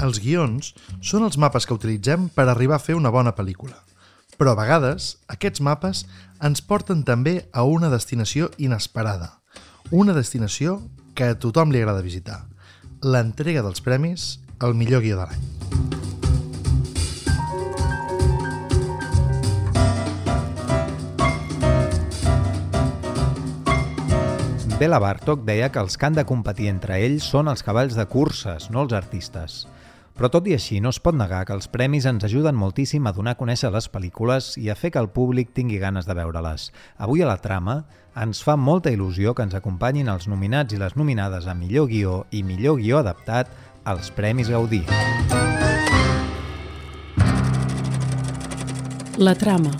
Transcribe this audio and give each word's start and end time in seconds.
els 0.00 0.20
guions 0.22 0.72
són 1.04 1.24
els 1.26 1.38
mapes 1.38 1.66
que 1.66 1.76
utilitzem 1.76 2.28
per 2.34 2.48
arribar 2.48 2.78
a 2.78 2.84
fer 2.84 2.96
una 2.96 3.12
bona 3.12 3.34
pel·lícula. 3.36 3.76
Però 4.40 4.54
a 4.54 4.58
vegades, 4.58 5.18
aquests 5.28 5.60
mapes 5.60 6.06
ens 6.40 6.62
porten 6.64 7.04
també 7.04 7.50
a 7.52 7.66
una 7.68 7.90
destinació 7.92 8.48
inesperada. 8.56 9.34
Una 9.90 10.14
destinació 10.16 10.80
que 11.14 11.28
a 11.28 11.36
tothom 11.36 11.74
li 11.74 11.82
agrada 11.82 12.06
visitar. 12.06 12.46
L'entrega 13.04 13.64
dels 13.66 13.84
premis 13.84 14.38
al 14.60 14.74
millor 14.74 15.04
guió 15.04 15.20
de 15.20 15.28
l'any. 15.28 15.48
Bela 24.80 24.96
Bartok 24.96 25.42
deia 25.44 25.68
que 25.68 25.76
els 25.84 25.98
que 26.00 26.06
han 26.08 26.14
de 26.16 26.24
competir 26.24 26.70
entre 26.70 26.96
ells 27.04 27.26
són 27.28 27.52
els 27.52 27.60
cavalls 27.60 27.98
de 27.98 28.06
curses, 28.08 28.70
no 28.72 28.86
els 28.86 28.94
artistes. 28.96 29.66
Però 30.20 30.28
tot 30.28 30.44
i 30.50 30.52
així, 30.52 30.82
no 30.84 30.90
es 30.92 30.98
pot 31.00 31.16
negar 31.16 31.46
que 31.48 31.54
els 31.56 31.64
premis 31.72 32.04
ens 32.04 32.26
ajuden 32.26 32.58
moltíssim 32.60 33.06
a 33.08 33.12
donar 33.16 33.32
a 33.32 33.38
conèixer 33.40 33.70
les 33.72 33.86
pel·lícules 33.88 34.50
i 34.60 34.66
a 34.68 34.74
fer 34.76 34.90
que 34.92 35.00
el 35.00 35.08
públic 35.08 35.54
tingui 35.56 35.78
ganes 35.80 36.04
de 36.04 36.12
veure-les. 36.12 36.66
Avui 37.00 37.24
a 37.24 37.28
la 37.30 37.38
trama 37.40 37.78
ens 38.20 38.42
fa 38.44 38.58
molta 38.60 38.92
il·lusió 38.92 39.32
que 39.32 39.46
ens 39.48 39.56
acompanyin 39.56 40.12
els 40.12 40.28
nominats 40.28 40.76
i 40.76 40.82
les 40.82 40.92
nominades 40.92 41.48
a 41.48 41.56
millor 41.56 41.88
guió 41.88 42.18
i 42.36 42.42
millor 42.44 42.76
guió 42.82 43.00
adaptat 43.00 43.48
als 43.88 44.12
Premis 44.12 44.52
Gaudí. 44.52 44.82
La 49.16 49.32
trama. 49.40 49.72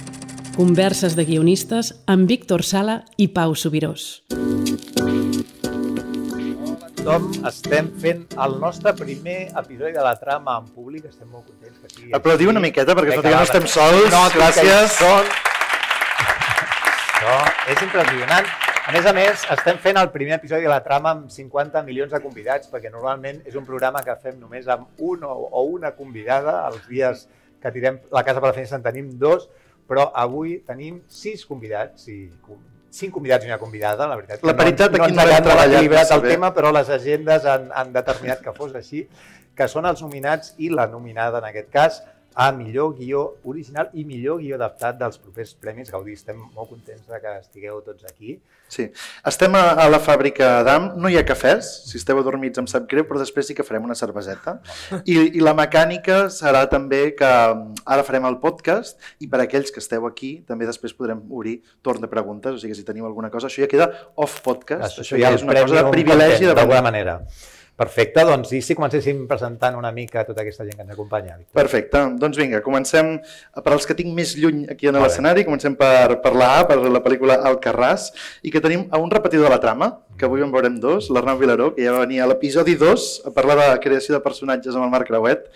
Converses 0.57 1.20
de 1.20 1.29
guionistes 1.29 1.93
amb 2.09 2.25
Víctor 2.33 2.65
Sala 2.65 3.03
i 3.20 3.29
Pau 3.29 3.53
Subirós 3.53 4.23
tothom. 7.01 7.31
Estem 7.48 7.89
fent 8.01 8.25
el 8.45 8.56
nostre 8.61 8.93
primer 8.97 9.39
episodi 9.56 9.93
de 9.93 10.03
la 10.05 10.15
trama 10.20 10.59
en 10.61 10.67
públic. 10.75 11.07
Estem 11.09 11.29
molt 11.29 11.47
contents 11.48 11.79
que 11.81 11.92
sigui 11.92 12.12
Aplaudiu 12.17 12.51
una 12.53 12.62
miqueta 12.62 12.97
perquè 12.97 13.17
tot 13.19 13.29
no 13.29 13.45
estem 13.45 13.69
sols. 13.70 14.09
No, 14.12 14.25
gràcies. 14.34 14.97
Són... 14.98 15.31
Això 17.20 17.39
és 17.73 17.84
impressionant. 17.87 18.51
A 18.81 18.95
més 18.97 19.07
a 19.07 19.12
més, 19.15 19.45
estem 19.55 19.79
fent 19.79 20.01
el 20.01 20.09
primer 20.11 20.39
episodi 20.39 20.67
de 20.67 20.73
la 20.73 20.81
trama 20.84 21.12
amb 21.15 21.31
50 21.31 21.84
milions 21.87 22.11
de 22.12 22.20
convidats, 22.25 22.70
perquè 22.73 22.91
normalment 22.91 23.42
és 23.47 23.57
un 23.57 23.67
programa 23.69 24.03
que 24.03 24.17
fem 24.23 24.41
només 24.41 24.67
amb 24.73 24.89
un 24.98 25.25
o, 25.29 25.35
o 25.53 25.64
una 25.77 25.92
convidada. 25.97 26.62
Els 26.70 26.89
dies 26.89 27.27
que 27.62 27.73
tirem 27.75 28.01
la 28.11 28.25
casa 28.27 28.41
per 28.41 28.51
la 28.51 28.57
finestra 28.57 28.81
en 28.81 28.89
tenim 28.89 29.12
dos, 29.20 29.47
però 29.89 30.09
avui 30.17 30.59
tenim 30.67 31.03
sis 31.12 31.45
convidats 31.47 32.09
i 32.09 32.25
cinc 32.91 33.12
convidats 33.14 33.46
i 33.46 33.50
una 33.50 33.58
convidada, 33.58 34.06
la 34.10 34.16
veritat. 34.19 34.44
La 34.46 34.56
paritat 34.58 34.94
no, 34.94 35.05
aquí 35.05 35.14
no, 35.16 35.27
hem 35.27 35.44
treballat 35.46 36.14
el 36.16 36.24
tema, 36.27 36.52
però 36.55 36.72
les 36.74 36.91
agendes 36.91 37.46
han, 37.46 37.69
han 37.74 37.92
determinat 37.94 38.42
que 38.44 38.55
fos 38.56 38.74
així, 38.78 39.05
que 39.56 39.69
són 39.69 39.86
els 39.86 40.02
nominats 40.02 40.55
i 40.58 40.70
la 40.74 40.86
nominada 40.91 41.38
en 41.42 41.50
aquest 41.50 41.70
cas 41.74 42.00
a 42.34 42.53
millor 42.53 42.95
guió 42.97 43.36
original 43.45 43.91
i 43.92 44.05
millor 44.06 44.41
guió 44.41 44.56
adaptat 44.56 44.98
dels 45.00 45.19
propers 45.19 45.53
Premis 45.59 45.91
Gaudí. 45.91 46.14
Estem 46.14 46.39
molt 46.39 46.70
contents 46.70 47.06
de 47.09 47.20
que 47.20 47.34
estigueu 47.41 47.81
tots 47.86 48.06
aquí. 48.09 48.39
Sí. 48.70 48.86
Estem 49.27 49.55
a, 49.59 49.64
a 49.83 49.89
la 49.91 49.98
fàbrica 49.98 50.61
d'AM, 50.67 50.92
no 51.03 51.11
hi 51.11 51.19
ha 51.19 51.25
cafès, 51.27 51.69
si 51.91 51.98
esteu 51.98 52.20
adormits 52.23 52.62
em 52.62 52.69
sap 52.70 52.86
greu, 52.91 53.05
però 53.08 53.19
després 53.19 53.51
sí 53.51 53.56
que 53.58 53.67
farem 53.67 53.89
una 53.89 53.98
cerveseta. 53.98 54.61
I, 55.03 55.17
I 55.34 55.42
la 55.42 55.56
mecànica 55.58 56.23
serà 56.31 56.62
també 56.70 57.03
que 57.19 57.28
mm, 57.28 57.83
ara 57.91 58.06
farem 58.06 58.31
el 58.31 58.39
podcast 58.42 59.01
i 59.19 59.31
per 59.31 59.42
aquells 59.42 59.75
que 59.75 59.83
esteu 59.83 60.06
aquí 60.06 60.36
també 60.47 60.70
després 60.70 60.95
podrem 60.95 61.25
obrir 61.34 61.58
torn 61.83 62.03
de 62.03 62.11
preguntes, 62.11 62.55
o 62.55 62.62
sigui, 62.62 62.78
si 62.78 62.86
teniu 62.86 63.11
alguna 63.11 63.33
cosa, 63.34 63.51
això 63.51 63.64
ja 63.64 63.70
queda 63.70 63.91
off 64.14 64.39
podcast, 64.47 65.01
això, 65.01 65.03
això 65.03 65.19
ja 65.19 65.34
és 65.34 65.47
una 65.47 65.58
cosa 65.58 65.83
de 65.83 65.89
privilegi 65.91 66.47
d'alguna 66.47 66.84
manera. 66.86 67.19
Perfecte, 67.80 68.27
doncs 68.29 68.51
i 68.52 68.58
si 68.61 68.74
comencéssim 68.77 69.23
presentant 69.29 69.79
una 69.79 69.89
mica 69.96 70.20
tota 70.29 70.42
aquesta 70.42 70.67
gent 70.67 70.77
que 70.77 70.85
ens 70.85 70.92
acompanya. 70.92 71.39
Victor. 71.39 71.55
Perfecte, 71.57 72.02
doncs 72.20 72.36
vinga, 72.36 72.58
comencem 72.61 73.14
per 73.57 73.73
als 73.73 73.86
que 73.89 73.95
tinc 73.96 74.13
més 74.17 74.35
lluny 74.36 74.67
aquí 74.68 74.91
en 74.91 74.98
l'escenari, 75.01 75.46
comencem 75.46 75.79
per, 75.80 76.18
per 76.20 76.35
la 76.36 76.51
A, 76.58 76.67
per 76.68 76.77
la 76.83 77.01
pel·lícula 77.01 77.39
Alcarràs, 77.48 78.11
i 78.45 78.52
que 78.52 78.61
tenim 78.61 78.85
a 78.92 79.01
un 79.01 79.08
repetidor 79.08 79.48
de 79.48 79.52
la 79.55 79.61
trama, 79.63 79.89
que 80.20 80.29
avui 80.29 80.45
en 80.45 80.51
veurem 80.52 80.74
dos, 80.77 81.08
l'Arnau 81.08 81.39
Vilaró, 81.41 81.70
que 81.73 81.86
ja 81.86 81.95
va 81.95 82.02
venir 82.02 82.20
a 82.20 82.27
l'episodi 82.29 82.74
2 82.77 83.07
a 83.30 83.33
parlar 83.33 83.57
de 83.63 83.68
creació 83.80 84.12
de 84.12 84.20
personatges 84.27 84.77
amb 84.77 84.85
el 84.85 84.92
Marc 84.92 85.08
Creuet, 85.08 85.47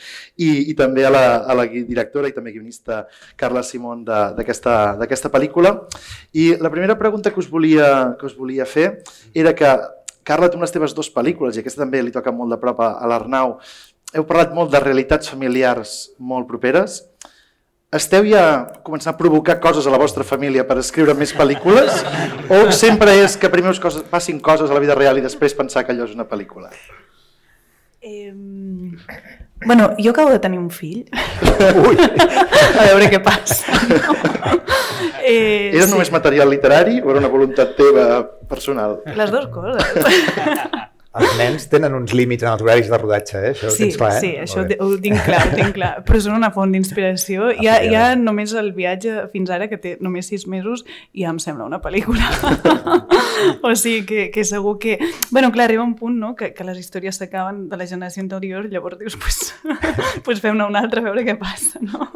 i, 0.41 0.71
i 0.73 0.77
també 0.79 1.05
a 1.05 1.11
la, 1.13 1.25
a 1.45 1.59
la 1.59 1.67
directora 1.69 2.31
i 2.31 2.33
també 2.33 2.55
guionista 2.55 3.03
Carla 3.37 3.61
Simón 3.61 4.01
d'aquesta 4.09 5.29
pel·lícula. 5.29 5.75
I 6.33 6.55
la 6.57 6.73
primera 6.73 6.97
pregunta 6.97 7.35
que 7.35 7.45
us 7.45 7.53
volia, 7.53 8.17
que 8.17 8.25
us 8.25 8.39
volia 8.39 8.65
fer 8.65 8.89
era 9.37 9.53
que 9.53 9.75
Carla, 10.25 10.49
tu 10.49 10.57
amb 10.59 10.65
les 10.65 10.73
teves 10.73 10.95
dues 10.97 11.11
pel·lícules, 11.13 11.57
i 11.57 11.61
aquesta 11.61 11.85
també 11.85 12.01
li 12.03 12.15
toca 12.15 12.33
molt 12.33 12.55
de 12.55 12.61
prop 12.61 12.81
a 12.81 13.09
l'Arnau, 13.11 13.59
heu 14.15 14.25
parlat 14.29 14.55
molt 14.57 14.73
de 14.73 14.81
realitats 14.81 15.29
familiars 15.29 15.95
molt 16.19 16.49
properes. 16.49 17.03
Esteu 17.95 18.27
ja 18.27 18.43
començant 18.87 19.13
a 19.13 19.19
provocar 19.19 19.61
coses 19.63 19.87
a 19.87 19.93
la 19.93 20.01
vostra 20.03 20.27
família 20.27 20.65
per 20.67 20.81
escriure 20.81 21.15
més 21.15 21.35
pel·lícules? 21.37 22.01
O 22.51 22.73
sempre 22.75 23.15
és 23.21 23.37
que 23.39 23.51
primer 23.53 23.75
us 23.75 23.83
coses, 23.83 24.03
passin 24.11 24.41
coses 24.43 24.71
a 24.71 24.75
la 24.75 24.83
vida 24.83 24.97
real 24.99 25.21
i 25.21 25.23
després 25.23 25.55
pensar 25.55 25.85
que 25.85 25.95
allò 25.95 26.09
és 26.09 26.17
una 26.17 26.27
pel·lícula? 26.31 26.73
Eh, 28.03 28.33
bueno, 29.67 29.91
jo 29.99 30.11
acabo 30.11 30.31
de 30.31 30.39
tenir 30.39 30.59
un 30.59 30.71
fill. 30.71 31.05
Ui. 31.85 31.97
A 31.99 32.87
veure 32.91 33.11
què 33.13 33.21
passa. 33.25 33.79
Eh, 35.25 35.71
era 35.73 35.87
només 35.89 36.11
sí. 36.11 36.13
material 36.13 36.51
literari 36.53 36.99
o 37.01 37.09
era 37.09 37.23
una 37.23 37.31
voluntat 37.33 37.71
teva 37.79 38.21
personal? 38.49 38.99
Les 39.17 39.31
dues 39.33 39.47
coses. 39.49 40.91
Els 41.15 41.35
nens 41.39 41.69
tenen 41.71 41.95
uns 41.95 42.11
límits 42.17 42.43
en 42.43 42.51
els 42.51 42.63
horaris 42.65 42.89
de 42.91 42.99
rodatge, 42.99 43.39
eh? 43.39 43.51
Això 43.53 43.71
sí, 43.71 43.85
ho 43.85 43.87
tens 43.87 43.99
clar, 44.01 44.11
eh? 44.17 44.21
Sí, 44.25 44.31
això 44.43 44.65
ho 44.65 44.97
tinc 44.99 45.21
clar, 45.23 45.43
ho 45.47 45.53
tinc 45.55 45.77
clar. 45.77 45.91
Però 46.09 46.21
són 46.25 46.35
una 46.35 46.51
font 46.55 46.73
d'inspiració. 46.75 47.53
Hi, 47.55 47.69
ha, 47.71 47.77
hi 47.87 47.95
ha 47.95 48.07
només 48.19 48.55
el 48.59 48.73
viatge 48.75 49.29
fins 49.31 49.53
ara, 49.55 49.69
que 49.71 49.79
té 49.79 49.95
només 50.03 50.27
sis 50.33 50.49
mesos, 50.51 50.83
i 51.15 51.23
ja 51.23 51.31
em 51.31 51.39
sembla 51.43 51.69
una 51.71 51.79
pel·lícula. 51.85 52.33
o 53.67 53.75
sigui 53.79 54.03
que, 54.09 54.25
que 54.35 54.43
segur 54.49 54.75
que... 54.83 54.97
bueno, 55.31 55.53
clar, 55.55 55.69
arriba 55.69 55.87
un 55.87 55.95
punt 55.95 56.19
no? 56.19 56.33
que, 56.35 56.51
que 56.57 56.67
les 56.67 56.83
històries 56.83 57.23
s'acaben 57.23 57.69
de 57.71 57.79
la 57.79 57.87
generació 57.87 58.25
anterior, 58.25 58.67
llavors 58.73 58.99
dius, 58.99 59.15
pues, 59.15 59.55
pues 60.27 60.43
fem-ne 60.43 60.67
una 60.67 60.83
altra 60.83 61.05
a 61.05 61.07
veure 61.07 61.23
què 61.29 61.39
passa, 61.39 61.79
no? 61.79 62.11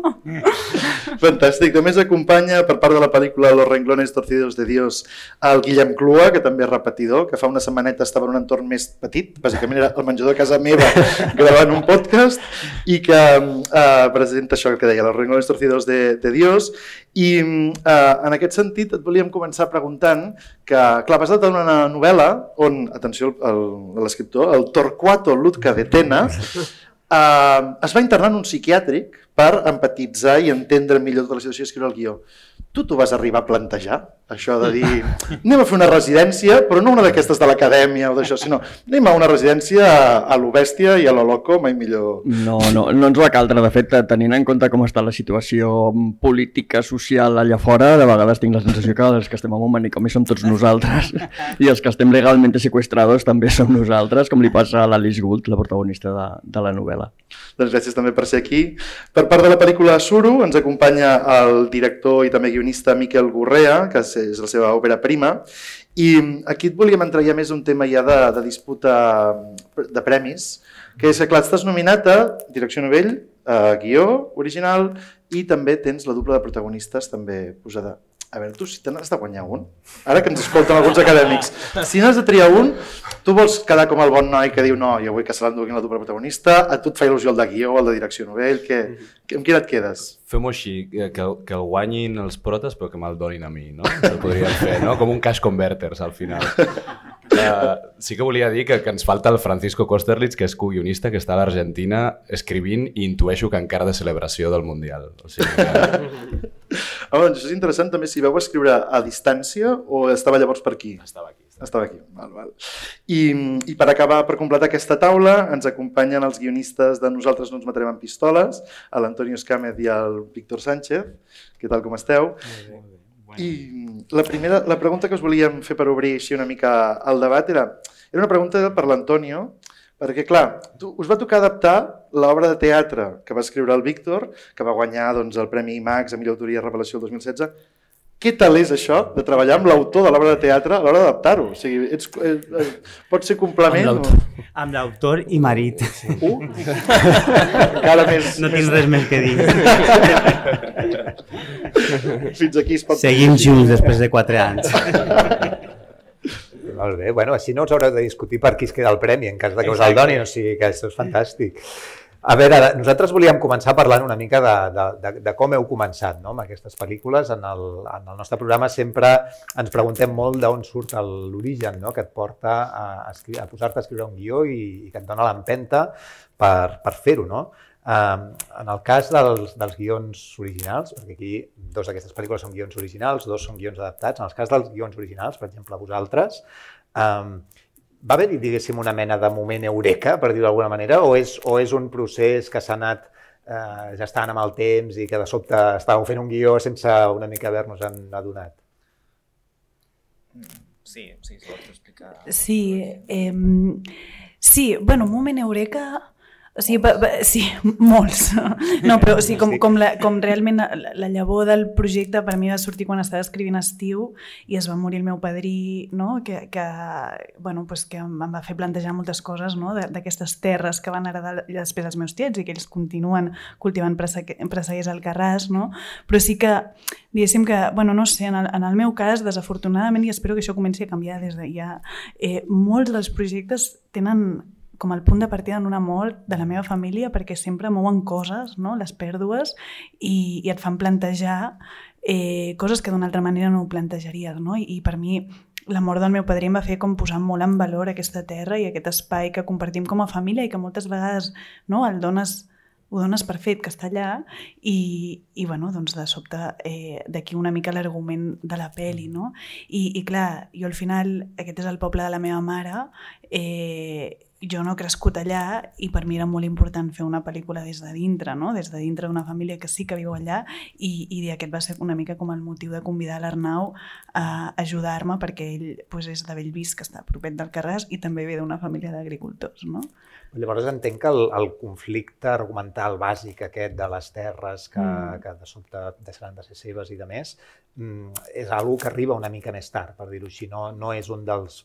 Fantàstic. 1.22 1.70
També 1.76 1.94
acompanya, 2.02 2.64
per 2.66 2.80
part 2.82 2.98
de 2.98 3.00
la 3.02 3.12
pel·lícula 3.14 3.54
Los 3.54 3.70
renglones 3.70 4.12
torcidos 4.12 4.58
de 4.58 4.66
Dios, 4.66 5.04
el 5.46 5.62
Guillem 5.62 5.94
Clua, 5.94 6.32
que 6.34 6.42
també 6.42 6.66
és 6.66 6.72
repetidor, 6.74 7.28
que 7.30 7.38
fa 7.38 7.50
una 7.50 7.62
setmaneta 7.62 8.02
estava 8.02 8.26
en 8.26 8.34
un 8.34 8.42
entorn 8.42 8.66
més 8.68 8.87
petit, 9.02 9.36
bàsicament 9.42 9.80
era 9.80 9.90
el 9.92 10.06
menjador 10.06 10.34
de 10.34 10.38
casa 10.38 10.58
meva 10.62 10.86
gravant 11.38 11.74
un 11.76 11.84
podcast 11.86 12.42
i 12.88 12.98
que 13.04 13.18
eh, 13.18 14.06
presenta 14.14 14.56
això 14.56 14.72
que 14.78 14.88
deia, 14.90 15.04
los 15.06 15.16
renglones 15.16 15.48
torcidos 15.50 15.86
de, 15.88 16.16
de 16.22 16.32
Dios 16.34 16.72
i 17.14 17.30
eh, 17.38 18.14
en 18.24 18.36
aquest 18.36 18.58
sentit 18.58 18.96
et 18.96 19.04
volíem 19.04 19.30
començar 19.34 19.68
preguntant 19.72 20.30
que, 20.68 20.82
clar, 21.08 21.20
basat 21.20 21.46
en 21.48 21.60
una 21.62 21.78
novel·la 21.92 22.28
on, 22.64 22.84
atenció 22.96 23.34
l'escriptor, 24.02 24.54
el 24.56 24.68
Torquato 24.74 25.36
Lutka 25.36 25.74
de 25.76 25.86
Tena, 25.88 26.26
eh, 27.18 27.62
es 27.84 27.96
va 27.96 28.04
internar 28.04 28.32
en 28.32 28.40
un 28.42 28.46
psiquiàtric 28.48 29.24
per 29.38 29.52
empatitzar 29.70 30.40
i 30.42 30.52
entendre 30.54 30.98
millor 31.02 31.26
tota 31.26 31.38
la 31.38 31.44
situació 31.46 31.64
i 31.64 31.68
escriure 31.70 31.90
el 31.92 31.98
guió. 31.98 32.20
Tu 32.74 32.84
t'ho 32.84 32.98
vas 32.98 33.14
arribar 33.14 33.44
a 33.44 33.48
plantejar? 33.48 34.00
Això 34.28 34.58
de 34.60 34.68
dir, 34.74 34.88
anem 35.44 35.62
a 35.62 35.64
fer 35.64 35.76
una 35.78 35.86
residència, 35.88 36.58
però 36.68 36.82
no 36.84 36.92
una 36.92 37.04
d'aquestes 37.06 37.38
de 37.40 37.46
l'acadèmia 37.48 38.10
o 38.12 38.16
d'això, 38.18 38.36
sinó 38.36 38.58
anem 38.60 39.06
a 39.08 39.14
una 39.16 39.28
residència 39.30 39.86
a, 39.88 40.02
a 40.28 40.36
lo 40.36 40.50
bèstia 40.52 40.98
i 41.00 41.06
a 41.08 41.14
lo 41.16 41.24
loco, 41.24 41.56
mai 41.64 41.72
millor. 41.72 42.26
No, 42.28 42.58
no, 42.74 42.82
no 42.92 43.08
ens 43.08 43.20
va 43.20 43.30
caldre. 43.32 43.62
De 43.64 43.70
fet, 43.72 43.94
tenint 44.10 44.36
en 44.36 44.44
compte 44.44 44.68
com 44.68 44.84
està 44.84 45.00
la 45.00 45.14
situació 45.16 45.70
política, 46.20 46.82
social 46.84 47.40
allà 47.40 47.56
fora, 47.62 47.94
de 47.96 48.08
vegades 48.08 48.42
tinc 48.42 48.58
la 48.58 48.62
sensació 48.66 48.92
que 48.98 49.08
els 49.16 49.32
que 49.32 49.38
estem 49.40 49.56
en 49.56 49.64
un 49.64 49.72
manicomi 49.72 50.12
som 50.12 50.28
tots 50.28 50.44
nosaltres 50.44 51.14
i 51.64 51.72
els 51.72 51.80
que 51.80 51.88
estem 51.88 52.12
legalment 52.12 52.52
sequestrados 52.60 53.24
també 53.24 53.48
som 53.54 53.72
nosaltres, 53.72 54.28
com 54.28 54.44
li 54.44 54.52
passa 54.52 54.82
a 54.84 54.90
l'Alice 54.92 55.24
Gould, 55.24 55.48
la 55.48 55.56
protagonista 55.56 56.12
de, 56.12 56.28
de 56.44 56.66
la 56.68 56.74
novel·la. 56.76 57.08
Doncs 57.58 57.72
gràcies 57.72 57.96
també 57.96 58.12
per 58.16 58.28
ser 58.28 58.42
aquí. 58.42 58.62
Per 59.16 59.24
part 59.30 59.44
de 59.44 59.50
la 59.52 59.58
pel·lícula 59.60 59.96
Suro 60.04 60.36
ens 60.44 60.56
acompanya 60.60 61.16
el 61.38 61.68
director 61.72 62.26
i 62.26 62.32
també 62.32 62.52
guionista 62.52 62.94
Miquel 62.98 63.32
Gorrea, 63.32 63.86
que 63.92 64.04
és 64.04 64.17
és 64.26 64.40
la 64.42 64.50
seva 64.50 64.72
òpera 64.76 64.98
prima, 65.02 65.38
i 65.98 66.10
aquí 66.50 66.72
et 66.72 66.76
volíem 66.78 67.02
entrar 67.06 67.24
ja 67.26 67.36
més 67.36 67.52
un 67.54 67.62
tema 67.66 67.88
ja 67.90 68.04
de, 68.06 68.18
de 68.36 68.44
disputa 68.44 68.94
de 69.78 70.04
premis, 70.06 70.58
que 70.98 71.12
és 71.12 71.20
que, 71.20 71.28
clar, 71.30 71.44
estàs 71.44 71.66
nominat 71.66 72.06
a 72.10 72.18
direcció 72.54 72.82
novell, 72.84 73.14
a 73.48 73.78
guió 73.80 74.34
original, 74.36 74.92
i 75.30 75.44
també 75.48 75.76
tens 75.80 76.06
la 76.08 76.16
dupla 76.16 76.38
de 76.38 76.44
protagonistes 76.44 77.10
també 77.12 77.40
posada 77.62 77.96
a 78.30 78.38
veure, 78.38 78.52
tu 78.52 78.66
si 78.68 78.82
te 78.84 78.92
n'has 78.92 79.08
de 79.08 79.16
guanyar 79.16 79.44
un, 79.48 79.62
ara 80.04 80.20
que 80.20 80.28
ens 80.28 80.42
escolten 80.42 80.76
alguns 80.76 80.98
acadèmics, 81.00 81.48
si 81.88 82.02
n'has 82.02 82.18
de 82.18 82.24
triar 82.28 82.50
un, 82.52 82.74
tu 83.24 83.32
vols 83.36 83.58
quedar 83.64 83.86
com 83.88 84.02
el 84.04 84.12
bon 84.12 84.28
noi 84.28 84.50
que 84.52 84.64
diu 84.66 84.76
no, 84.76 84.90
jo 85.00 85.14
vull 85.16 85.24
que 85.24 85.36
se 85.36 85.46
l'enduguin 85.46 85.78
la 85.78 85.80
doble 85.84 86.00
protagonista, 86.02 86.58
a 86.68 86.76
tu 86.82 86.92
et 86.92 87.00
fa 87.00 87.08
il·lusió 87.08 87.32
el 87.32 87.38
de 87.40 87.46
guió, 87.48 87.78
el 87.80 87.88
de 87.88 87.96
direcció 87.96 88.28
novell, 88.28 88.60
que, 88.66 88.82
que, 89.24 89.38
amb 89.38 89.46
quin 89.46 89.56
et 89.56 89.70
quedes? 89.70 90.04
Fem-ho 90.28 90.52
així, 90.52 90.74
que, 90.92 91.08
que 91.48 91.56
el 91.56 91.64
guanyin 91.72 92.20
els 92.26 92.36
protes 92.36 92.76
però 92.76 92.90
que 92.92 93.00
me'l 93.00 93.16
donin 93.16 93.48
a 93.48 93.52
mi, 93.52 93.70
no? 93.72 93.88
El 94.04 94.20
podríem 94.20 94.52
fer, 94.60 94.76
no? 94.84 94.98
Com 95.00 95.14
un 95.14 95.24
cash 95.24 95.40
converters 95.44 96.04
al 96.04 96.12
final. 96.12 96.44
Uh, 97.32 97.92
sí 97.98 98.16
que 98.16 98.22
volia 98.22 98.50
dir 98.50 98.64
que, 98.66 98.80
que 98.82 98.90
ens 98.90 99.04
falta 99.04 99.30
el 99.32 99.38
Francisco 99.38 99.86
Kosterlitz, 99.86 100.36
que 100.38 100.46
és 100.48 100.54
co-guionista, 100.58 101.10
que 101.12 101.20
està 101.20 101.34
a 101.34 101.40
l'Argentina 101.40 102.02
escrivint 102.28 102.86
i 102.94 103.04
intueixo 103.06 103.50
que 103.52 103.60
encara 103.60 103.88
de 103.88 103.96
celebració 103.96 104.52
del 104.54 104.64
Mundial. 104.66 105.10
O 105.24 105.32
sigui 105.32 105.50
que... 105.56 106.48
Home, 107.10 107.28
doncs 107.28 107.40
això 107.40 107.48
és 107.48 107.54
interessant 107.56 107.92
també 107.92 108.08
si 108.10 108.22
vau 108.24 108.36
escriure 108.40 108.74
a 108.84 109.02
distància 109.04 109.74
o 109.88 110.08
estava 110.12 110.40
llavors 110.40 110.64
per 110.64 110.74
aquí? 110.76 110.98
Estava 111.04 111.30
aquí. 111.30 111.44
Estava 111.58 111.88
aquí, 111.88 111.98
val, 112.14 112.30
val. 112.30 112.50
I, 113.10 113.32
I 113.66 113.74
per 113.78 113.88
acabar, 113.90 114.20
per 114.28 114.36
completar 114.38 114.68
aquesta 114.68 114.98
taula, 115.00 115.48
ens 115.54 115.66
acompanyen 115.66 116.22
els 116.22 116.38
guionistes 116.38 117.02
de 117.02 117.10
Nosaltres 117.10 117.50
no 117.50 117.58
ens 117.58 117.66
matarem 117.66 117.90
amb 117.90 118.02
pistoles, 118.02 118.62
l'Antonio 118.94 119.38
Escàmez 119.40 119.80
i 119.82 119.90
al 119.90 120.20
Víctor 120.34 120.62
Sánchez. 120.62 121.10
Què 121.58 121.72
tal, 121.72 121.82
com 121.82 121.98
esteu? 121.98 122.36
I 123.36 123.48
la 124.10 124.24
primera, 124.24 124.62
la 124.66 124.78
pregunta 124.80 125.08
que 125.08 125.18
us 125.18 125.24
volíem 125.24 125.60
fer 125.66 125.76
per 125.76 125.88
obrir 125.92 126.14
així 126.16 126.36
una 126.36 126.46
mica 126.48 126.70
el 127.10 127.20
debat 127.20 127.50
era, 127.52 127.64
era 128.12 128.22
una 128.22 128.30
pregunta 128.30 128.62
per 128.74 128.86
l'Antonio, 128.88 129.42
perquè, 130.00 130.24
clar, 130.24 130.44
tu, 130.80 130.94
us 130.96 131.10
va 131.10 131.18
tocar 131.20 131.42
adaptar 131.42 131.76
l'obra 132.16 132.48
de 132.48 132.56
teatre 132.62 133.08
que 133.26 133.36
va 133.36 133.44
escriure 133.44 133.74
el 133.74 133.84
Víctor, 133.84 134.30
que 134.56 134.64
va 134.64 134.76
guanyar 134.78 135.10
doncs, 135.18 135.36
el 135.36 135.50
Premi 135.52 135.76
Max 135.84 136.14
a 136.14 136.20
millor 136.20 136.38
autoria 136.38 136.64
revelació 136.64 136.98
el 136.98 137.08
2016. 137.08 137.68
Què 138.18 138.32
tal 138.34 138.56
és 138.58 138.72
això, 138.74 138.96
de 139.14 139.22
treballar 139.22 139.60
amb 139.60 139.68
l'autor 139.70 140.02
de 140.08 140.10
l'obra 140.10 140.32
de 140.32 140.40
teatre 140.42 140.74
a 140.74 140.82
l'hora 140.82 141.04
d'adaptar-ho? 141.04 141.44
O 141.52 141.58
sigui, 141.58 141.86
ets, 141.94 142.08
eh, 142.18 142.32
eh, 142.34 142.96
pot 143.12 143.22
ser 143.22 143.36
complement? 143.38 143.78
Amb 143.78 143.92
l'autor. 143.92 144.16
L'autor 144.74 145.22
i 145.30 145.38
marit. 145.38 145.84
Sí. 145.94 146.16
Uh, 146.18 146.42
encara 147.78 148.08
més... 148.08 148.32
No 148.42 148.50
tinc 148.50 148.74
res 148.74 148.88
més 148.90 149.06
que 149.06 149.20
dir. 149.22 149.36
Fins 152.40 152.58
aquí 152.58 152.80
es 152.80 152.82
pot... 152.88 152.98
Seguim 152.98 153.38
junts 153.38 153.70
després 153.70 154.02
de 154.02 154.10
4 154.10 154.42
anys. 154.48 154.74
Molt 156.78 156.98
bé, 156.98 157.12
bueno, 157.14 157.38
així 157.38 157.54
no 157.54 157.64
us 157.66 157.74
haureu 157.74 157.94
de 157.94 158.02
discutir 158.02 158.42
per 158.42 158.56
qui 158.58 158.66
es 158.66 158.74
queda 158.74 158.90
el 158.90 158.98
premi 159.02 159.30
en 159.30 159.38
cas 159.38 159.54
de 159.54 159.62
que 159.62 159.70
us 159.70 159.82
el 159.86 159.94
donin, 159.94 160.26
o 160.26 160.28
sigui 160.30 160.58
que 160.58 160.72
això 160.72 160.90
és 160.90 160.98
fantàstic. 160.98 161.62
A 162.20 162.34
veure, 162.34 162.56
nosaltres 162.74 163.12
volíem 163.14 163.36
començar 163.38 163.76
parlant 163.78 164.02
una 164.02 164.16
mica 164.18 164.40
de, 164.42 164.54
de, 164.74 164.86
de, 165.02 165.10
de 165.22 165.32
com 165.38 165.52
heu 165.54 165.62
començat 165.70 166.16
no? 166.18 166.32
amb 166.32 166.42
aquestes 166.42 166.74
pel·lícules. 166.74 167.30
En 167.30 167.44
el, 167.46 167.62
en 167.86 168.10
el 168.10 168.16
nostre 168.18 168.38
programa 168.40 168.66
sempre 168.72 169.12
ens 169.54 169.70
preguntem 169.70 170.10
molt 170.10 170.40
d'on 170.42 170.64
surt 170.66 170.96
l'origen 170.98 171.78
no? 171.78 171.92
que 171.94 172.02
et 172.02 172.10
porta 172.10 172.56
a, 172.66 172.86
a, 173.12 173.46
posar-te 173.46 173.78
a 173.78 173.84
escriure 173.84 174.08
un 174.08 174.16
guió 174.18 174.42
i, 174.42 174.88
i 174.88 174.90
que 174.90 174.98
et 174.98 175.06
dona 175.06 175.28
l'empenta 175.28 175.84
per, 176.34 176.80
per 176.82 176.94
fer-ho. 177.06 177.28
No? 177.30 177.44
Um, 177.86 178.26
en 178.64 178.72
el 178.74 178.82
cas 178.84 179.12
dels, 179.14 179.54
dels 179.62 179.78
guions 179.78 180.24
originals, 180.42 180.96
perquè 180.98 181.14
aquí 181.14 181.32
dos 181.78 181.86
d'aquestes 181.86 182.18
pel·lícules 182.18 182.42
són 182.42 182.50
guions 182.52 182.74
originals, 182.82 183.30
dos 183.30 183.46
són 183.46 183.62
guions 183.62 183.78
adaptats, 183.78 184.18
en 184.18 184.26
el 184.26 184.34
cas 184.36 184.50
dels 184.50 184.74
guions 184.74 184.98
originals, 184.98 185.38
per 185.38 185.48
exemple, 185.48 185.78
vosaltres, 185.80 186.42
um, 186.98 187.38
va 188.02 188.14
haver-hi, 188.14 188.38
diguéssim, 188.42 188.78
una 188.78 188.94
mena 188.94 189.18
de 189.18 189.30
moment 189.34 189.64
eureka, 189.70 190.16
per 190.20 190.32
dir-ho 190.32 190.46
d'alguna 190.46 190.68
manera, 190.70 191.00
o 191.02 191.16
és, 191.18 191.38
o 191.44 191.58
és 191.58 191.72
un 191.76 191.88
procés 191.90 192.50
que 192.52 192.62
s'ha 192.62 192.76
anat 192.78 193.08
eh, 193.48 193.96
ja 193.98 194.06
estan 194.06 194.30
amb 194.32 194.42
el 194.44 194.54
temps 194.56 194.98
i 194.98 195.06
que 195.10 195.20
de 195.20 195.26
sobte 195.26 195.58
estàveu 195.80 196.06
fent 196.08 196.22
un 196.22 196.28
guió 196.30 196.58
sense 196.62 196.94
una 197.16 197.28
mica 197.30 197.48
haver-nos 197.50 197.82
adonat? 197.82 198.54
Sí, 200.84 201.10
sí, 201.22 201.36
si 201.36 201.50
vols 201.50 201.66
explicar. 201.68 202.14
Sí, 202.32 202.60
eh, 203.08 203.32
sí, 204.38 204.76
bueno, 204.80 205.04
un 205.04 205.12
moment 205.12 205.38
eureka 205.38 206.14
o 206.58 206.62
sigui, 206.62 206.80
pa, 206.82 206.96
pa, 206.98 207.08
sí, 207.22 207.44
molts. 207.78 208.32
No, 208.82 208.98
però 208.98 209.14
o 209.18 209.22
sigui, 209.22 209.38
com, 209.38 209.52
com, 209.62 209.76
la, 209.78 209.92
com 210.02 210.18
realment 210.22 210.58
la, 210.58 210.66
la 210.98 211.08
llavor 211.12 211.46
del 211.46 211.68
projecte 211.78 212.24
per 212.26 212.34
mi 212.40 212.50
va 212.50 212.58
sortir 212.58 212.88
quan 212.88 212.98
estava 212.98 213.22
escrivint 213.22 213.58
estiu 213.60 214.08
i 214.50 214.58
es 214.58 214.66
va 214.66 214.74
morir 214.76 214.98
el 214.98 215.06
meu 215.06 215.20
padrí, 215.22 215.88
no? 215.94 216.24
que, 216.26 216.48
que, 216.50 216.66
bueno, 217.38 217.64
pues 217.70 217.86
que 217.86 218.02
em 218.02 218.18
va 218.34 218.42
fer 218.42 218.58
plantejar 218.58 218.96
moltes 218.96 219.22
coses 219.22 219.54
no? 219.54 219.76
d'aquestes 219.78 220.38
terres 220.42 220.82
que 220.82 220.90
van 220.94 221.06
heredar 221.06 221.44
després 221.46 221.86
els 221.86 222.00
meus 222.00 222.16
tiets 222.18 222.42
i 222.42 222.46
que 222.46 222.56
ells 222.56 222.66
continuen 222.66 223.30
cultivant 223.62 223.94
presseguers 223.94 224.90
al 224.90 225.02
Carràs, 225.04 225.48
no? 225.54 225.70
però 226.10 226.18
sí 226.18 226.34
que 226.42 226.58
diguéssim 227.14 227.46
que, 227.46 227.62
bueno, 227.74 227.94
no 227.94 228.06
sé, 228.06 228.26
en 228.26 228.34
el, 228.34 228.50
en 228.52 228.66
el 228.66 228.74
meu 228.76 228.98
cas, 228.98 229.22
desafortunadament, 229.24 230.04
i 230.04 230.10
espero 230.10 230.34
que 230.34 230.42
això 230.42 230.58
comenci 230.58 230.84
a 230.84 230.90
canviar 230.90 231.22
des 231.22 231.38
de 231.38 231.48
ja, 231.54 231.78
eh, 232.18 232.42
molts 232.50 232.90
dels 232.90 233.14
projectes 233.14 233.76
tenen 233.94 234.42
com 234.78 234.94
el 234.94 235.02
punt 235.02 235.20
de 235.20 235.28
partida 235.28 235.58
en 235.58 235.66
una 235.66 235.80
mort 235.80 236.22
de 236.26 236.38
la 236.38 236.46
meva 236.46 236.62
família 236.62 237.10
perquè 237.14 237.36
sempre 237.36 237.70
mouen 237.70 238.02
coses, 238.06 238.56
no? 238.58 238.76
les 238.78 238.94
pèrdues, 238.94 239.54
i, 239.98 240.40
i 240.44 240.50
et 240.50 240.62
fan 240.62 240.78
plantejar 240.78 241.58
eh, 242.02 242.54
coses 242.58 242.82
que 242.82 242.94
d'una 242.94 243.10
altra 243.10 243.22
manera 243.22 243.50
no 243.50 243.62
ho 243.62 243.68
plantejaries. 243.68 244.40
No? 244.40 244.56
I, 244.56 244.64
I 244.78 244.80
per 244.86 244.96
mi 244.96 245.24
la 245.68 245.82
mort 245.84 246.00
del 246.00 246.14
meu 246.14 246.24
padrí 246.24 246.48
em 246.48 246.56
va 246.56 246.64
fer 246.64 246.78
com 246.80 246.96
posar 246.96 247.18
molt 247.20 247.44
en 247.44 247.58
valor 247.60 247.90
aquesta 247.90 248.24
terra 248.26 248.56
i 248.56 248.68
aquest 248.70 248.88
espai 248.88 249.32
que 249.34 249.44
compartim 249.44 249.84
com 249.84 250.00
a 250.00 250.08
família 250.08 250.46
i 250.46 250.52
que 250.52 250.60
moltes 250.60 250.88
vegades 250.88 251.34
no, 251.68 251.84
el 251.86 252.00
dones 252.00 252.46
ho 252.88 253.02
dones 253.02 253.22
per 253.28 253.36
fet 253.36 253.60
que 253.60 253.68
està 253.68 253.88
allà 253.88 254.22
i, 254.62 255.20
i 255.36 255.44
bueno, 255.46 255.68
doncs 255.74 255.92
de 255.96 256.06
sobte 256.08 256.38
eh, 256.64 257.02
d'aquí 257.08 257.36
una 257.36 257.52
mica 257.52 257.74
l'argument 257.74 258.30
de 258.40 258.56
la 258.56 258.70
pel·li, 258.72 259.10
no? 259.12 259.32
I, 259.68 259.98
I 260.00 260.04
clar, 260.08 260.48
jo 260.56 260.70
al 260.70 260.76
final, 260.76 261.12
aquest 261.36 261.60
és 261.60 261.68
el 261.68 261.80
poble 261.82 262.06
de 262.06 262.14
la 262.14 262.22
meva 262.22 262.40
mare, 262.40 262.86
eh, 263.28 264.27
jo 264.40 264.62
no 264.62 264.72
he 264.72 264.78
crescut 264.78 265.18
allà 265.18 265.42
i 265.82 265.88
per 265.90 266.04
mi 266.06 266.16
era 266.16 266.26
molt 266.30 266.46
important 266.46 266.92
fer 266.94 267.02
una 267.02 267.24
pel·lícula 267.26 267.64
des 267.66 267.80
de 267.82 267.90
dintre, 267.94 268.36
no? 268.38 268.52
des 268.54 268.70
de 268.70 268.78
dintre 268.78 269.08
d'una 269.08 269.24
família 269.26 269.58
que 269.58 269.68
sí 269.68 269.86
que 269.86 269.98
viu 269.98 270.14
allà 270.14 270.44
i, 270.78 271.08
i 271.10 271.22
aquest 271.34 271.52
va 271.54 271.60
ser 271.64 271.74
una 271.82 271.96
mica 271.98 272.16
com 272.16 272.30
el 272.30 272.44
motiu 272.44 272.70
de 272.70 272.82
convidar 272.86 273.18
l'Arnau 273.20 273.72
a 274.14 274.54
ajudar-me 274.62 275.18
perquè 275.18 275.48
ell 275.56 275.66
pues, 275.90 276.06
és 276.06 276.22
de 276.26 276.38
Bellvís, 276.38 276.76
que 276.78 276.86
està 276.86 277.02
propet 277.06 277.34
del 277.34 277.50
Carràs 277.54 277.88
i 277.90 277.98
també 277.98 278.26
ve 278.28 278.38
d'una 278.38 278.60
família 278.62 278.92
d'agricultors. 278.94 279.66
No? 279.66 279.82
Llavors 280.38 280.70
entenc 280.70 281.00
que 281.02 281.10
el, 281.10 281.24
el 281.34 281.50
conflicte 281.58 282.30
argumental 282.30 282.98
bàsic 283.00 283.42
aquest 283.48 283.74
de 283.78 283.90
les 283.90 284.12
terres 284.14 284.68
que, 284.70 284.84
mm. 284.84 285.22
que 285.24 285.34
de 285.40 285.50
sobte 285.50 285.84
deixaran 286.06 286.38
de 286.38 286.46
ser 286.46 286.58
seves 286.58 286.92
i 286.94 287.00
de 287.00 287.10
més 287.10 287.34
mm, 287.74 288.28
és 288.38 288.54
algo 288.54 288.76
que 288.78 288.90
arriba 288.92 289.18
una 289.18 289.32
mica 289.32 289.50
més 289.54 289.72
tard, 289.74 289.96
per 289.98 290.06
dir-ho 290.12 290.30
així. 290.30 290.46
No, 290.52 290.68
no 290.76 290.92
és 290.94 291.10
un 291.10 291.24
dels 291.26 291.64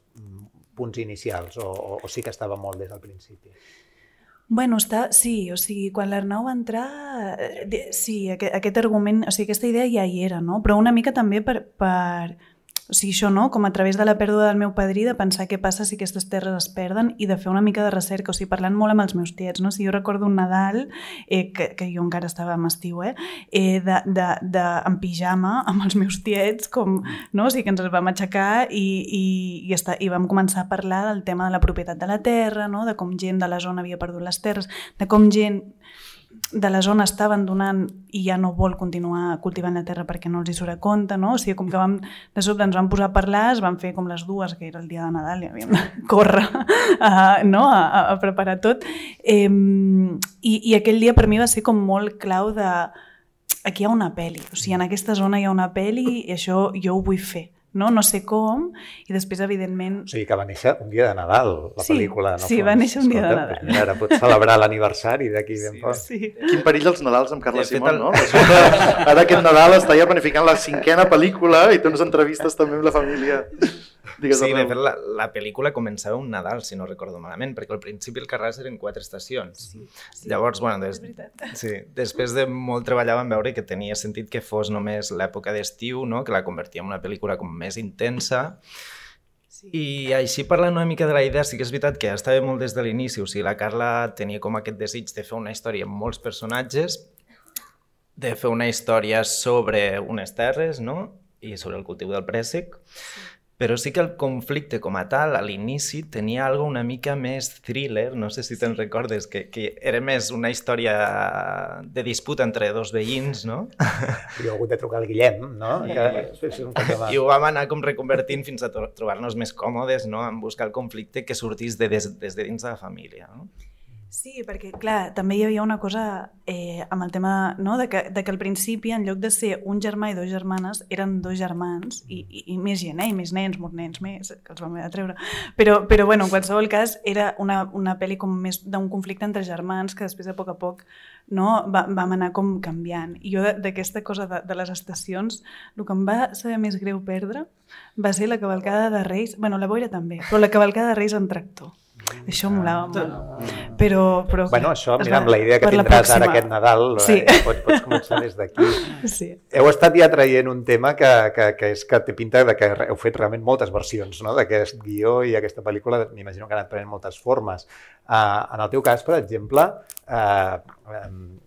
punts 0.75 0.99
inicials 1.01 1.57
o, 1.57 1.69
o, 1.69 1.97
o 2.03 2.11
sí 2.11 2.23
que 2.23 2.33
estava 2.33 2.57
molt 2.59 2.81
des 2.81 2.91
del 2.91 3.01
principi? 3.03 3.53
Bueno, 4.53 4.77
està, 4.77 5.07
sí, 5.15 5.49
o 5.53 5.57
sigui, 5.57 5.87
quan 5.95 6.11
l'Arnau 6.11 6.43
va 6.45 6.53
entrar, 6.53 6.87
eh, 7.41 7.87
sí, 7.95 8.27
aquest, 8.29 8.53
aquest 8.53 8.77
argument, 8.81 9.23
o 9.25 9.31
sigui, 9.31 9.47
aquesta 9.47 9.69
idea 9.69 9.87
ja 9.89 10.03
hi 10.05 10.19
era, 10.27 10.41
no? 10.43 10.59
Però 10.65 10.75
una 10.77 10.91
mica 10.93 11.13
també 11.15 11.39
per, 11.41 11.61
per, 11.79 12.35
o 12.93 12.95
sigui, 12.95 13.11
això, 13.15 13.31
no? 13.33 13.47
Com 13.49 13.65
a 13.65 13.71
través 13.73 13.97
de 13.97 14.05
la 14.05 14.13
pèrdua 14.19 14.45
del 14.45 14.59
meu 14.61 14.75
padrí, 14.77 15.01
de 15.07 15.15
pensar 15.17 15.47
què 15.49 15.57
passa 15.57 15.85
si 15.89 15.97
aquestes 15.97 16.27
terres 16.29 16.53
es 16.59 16.67
perden 16.69 17.13
i 17.17 17.25
de 17.25 17.39
fer 17.41 17.49
una 17.49 17.63
mica 17.65 17.81
de 17.81 17.89
recerca, 17.89 18.29
o 18.29 18.37
sigui, 18.37 18.51
parlant 18.51 18.77
molt 18.77 18.93
amb 18.93 19.01
els 19.01 19.15
meus 19.17 19.33
tiets, 19.39 19.63
no? 19.63 19.71
O 19.71 19.73
sigui, 19.73 19.87
jo 19.89 19.95
recordo 19.95 20.29
un 20.29 20.37
Nadal, 20.37 20.83
eh, 21.25 21.47
que, 21.57 21.71
que 21.79 21.89
jo 21.89 22.03
encara 22.05 22.29
estava 22.29 22.53
amb 22.53 22.69
estiu, 22.69 23.01
eh? 23.01 23.15
eh 23.49 23.81
de, 23.81 23.97
de, 24.05 24.27
de, 24.53 24.65
en 24.85 24.99
pijama 25.01 25.55
amb 25.69 25.87
els 25.87 25.97
meus 25.97 26.21
tiets, 26.23 26.69
com, 26.69 27.01
no? 27.33 27.47
O 27.47 27.49
sigui, 27.49 27.65
que 27.65 27.73
ens 27.73 27.81
els 27.81 27.93
vam 27.93 28.13
aixecar 28.13 28.69
i, 28.69 28.85
i, 29.01 29.25
i, 29.65 29.73
està, 29.73 29.97
i 29.97 30.11
vam 30.13 30.29
començar 30.29 30.67
a 30.67 30.69
parlar 30.69 31.07
del 31.09 31.25
tema 31.25 31.49
de 31.49 31.57
la 31.57 31.63
propietat 31.65 31.97
de 31.97 32.13
la 32.13 32.21
terra, 32.21 32.69
no? 32.69 32.85
De 32.85 32.93
com 32.99 33.17
gent 33.17 33.41
de 33.41 33.49
la 33.49 33.61
zona 33.63 33.81
havia 33.81 33.97
perdut 33.97 34.21
les 34.21 34.41
terres, 34.45 34.69
de 35.01 35.09
com 35.09 35.31
gent 35.33 35.63
de 36.51 36.69
la 36.69 36.81
zona 36.85 37.05
està 37.07 37.25
abandonant 37.25 37.85
i 38.13 38.23
ja 38.27 38.35
no 38.37 38.51
vol 38.53 38.75
continuar 38.77 39.39
cultivant 39.41 39.73
la 39.77 39.85
terra 39.87 40.03
perquè 40.05 40.29
no 40.29 40.43
els 40.43 40.51
hi 40.51 40.55
surt 40.57 40.75
a 40.75 40.79
compte, 40.81 41.17
no? 41.17 41.33
O 41.33 41.39
sigui, 41.41 41.55
com 41.57 41.69
que 41.71 41.79
vam, 41.79 41.95
de 42.03 42.43
sobte 42.45 42.65
ens 42.65 42.75
vam 42.77 42.89
posar 42.91 43.09
a 43.09 43.13
parlar, 43.15 43.45
es 43.53 43.61
van 43.63 43.79
fer 43.81 43.93
com 43.95 44.09
les 44.09 44.25
dues, 44.27 44.53
que 44.59 44.67
era 44.67 44.81
el 44.81 44.89
dia 44.91 45.05
de 45.05 45.11
Nadal, 45.15 45.43
i 45.43 45.49
havíem 45.49 45.73
de 45.73 45.81
córrer 46.11 46.45
a, 46.99 47.41
no? 47.47 47.65
a, 47.69 48.11
a 48.13 48.19
preparar 48.21 48.59
tot. 48.61 48.85
Eh, 49.23 49.47
i, 49.47 50.53
I 50.59 50.77
aquell 50.77 51.01
dia 51.01 51.15
per 51.17 51.27
mi 51.31 51.41
va 51.41 51.49
ser 51.49 51.65
com 51.65 51.79
molt 51.79 52.19
clau 52.21 52.51
de 52.53 52.69
aquí 53.63 53.83
hi 53.83 53.87
ha 53.87 53.95
una 53.95 54.11
pel·li, 54.13 54.43
o 54.51 54.59
sigui, 54.59 54.75
en 54.77 54.85
aquesta 54.85 55.15
zona 55.15 55.39
hi 55.39 55.47
ha 55.47 55.53
una 55.53 55.71
pel·li 55.73 56.05
i 56.27 56.31
això 56.35 56.67
jo 56.75 56.97
ho 56.97 57.03
vull 57.05 57.21
fer 57.21 57.52
no? 57.73 57.89
no 57.91 58.03
sé 58.05 58.23
com, 58.25 58.69
i 59.07 59.15
després, 59.15 59.41
evidentment... 59.45 60.01
O 60.03 60.11
sigui, 60.11 60.25
que 60.29 60.37
va 60.39 60.45
néixer 60.47 60.75
un 60.83 60.89
dia 60.93 61.09
de 61.09 61.17
Nadal, 61.17 61.53
la 61.77 61.85
sí, 61.85 61.93
pel·lícula. 61.93 62.35
No 62.39 62.47
sí, 62.47 62.59
fons. 62.59 62.67
va 62.69 62.75
néixer 62.79 63.01
un 63.03 63.09
dia 63.11 63.23
de 63.25 63.31
Nadal. 63.31 63.53
Doncs 63.53 63.69
mira, 63.69 63.85
ara 63.85 63.95
pots 63.99 64.21
celebrar 64.23 64.57
l'aniversari 64.61 65.29
d'aquí 65.33 65.59
ben 65.63 65.79
poc. 65.83 65.97
Sí. 65.99 66.19
Quin 66.39 66.61
perill 66.65 66.91
els 66.93 67.03
Nadals 67.05 67.33
amb 67.35 67.45
Carla 67.45 67.65
Simón, 67.67 67.95
el... 67.95 68.01
no? 68.03 68.13
Resulta, 68.15 68.59
ara 69.09 69.25
aquest 69.25 69.45
Nadal 69.45 69.77
està 69.79 69.97
ja 69.99 70.09
planificant 70.09 70.47
la 70.47 70.57
cinquena 70.59 71.07
pel·lícula 71.11 71.65
i 71.73 71.81
té 71.81 71.91
unes 71.91 72.05
entrevistes 72.05 72.59
també 72.59 72.79
amb 72.79 72.87
la 72.89 72.95
família. 72.95 73.43
Digues 74.19 74.39
sí, 74.41 74.49
de 74.51 74.65
fet, 74.67 74.77
la, 74.77 74.93
la 75.15 75.29
pel·lícula 75.31 75.71
començava 75.75 76.17
un 76.19 76.27
Nadal, 76.33 76.63
si 76.67 76.75
no 76.75 76.87
recordo 76.89 77.21
malament, 77.23 77.53
perquè 77.55 77.71
al 77.75 77.81
principi 77.83 78.19
el 78.19 78.27
Carràs 78.29 78.59
eren 78.59 78.75
quatre 78.81 79.03
estacions. 79.03 79.69
Sí, 79.71 79.85
sí, 80.11 80.27
Llavors, 80.29 80.59
bueno, 80.63 80.83
des, 80.83 80.99
sí, 81.59 81.71
després 81.95 82.35
de 82.35 82.45
molt 82.51 82.85
treballar 82.87 83.15
vam 83.21 83.31
veure 83.31 83.53
que 83.55 83.63
tenia 83.63 83.95
sentit 83.99 84.27
que 84.31 84.43
fos 84.43 84.73
només 84.73 85.13
l'època 85.15 85.55
d'estiu, 85.55 86.03
no? 86.05 86.25
que 86.27 86.35
la 86.35 86.43
convertia 86.43 86.83
en 86.83 86.91
una 86.91 86.99
pel·lícula 87.03 87.39
com 87.39 87.55
més 87.63 87.79
intensa, 87.79 88.49
Sí. 89.63 89.69
I 89.79 90.13
així 90.17 90.43
parlant 90.43 90.73
una 90.75 90.83
mica 90.83 91.05
de 91.07 91.13
la 91.15 91.21
idea, 91.23 91.45
sí 91.47 91.55
que 91.55 91.63
és 91.63 91.69
veritat 91.71 91.95
que 91.95 92.09
ja 92.09 92.17
estava 92.17 92.41
molt 92.43 92.59
des 92.59 92.73
de 92.75 92.83
l'inici, 92.83 93.21
o 93.23 93.27
sigui, 93.29 93.45
la 93.45 93.53
Carla 93.55 94.11
tenia 94.17 94.41
com 94.43 94.57
aquest 94.59 94.75
desig 94.75 95.13
de 95.15 95.23
fer 95.23 95.37
una 95.37 95.53
història 95.55 95.87
amb 95.87 95.95
molts 96.01 96.19
personatges, 96.19 96.97
de 98.19 98.33
fer 98.35 98.51
una 98.51 98.67
història 98.67 99.23
sobre 99.23 100.01
unes 100.01 100.35
terres, 100.35 100.81
no?, 100.83 101.13
i 101.43 101.57
sobre 101.59 101.75
el 101.75 101.83
cultiu 101.87 102.11
del 102.11 102.25
préssec, 102.27 102.75
sí 102.75 103.32
Però 103.61 103.75
sí 103.77 103.91
que 103.93 104.01
el 104.01 104.15
conflicte 104.17 104.79
com 104.81 104.95
a 104.97 105.03
tal, 105.07 105.35
a 105.37 105.41
l'inici, 105.45 106.01
tenia 106.11 106.47
algo 106.47 106.65
una 106.65 106.81
mica 106.83 107.13
més 107.15 107.51
thriller, 107.63 108.15
no 108.17 108.31
sé 108.33 108.41
si 108.43 108.57
te'n 108.59 108.73
recordes, 108.75 109.27
que, 109.29 109.45
que 109.53 109.75
era 109.79 110.01
més 110.01 110.31
una 110.33 110.49
història 110.51 110.95
de 111.85 112.03
disputa 112.03 112.43
entre 112.43 112.71
dos 112.73 112.91
veïns, 112.95 113.45
no? 113.45 113.67
Jo 114.41 114.49
he 114.49 114.53
hagut 114.55 114.73
de 114.73 114.79
trucar 114.81 114.99
al 115.03 115.07
Guillem, 115.07 115.45
no? 115.61 115.75
Que 115.85 116.07
és 116.49 116.59
un 116.65 116.73
I 117.13 117.19
ho 117.21 117.27
vam 117.29 117.45
anar 117.51 117.67
com 117.71 117.83
reconvertint 117.85 118.43
fins 118.47 118.65
a 118.65 118.71
tro- 118.73 118.89
trobar-nos 118.97 119.37
més 119.39 119.53
còmodes, 119.53 120.07
no? 120.09 120.25
En 120.27 120.41
buscar 120.41 120.67
el 120.67 120.73
conflicte 120.75 121.23
que 121.23 121.37
sortís 121.37 121.77
de 121.77 121.89
des, 121.93 122.09
des 122.19 122.35
de 122.35 122.49
dins 122.49 122.65
de 122.65 122.73
la 122.73 122.77
família, 122.81 123.29
no? 123.37 123.47
Sí, 124.13 124.43
perquè, 124.45 124.69
clar, 124.77 125.15
també 125.17 125.39
hi 125.39 125.41
havia 125.47 125.63
una 125.63 125.79
cosa 125.81 126.03
eh, 126.45 126.85
amb 126.93 127.01
el 127.01 127.09
tema 127.11 127.55
no? 127.57 127.79
de, 127.79 127.87
que, 127.89 128.03
de 128.13 128.21
que 128.23 128.29
al 128.29 128.37
principi, 128.37 128.91
en 128.93 129.07
lloc 129.07 129.17
de 129.17 129.31
ser 129.33 129.55
un 129.65 129.81
germà 129.81 130.11
i 130.11 130.13
dues 130.13 130.29
germanes, 130.29 130.83
eren 130.93 131.15
dos 131.23 131.39
germans 131.39 132.03
i, 132.05 132.19
i, 132.21 132.43
i 132.53 132.59
més 132.61 132.77
gent, 132.83 133.01
eh? 133.01 133.07
i 133.09 133.15
més 133.17 133.33
nens, 133.33 133.57
molts 133.57 133.73
nens 133.73 134.03
més, 134.05 134.29
que 134.45 134.53
els 134.53 134.61
vam 134.61 134.77
haver 134.77 134.85
de 134.85 134.93
treure. 134.93 135.17
Però, 135.57 135.79
però 135.89 136.05
bueno, 136.05 136.29
en 136.29 136.35
qualsevol 136.35 136.69
cas, 136.69 136.99
era 137.09 137.31
una, 137.41 137.63
una 137.73 137.97
pel·li 137.97 138.21
com 138.21 138.37
més 138.45 138.61
d'un 138.61 138.85
conflicte 138.93 139.25
entre 139.25 139.41
germans 139.49 139.97
que 139.97 140.05
després, 140.05 140.29
a 140.29 140.37
poc 140.37 140.53
a 140.53 140.59
poc, 140.61 140.85
no? 141.33 141.63
va, 141.73 141.87
vam 141.89 142.13
anar 142.13 142.29
com 142.37 142.59
canviant. 142.61 143.17
I 143.17 143.33
jo 143.33 143.49
d'aquesta 143.65 144.05
cosa 144.05 144.29
de, 144.29 144.45
de 144.45 144.61
les 144.61 144.77
estacions, 144.77 145.41
el 145.73 145.89
que 145.89 145.97
em 145.97 146.05
va 146.05 146.35
saber 146.37 146.61
més 146.61 146.77
greu 146.77 147.01
perdre 147.01 147.47
va 147.97 148.13
ser 148.13 148.29
la 148.29 148.37
cavalcada 148.37 148.91
de 148.93 149.07
Reis, 149.09 149.39
bueno, 149.41 149.57
la 149.57 149.73
boira 149.73 149.89
també, 149.89 150.21
però 150.29 150.37
la 150.37 150.53
cavalcada 150.53 150.93
de 150.93 151.01
Reis 151.01 151.17
en 151.17 151.25
tractor. 151.33 151.73
Això 152.27 152.47
em 152.49 152.57
molava 152.59 152.87
molt. 152.87 153.51
Però, 153.79 154.03
però, 154.29 154.45
Bueno, 154.51 154.69
això, 154.71 154.97
mira, 154.99 155.11
va- 155.11 155.17
amb 155.23 155.29
la 155.31 155.37
idea 155.39 155.59
que 155.59 155.67
tindràs 155.71 156.09
ara 156.15 156.27
aquest 156.29 156.47
Nadal, 156.47 156.99
Sí. 157.03 157.17
eh, 157.19 157.39
pots, 157.43 157.61
pots 157.65 157.81
començar 157.83 158.19
des 158.21 158.35
d'aquí. 158.37 158.63
Sí. 159.13 159.29
Heu 159.51 159.67
estat 159.69 159.95
ja 159.99 160.09
traient 160.11 160.47
un 160.47 160.63
tema 160.63 160.93
que, 160.95 161.09
que, 161.35 161.47
que 161.59 161.71
és 161.75 161.83
que 161.85 161.99
té 162.05 162.13
pinta 162.13 162.43
de 162.47 162.55
que 162.55 162.69
heu 162.87 162.95
fet 162.99 163.15
realment 163.19 163.43
moltes 163.43 163.71
versions 163.71 164.21
no? 164.23 164.35
d'aquest 164.35 164.79
guió 164.83 165.23
i 165.23 165.35
aquesta 165.35 165.63
pel·lícula, 165.65 166.05
m'imagino 166.13 166.47
que 166.47 166.53
han 166.53 166.59
anat 166.63 166.69
prenent 166.71 166.89
moltes 166.91 167.19
formes. 167.19 167.67
Uh, 168.07 168.43
en 168.53 168.61
el 168.61 168.69
teu 168.69 168.81
cas, 168.83 169.03
per 169.03 169.15
exemple, 169.19 169.63
uh, 170.07 170.59
um, 171.07 171.39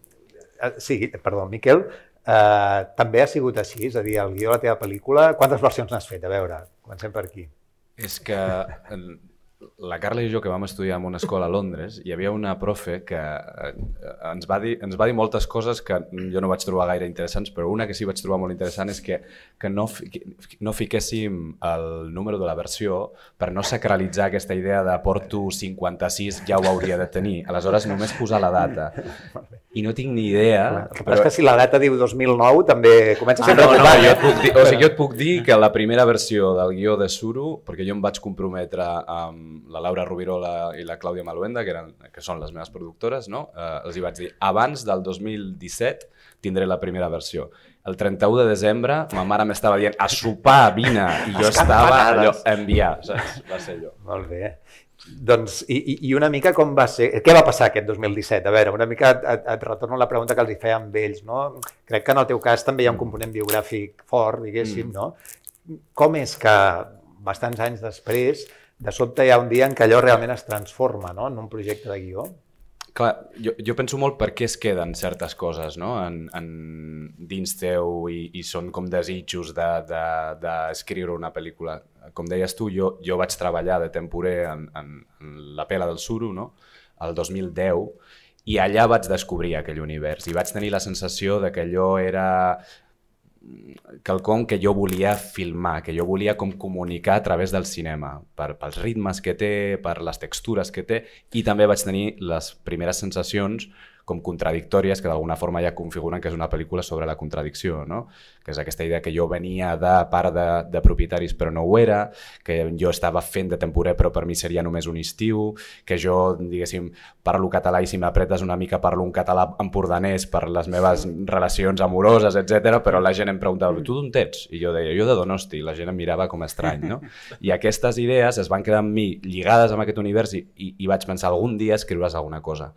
uh, 0.63 0.73
sí, 0.79 0.99
perdó, 1.23 1.47
Miquel, 1.49 1.85
uh, 2.27 2.81
també 2.97 3.23
ha 3.23 3.27
sigut 3.31 3.57
així, 3.63 3.87
és 3.87 3.97
a 3.97 4.03
dir, 4.03 4.19
el 4.19 4.35
guió 4.35 4.51
de 4.51 4.57
la 4.57 4.61
teva 4.67 4.79
pel·lícula, 4.81 5.31
quantes 5.37 5.61
versions 5.61 5.93
n'has 5.93 6.09
fet? 6.09 6.25
A 6.25 6.29
veure, 6.33 6.65
comencem 6.83 7.13
per 7.13 7.25
aquí. 7.29 7.49
És 7.97 8.19
que 8.21 8.37
la 9.78 9.99
Carla 10.00 10.23
i 10.25 10.30
jo, 10.33 10.40
que 10.40 10.49
vam 10.49 10.64
estudiar 10.64 10.97
en 10.97 11.04
una 11.04 11.18
escola 11.21 11.45
a 11.47 11.52
Londres, 11.52 11.99
hi 12.02 12.12
havia 12.14 12.30
una 12.33 12.54
profe 12.59 13.02
que 13.04 13.18
eh, 13.18 13.73
ens 14.33 14.47
va, 14.49 14.56
dir, 14.62 14.78
ens 14.80 14.97
va 14.97 15.04
dir 15.04 15.12
moltes 15.12 15.45
coses 15.47 15.83
que 15.85 15.99
jo 16.33 16.40
no 16.40 16.49
vaig 16.49 16.64
trobar 16.64 16.87
gaire 16.88 17.04
interessants, 17.04 17.50
però 17.52 17.68
una 17.68 17.85
que 17.87 17.92
sí 17.92 18.06
vaig 18.09 18.16
trobar 18.23 18.38
molt 18.40 18.54
interessant 18.54 18.88
és 18.88 19.02
que, 19.04 19.18
que 19.61 19.68
no, 19.68 19.85
que 20.11 20.23
no 20.64 20.73
fiquéssim 20.73 21.37
el 21.61 21.85
número 22.14 22.40
de 22.40 22.49
la 22.49 22.54
versió 22.56 23.11
per 23.37 23.50
no 23.52 23.61
sacralitzar 23.62 24.30
aquesta 24.30 24.56
idea 24.56 24.80
de 24.87 24.97
porto 25.04 25.42
56, 25.52 26.40
ja 26.49 26.56
ho 26.56 26.64
hauria 26.73 26.97
de 26.97 27.11
tenir. 27.12 27.37
Aleshores, 27.47 27.85
només 27.90 28.16
posar 28.16 28.40
la 28.40 28.50
data. 28.54 28.88
I 29.76 29.83
no 29.85 29.92
tinc 29.92 30.09
ni 30.16 30.30
idea... 30.30 30.87
Que 30.97 31.04
passa 31.04 31.18
és 31.21 31.26
que 31.26 31.35
si 31.37 31.45
la 31.45 31.52
data 31.61 31.76
diu 31.83 31.99
2009 32.00 32.64
també 32.73 32.95
comença 33.21 33.45
a 33.45 33.47
Ah, 33.47 33.52
ser 33.52 33.59
no, 33.61 33.66
no, 33.68 33.76
preocupant. 33.76 34.00
jo 34.00 34.14
et 34.14 34.23
puc 34.25 34.40
dir, 34.40 34.54
o 34.56 34.64
sigui, 34.64 34.80
jo 34.80 34.88
et 34.88 34.97
puc 34.97 35.12
dir 35.21 35.35
que 35.45 35.61
la 35.61 35.68
primera 35.75 36.06
versió 36.09 36.54
del 36.56 36.73
guió 36.78 36.97
de 36.97 37.11
Suro, 37.12 37.59
perquè 37.66 37.85
jo 37.85 37.92
em 37.92 38.00
vaig 38.00 38.23
comprometre 38.25 38.87
amb 39.04 39.66
la 39.73 39.81
Laura 39.83 40.05
Rubirola 40.07 40.73
i 40.79 40.85
la 40.87 40.99
Clàudia 40.99 41.25
Maluenda, 41.27 41.65
que, 41.67 41.73
eren, 41.75 41.93
que 42.13 42.23
són 42.23 42.39
les 42.43 42.53
meves 42.55 42.71
productores, 42.71 43.27
no? 43.33 43.49
eh, 43.57 43.81
els 43.89 43.97
hi 43.99 44.05
vaig 44.05 44.19
dir, 44.21 44.29
abans 44.47 44.85
del 44.87 45.03
2017 45.03 46.11
tindré 46.41 46.67
la 46.67 46.79
primera 46.79 47.09
versió. 47.11 47.51
El 47.87 47.97
31 47.97 48.43
de 48.43 48.49
desembre 48.51 48.97
ma 49.15 49.25
mare 49.27 49.45
m'estava 49.47 49.79
dient 49.79 49.95
a 49.99 50.09
sopar, 50.11 50.73
vine, 50.75 51.05
i 51.31 51.37
jo 51.39 51.49
estava 51.49 51.89
allò, 52.13 52.33
a 52.45 52.55
enviar, 52.57 52.97
saps? 53.07 53.41
Va 53.51 53.59
ser 53.63 53.77
allò. 53.79 53.93
Molt 54.09 54.29
bé. 54.31 54.57
Doncs, 55.07 55.61
i, 55.71 55.77
i- 56.09 56.15
una 56.17 56.29
mica 56.33 56.51
com 56.57 56.73
va 56.75 56.87
ser... 56.91 57.11
Què 57.23 57.35
va 57.37 57.43
passar 57.47 57.69
aquest 57.69 57.87
2017? 57.87 58.49
A 58.49 58.53
veure, 58.55 58.73
una 58.75 58.87
mica 58.91 59.11
et, 59.15 59.27
et, 59.37 59.49
et 59.55 59.67
retorno 59.69 59.99
la 60.01 60.09
pregunta 60.11 60.35
que 60.35 60.43
els 60.43 60.51
hi 60.55 60.59
feia 60.63 60.79
amb 60.81 60.95
ells, 60.99 61.21
no? 61.29 61.43
Crec 61.87 62.07
que 62.07 62.15
en 62.17 62.23
el 62.23 62.27
teu 62.31 62.41
cas 62.43 62.65
també 62.67 62.83
hi 62.83 62.89
ha 62.91 62.95
un 62.95 62.99
component 62.99 63.31
biogràfic 63.35 64.03
fort, 64.11 64.43
diguéssim, 64.47 64.91
no? 64.95 65.13
Com 65.99 66.17
és 66.19 66.35
que 66.43 66.55
bastants 67.27 67.61
anys 67.63 67.83
després, 67.85 68.47
de 68.78 68.92
sobte 68.92 69.25
hi 69.25 69.30
ha 69.33 69.38
un 69.40 69.49
dia 69.49 69.68
en 69.68 69.76
què 69.76 69.87
allò 69.87 70.02
realment 70.04 70.35
es 70.35 70.45
transforma, 70.49 71.12
no?, 71.16 71.30
en 71.30 71.38
un 71.40 71.49
projecte 71.52 71.88
de 71.92 72.00
guió? 72.02 72.26
Clar, 72.97 73.11
jo, 73.45 73.52
jo 73.61 73.75
penso 73.76 73.99
molt 74.00 74.14
per 74.16 74.30
què 74.33 74.47
es 74.49 74.54
queden 74.56 74.95
certes 74.97 75.35
coses 75.37 75.75
no? 75.76 75.90
en, 76.00 76.30
en, 76.33 76.47
dins 77.28 77.52
teu 77.61 78.06
i, 78.09 78.30
i 78.40 78.45
són 78.47 78.71
com 78.73 78.87
desitjos 78.88 79.50
d'escriure 79.56 79.90
de, 79.90 80.38
de, 80.40 80.47
d'escriure 80.47 81.12
una 81.12 81.28
pel·lícula. 81.35 81.75
Com 82.16 82.28
deies 82.30 82.56
tu, 82.56 82.71
jo, 82.73 82.95
jo 83.04 83.18
vaig 83.21 83.37
treballar 83.37 83.83
de 83.83 83.90
temporer 83.92 84.38
en, 84.49 84.64
en, 84.80 84.95
en 85.21 85.37
la 85.59 85.68
pela 85.68 85.88
del 85.90 86.00
suro, 86.00 86.33
no? 86.33 86.54
el 87.04 87.12
2010, 87.12 87.85
i 88.49 88.56
allà 88.62 88.87
vaig 88.88 89.11
descobrir 89.11 89.56
aquell 89.59 89.83
univers 89.85 90.30
i 90.30 90.33
vaig 90.33 90.49
tenir 90.54 90.73
la 90.73 90.80
sensació 90.80 91.40
de 91.42 91.50
que 91.52 91.66
allò 91.66 91.97
era 92.00 92.26
quelcom 94.07 94.47
que 94.47 94.59
jo 94.62 94.73
volia 94.75 95.15
filmar, 95.17 95.83
que 95.83 95.95
jo 95.97 96.07
volia 96.07 96.37
com 96.37 96.53
comunicar 96.53 97.17
a 97.17 97.23
través 97.23 97.53
del 97.55 97.67
cinema, 97.67 98.21
per, 98.35 98.55
pels 98.61 98.79
ritmes 98.83 99.21
que 99.23 99.35
té, 99.38 99.53
per 99.83 100.00
les 100.03 100.19
textures 100.23 100.73
que 100.75 100.85
té, 100.87 101.03
i 101.35 101.45
també 101.47 101.67
vaig 101.67 101.85
tenir 101.85 102.07
les 102.21 102.55
primeres 102.67 103.03
sensacions 103.03 103.69
com 104.07 104.21
contradictòries 104.23 105.01
que 105.03 105.11
d'alguna 105.11 105.35
forma 105.35 105.61
ja 105.65 105.75
configuren 105.75 106.21
que 106.23 106.31
és 106.31 106.35
una 106.37 106.47
pel·lícula 106.47 106.85
sobre 106.87 107.09
la 107.09 107.17
contradicció, 107.19 107.83
no? 107.91 108.05
que 108.47 108.53
és 108.55 108.59
aquesta 108.63 108.85
idea 108.87 109.01
que 109.03 109.11
jo 109.11 109.25
venia 109.27 109.73
de 109.77 109.95
part 110.13 110.31
de, 110.31 110.45
de 110.71 110.83
propietaris 110.83 111.33
però 111.35 111.51
no 111.51 111.65
ho 111.67 111.73
era, 111.81 112.13
que 112.47 112.61
jo 112.79 112.93
estava 112.95 113.19
fent 113.19 113.51
de 113.51 113.59
temporer 113.59 113.97
però 113.99 114.13
per 114.15 114.23
mi 114.31 114.37
seria 114.39 114.63
només 114.63 114.87
un 114.87 115.01
estiu, 115.01 115.49
que 115.85 115.99
jo, 115.99 116.37
diguéssim, 116.39 116.87
parlo 117.27 117.51
català 117.51 117.81
i 117.83 117.91
si 117.91 117.99
m'apretes 117.99 118.45
una 118.47 118.55
mica 118.57 118.79
parlo 118.81 119.03
un 119.03 119.11
català 119.11 119.49
empordanès 119.65 120.29
per 120.31 120.45
les 120.55 120.71
meves 120.71 121.03
relacions 121.27 121.83
amoroses, 121.83 122.39
etc. 122.39 122.79
però 122.85 123.01
la 123.03 123.11
gent 123.11 123.33
em 123.33 123.41
preguntava, 123.43 123.83
tu 123.83 123.97
d'on 123.99 124.13
ets? 124.15 124.47
I 124.55 124.61
jo 124.63 124.71
deia, 124.77 124.93
jo 124.95 125.09
de 125.09 125.17
Donosti, 125.19 125.65
la 125.67 125.75
gent 125.75 125.91
em 125.91 125.99
mirava 125.99 126.29
com 126.31 126.47
estrany, 126.47 126.87
no? 126.87 127.01
I 127.43 127.51
aquestes 127.57 127.99
idees 127.99 128.39
es 128.39 128.53
van 128.53 128.63
quedar 128.63 128.85
amb 128.85 128.95
mi 128.95 129.09
lligades 129.27 129.75
amb 129.75 129.83
aquest 129.83 129.99
univers 129.99 130.37
i, 130.39 130.45
i, 130.55 130.77
i 130.79 130.87
vaig 130.87 131.09
pensar, 131.11 131.35
algun 131.35 131.59
dia 131.59 131.75
escriuràs 131.75 132.15
alguna 132.15 132.39
cosa. 132.39 132.71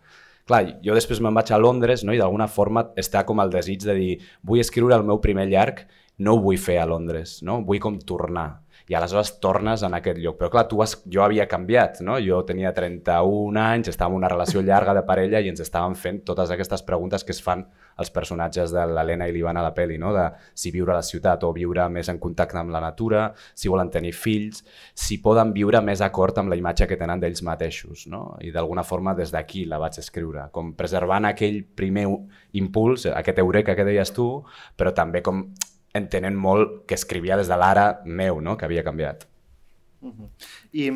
Clar, 0.50 0.64
jo 0.82 0.96
després 0.96 1.20
me'n 1.22 1.36
vaig 1.36 1.52
a 1.54 1.58
Londres 1.62 2.02
no? 2.02 2.10
i 2.10 2.18
d'alguna 2.18 2.48
forma 2.50 2.88
està 2.98 3.20
com 3.26 3.38
el 3.38 3.52
desig 3.52 3.84
de 3.84 3.94
dir 3.94 4.14
vull 4.42 4.58
escriure 4.58 4.96
el 4.98 5.04
meu 5.06 5.20
primer 5.22 5.44
llarg, 5.46 5.84
no 6.18 6.34
ho 6.34 6.40
vull 6.42 6.58
fer 6.58 6.80
a 6.82 6.88
Londres, 6.90 7.36
no? 7.46 7.60
vull 7.68 7.78
com 7.78 8.00
tornar. 8.02 8.48
I 8.90 8.94
aleshores 8.98 9.36
tornes 9.38 9.84
en 9.86 9.94
aquest 9.94 10.18
lloc. 10.18 10.34
Però 10.40 10.48
clar, 10.50 10.64
tu 10.66 10.80
has, 10.82 10.96
jo 11.06 11.22
havia 11.22 11.46
canviat, 11.46 12.00
no? 12.02 12.16
Jo 12.18 12.40
tenia 12.46 12.72
31 12.74 13.60
anys, 13.62 13.92
estava 13.92 14.10
en 14.10 14.18
una 14.18 14.30
relació 14.32 14.64
llarga 14.66 14.96
de 14.96 15.04
parella 15.06 15.38
i 15.38 15.50
ens 15.52 15.62
estàvem 15.62 15.94
fent 15.94 16.24
totes 16.26 16.50
aquestes 16.50 16.82
preguntes 16.82 17.22
que 17.22 17.30
es 17.30 17.38
fan 17.44 17.62
els 18.02 18.10
personatges 18.10 18.74
de 18.74 18.88
l'Helena 18.90 19.28
i 19.30 19.36
l'Ivan 19.36 19.60
a 19.60 19.62
la 19.62 19.70
pel·li, 19.76 20.00
no? 20.02 20.10
De 20.16 20.26
si 20.58 20.74
viure 20.74 20.96
a 20.96 20.98
la 20.98 21.06
ciutat 21.06 21.46
o 21.46 21.52
viure 21.54 21.86
més 21.92 22.10
en 22.10 22.18
contacte 22.18 22.58
amb 22.58 22.74
la 22.74 22.82
natura, 22.82 23.28
si 23.54 23.70
volen 23.70 23.94
tenir 23.94 24.10
fills, 24.16 24.64
si 24.94 25.20
poden 25.22 25.54
viure 25.54 25.78
més 25.86 26.02
acord 26.02 26.42
amb 26.42 26.50
la 26.50 26.58
imatge 26.58 26.90
que 26.90 26.98
tenen 26.98 27.22
d'ells 27.22 27.44
mateixos, 27.46 28.08
no? 28.10 28.24
I 28.42 28.50
d'alguna 28.50 28.82
forma 28.82 29.14
des 29.14 29.30
d'aquí 29.30 29.68
la 29.70 29.78
vaig 29.78 30.02
escriure, 30.02 30.48
com 30.50 30.74
preservant 30.74 31.30
aquell 31.30 31.62
primer 31.62 32.08
impuls, 32.58 33.06
aquest 33.14 33.38
eureka 33.38 33.78
que 33.78 33.86
deies 33.86 34.10
tu, 34.16 34.32
però 34.74 34.90
també 34.96 35.22
com 35.22 35.46
entenent 35.94 36.36
molt 36.38 36.84
que 36.86 36.96
escrivia 36.98 37.38
des 37.40 37.50
de 37.50 37.58
l'ara 37.58 38.00
meu, 38.04 38.40
no? 38.40 38.56
que 38.56 38.64
havia 38.64 38.84
canviat. 38.86 39.26
Uh 40.00 40.12
-huh. 40.12 40.28
I 40.72 40.90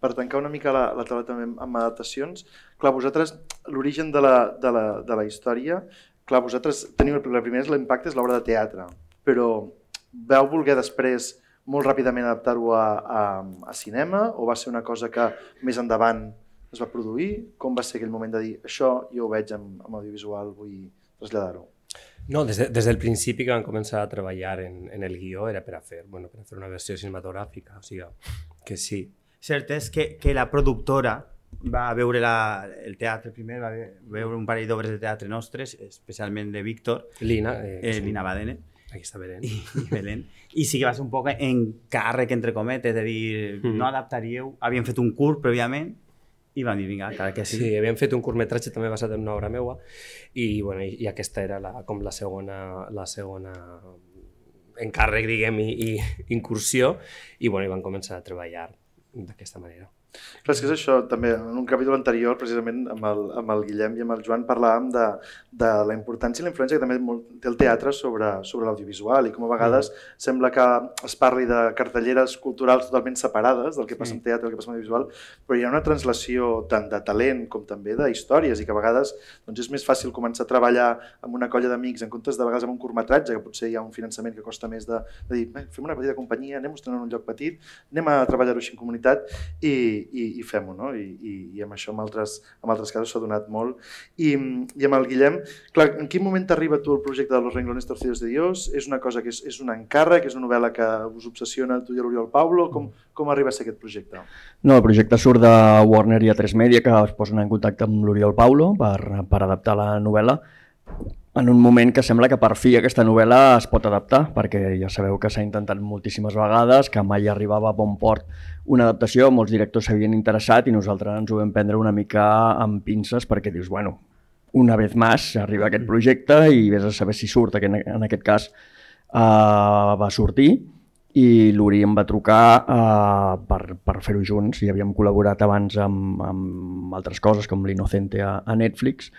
per 0.00 0.12
tancar 0.14 0.38
una 0.38 0.50
mica 0.50 0.72
la, 0.72 0.92
la 0.92 1.04
taula 1.04 1.24
també 1.24 1.44
amb 1.44 1.76
adaptacions, 1.76 2.46
clar, 2.78 2.92
vosaltres, 2.92 3.34
l'origen 3.66 4.12
de, 4.12 4.20
la, 4.20 4.56
de, 4.60 4.70
la, 4.70 5.02
de 5.02 5.16
la 5.16 5.24
història, 5.24 5.82
clar, 6.24 6.42
vosaltres 6.42 6.94
teniu, 6.96 7.14
la 7.14 7.42
primera 7.42 7.62
és 7.62 7.70
l'impacte, 7.70 8.08
és 8.08 8.14
l'obra 8.14 8.34
de 8.34 8.44
teatre, 8.44 8.86
però 9.24 9.70
veu 10.12 10.48
voler 10.50 10.76
després 10.76 11.40
molt 11.64 11.86
ràpidament 11.86 12.26
adaptar-ho 12.26 12.72
a, 12.74 12.86
a, 13.20 13.22
a 13.66 13.72
cinema 13.72 14.30
o 14.36 14.46
va 14.46 14.56
ser 14.56 14.70
una 14.70 14.82
cosa 14.82 15.08
que 15.08 15.32
més 15.62 15.78
endavant 15.78 16.34
es 16.72 16.80
va 16.80 16.90
produir? 16.90 17.54
Com 17.58 17.74
va 17.74 17.82
ser 17.82 17.98
aquell 17.98 18.10
moment 18.10 18.32
de 18.32 18.40
dir 18.40 18.54
això 18.64 19.08
jo 19.14 19.26
ho 19.26 19.28
veig 19.28 19.52
amb, 19.52 19.82
amb 19.84 19.94
audiovisual, 19.94 20.52
vull 20.54 20.90
traslladar-ho? 21.18 21.66
No, 22.28 22.44
des, 22.46 22.58
de, 22.58 22.68
des 22.70 22.84
del 22.86 22.98
principi 22.98 23.44
que 23.44 23.50
vam 23.50 23.64
començar 23.66 24.02
a 24.04 24.08
treballar 24.08 24.60
en, 24.62 24.84
en 24.94 25.02
el 25.02 25.16
guió 25.18 25.48
era 25.50 25.64
per 25.64 25.74
a 25.74 25.80
fer, 25.80 26.04
bueno, 26.06 26.28
per 26.30 26.40
a 26.42 26.44
fer 26.44 26.58
una 26.58 26.68
versió 26.70 26.96
cinematogràfica, 26.96 27.78
o 27.78 27.82
sigui, 27.82 28.04
que 28.64 28.76
sí. 28.76 29.00
Cert 29.40 29.70
és 29.74 29.88
que, 29.90 30.16
que 30.20 30.34
la 30.36 30.44
productora 30.50 31.16
va 31.74 31.88
veure 31.98 32.20
la, 32.22 32.68
el 32.86 32.94
teatre 33.00 33.32
primer, 33.34 33.58
va 33.60 33.70
ve- 33.74 33.88
veure 34.12 34.36
un 34.36 34.44
parell 34.46 34.68
d'obres 34.68 34.92
de 34.92 35.00
teatre 35.02 35.28
nostres, 35.28 35.74
especialment 35.80 36.52
de 36.54 36.62
Víctor, 36.62 37.08
Lina, 37.20 37.56
eh, 37.64 37.80
eh. 37.82 38.00
Lina 38.04 38.22
Badene, 38.22 38.58
Aquí 38.90 39.02
està 39.06 39.18
Belén. 39.22 39.42
i, 39.46 39.58
i 39.78 39.84
Belén. 39.90 40.24
I 40.58 40.64
sí 40.66 40.78
que 40.80 40.84
va 40.86 40.92
ser 40.94 41.02
un 41.04 41.10
poc 41.12 41.28
encàrrec, 41.32 42.32
entre 42.34 42.52
cometes, 42.54 42.94
de 42.94 43.02
dir, 43.06 43.60
Mhm. 43.62 43.76
no 43.78 43.86
adaptaríeu, 43.86 44.56
havien 44.60 44.86
fet 44.86 44.98
un 44.98 45.12
curs 45.14 45.38
prèviament, 45.42 45.92
i 46.58 46.64
van 46.66 46.80
dir, 46.80 46.88
vinga, 46.90 47.12
clar 47.14 47.30
que 47.34 47.44
sí. 47.46 47.60
Sí, 47.60 47.70
havíem 47.78 47.98
fet 48.00 48.14
un 48.16 48.22
curtmetratge 48.24 48.72
també 48.74 48.90
basat 48.90 49.14
en 49.14 49.22
una 49.22 49.36
obra 49.36 49.50
meua 49.52 49.76
i, 50.34 50.60
bueno, 50.66 50.82
i, 50.82 50.96
i 51.04 51.08
aquesta 51.10 51.44
era 51.46 51.60
la, 51.62 51.84
com 51.86 52.02
la 52.02 52.12
segona, 52.14 52.88
la 52.90 53.06
segona 53.06 53.54
encàrrec, 54.80 55.28
diguem, 55.28 55.60
i, 55.62 55.70
i 55.86 56.34
incursió, 56.34 56.94
i, 57.38 57.48
bueno, 57.48 57.68
i 57.68 57.72
van 57.72 57.84
començar 57.84 58.18
a 58.18 58.26
treballar 58.26 58.70
d'aquesta 59.12 59.62
manera. 59.62 59.90
Clar, 60.10 60.54
és 60.54 60.60
que 60.62 60.66
és 60.66 60.74
això, 60.74 60.96
també, 61.10 61.32
en 61.36 61.58
un 61.60 61.66
capítol 61.68 61.94
anterior, 61.94 62.36
precisament 62.40 62.82
amb 62.90 63.04
el, 63.06 63.20
amb 63.40 63.52
el 63.54 63.64
Guillem 63.68 63.96
i 63.98 64.04
amb 64.04 64.14
el 64.16 64.22
Joan, 64.26 64.46
parlàvem 64.48 64.88
de, 64.94 65.06
de 65.62 65.70
la 65.86 65.94
importància 65.94 66.42
i 66.42 66.46
la 66.46 66.52
influència 66.52 66.78
que 66.78 66.84
també 66.84 66.98
té 67.42 67.50
el 67.50 67.58
teatre 67.60 67.92
sobre, 67.94 68.30
sobre 68.48 68.66
l'audiovisual 68.66 69.28
i 69.28 69.34
com 69.34 69.46
a 69.46 69.50
vegades 69.52 69.90
mm. 69.90 70.16
sembla 70.26 70.50
que 70.54 70.66
es 71.06 71.16
parli 71.20 71.46
de 71.50 71.60
cartelleres 71.78 72.36
culturals 72.42 72.88
totalment 72.88 73.18
separades 73.20 73.78
del 73.78 73.88
que 73.90 73.98
passa 74.00 74.16
en 74.16 74.22
teatre 74.24 74.48
i 74.48 74.50
el 74.50 74.54
que 74.54 74.60
passa 74.60 74.72
en 74.72 74.78
audiovisual, 74.78 75.06
però 75.46 75.58
hi 75.58 75.66
ha 75.66 75.72
una 75.72 75.82
translació 75.86 76.50
tant 76.70 76.88
de 76.90 77.02
talent 77.06 77.44
com 77.52 77.66
també 77.68 77.94
de 77.98 78.10
històries 78.10 78.60
i 78.60 78.66
que 78.66 78.74
a 78.74 78.78
vegades 78.78 79.14
doncs, 79.46 79.62
és 79.66 79.70
més 79.72 79.86
fàcil 79.86 80.14
començar 80.16 80.46
a 80.46 80.50
treballar 80.50 80.90
amb 81.20 81.36
una 81.38 81.50
colla 81.52 81.70
d'amics 81.70 82.06
en 82.06 82.12
comptes 82.12 82.38
de 82.38 82.46
vegades 82.46 82.66
amb 82.66 82.74
un 82.74 82.80
curtmetratge, 82.82 83.36
que 83.36 83.44
potser 83.44 83.70
hi 83.70 83.76
ha 83.78 83.84
un 83.84 83.92
finançament 83.94 84.34
que 84.34 84.44
costa 84.46 84.68
més 84.70 84.88
de, 84.88 85.02
de 85.28 85.36
dir, 85.36 85.46
fem 85.74 85.86
una 85.86 85.96
petita 85.98 86.16
companyia, 86.18 86.58
anem-nos 86.58 86.86
en 86.86 86.98
un 86.98 87.10
lloc 87.12 87.26
petit, 87.28 87.60
anem 87.92 88.10
a 88.10 88.18
treballar-ho 88.28 88.62
així 88.62 88.74
en 88.74 88.80
comunitat 88.80 89.26
i, 89.60 89.74
i, 90.00 90.26
i 90.40 90.44
fem-ho, 90.46 90.74
no? 90.76 90.92
I, 90.96 91.04
i, 91.20 91.34
i 91.58 91.64
amb 91.64 91.76
això 91.76 91.94
en 91.94 92.00
altres, 92.02 92.38
altres 92.64 92.92
casos 92.94 93.12
s'ha 93.12 93.22
donat 93.22 93.48
molt. 93.52 93.78
I, 94.16 94.32
I 94.76 94.88
amb 94.88 94.98
el 94.98 95.06
Guillem, 95.10 95.40
clar, 95.76 95.90
en 96.02 96.10
quin 96.10 96.24
moment 96.24 96.46
t'arriba 96.48 96.80
tu 96.84 96.94
el 96.96 97.02
projecte 97.04 97.34
de 97.34 97.42
Los 97.44 97.56
Renglones 97.56 97.88
Torcidos 97.88 98.22
de 98.24 98.30
Dios? 98.32 98.68
És 98.76 98.88
una 98.90 99.00
cosa 99.02 99.24
que 99.24 99.32
és, 99.32 99.42
és 99.46 99.60
un 99.64 99.72
encàrrec, 99.74 100.26
és 100.28 100.36
una 100.38 100.46
novel·la 100.46 100.72
que 100.76 100.88
us 101.10 101.28
obsessiona 101.30 101.80
tu 101.86 101.96
i 101.96 102.02
l'Oriol 102.02 102.30
Paulo? 102.32 102.68
Com, 102.74 102.90
com 103.16 103.32
arriba 103.32 103.52
a 103.52 103.56
ser 103.56 103.66
aquest 103.66 103.80
projecte? 103.82 104.24
No, 104.62 104.76
el 104.76 104.84
projecte 104.86 105.18
surt 105.20 105.42
de 105.44 105.54
Warner 105.86 106.22
i 106.24 106.32
A3 106.32 106.56
Media, 106.58 106.84
que 106.84 106.96
es 107.04 107.16
posen 107.18 107.42
en 107.42 107.50
contacte 107.52 107.86
amb 107.86 108.04
l'Oriol 108.06 108.36
Paulo 108.38 108.72
per, 108.78 109.26
per 109.30 109.44
adaptar 109.44 109.78
la 109.78 109.92
novel·la 110.02 110.40
en 111.34 111.48
un 111.48 111.60
moment 111.60 111.92
que 111.94 112.02
sembla 112.02 112.28
que 112.28 112.38
per 112.42 112.56
fi 112.58 112.72
aquesta 112.76 113.04
novel·la 113.06 113.56
es 113.60 113.68
pot 113.70 113.84
adaptar, 113.86 114.24
perquè 114.34 114.74
ja 114.80 114.88
sabeu 114.90 115.18
que 115.22 115.30
s'ha 115.30 115.44
intentat 115.44 115.78
moltíssimes 115.78 116.34
vegades, 116.34 116.90
que 116.90 117.04
mai 117.06 117.28
arribava 117.30 117.70
a 117.70 117.76
bon 117.76 117.96
port 117.98 118.26
una 118.66 118.88
adaptació, 118.88 119.30
molts 119.30 119.52
directors 119.54 119.86
s'havien 119.86 120.14
interessat 120.14 120.66
i 120.66 120.74
nosaltres 120.74 121.20
ens 121.22 121.30
ho 121.30 121.38
vam 121.38 121.52
prendre 121.54 121.78
una 121.78 121.94
mica 121.94 122.24
amb 122.58 122.82
pinces 122.84 123.26
perquè 123.30 123.52
dius, 123.54 123.70
bueno, 123.70 123.96
una 124.58 124.76
vez 124.76 124.96
més 124.98 125.36
arriba 125.38 125.68
aquest 125.68 125.86
projecte 125.86 126.42
i 126.50 126.68
vés 126.70 126.84
a 126.84 126.92
saber 126.92 127.14
si 127.14 127.30
surt, 127.30 127.60
que 127.62 127.70
en 127.70 128.06
aquest 128.06 128.26
cas 128.26 128.50
uh, 128.50 129.94
va 130.00 130.10
sortir 130.10 130.50
i 131.18 131.50
l'Uri 131.54 131.82
em 131.82 131.94
va 131.94 132.06
trucar 132.06 132.42
uh, 132.62 133.34
per, 133.46 133.76
per 133.82 133.96
fer-ho 134.02 134.22
junts 134.26 134.62
i 134.62 134.70
havíem 134.70 134.92
col·laborat 134.94 135.42
abans 135.42 135.78
amb, 135.78 136.22
amb 136.22 136.94
altres 136.98 137.22
coses 137.22 137.50
com 137.50 137.66
l'Inocente 137.66 138.22
a, 138.22 138.40
a 138.46 138.58
Netflix 138.58 139.10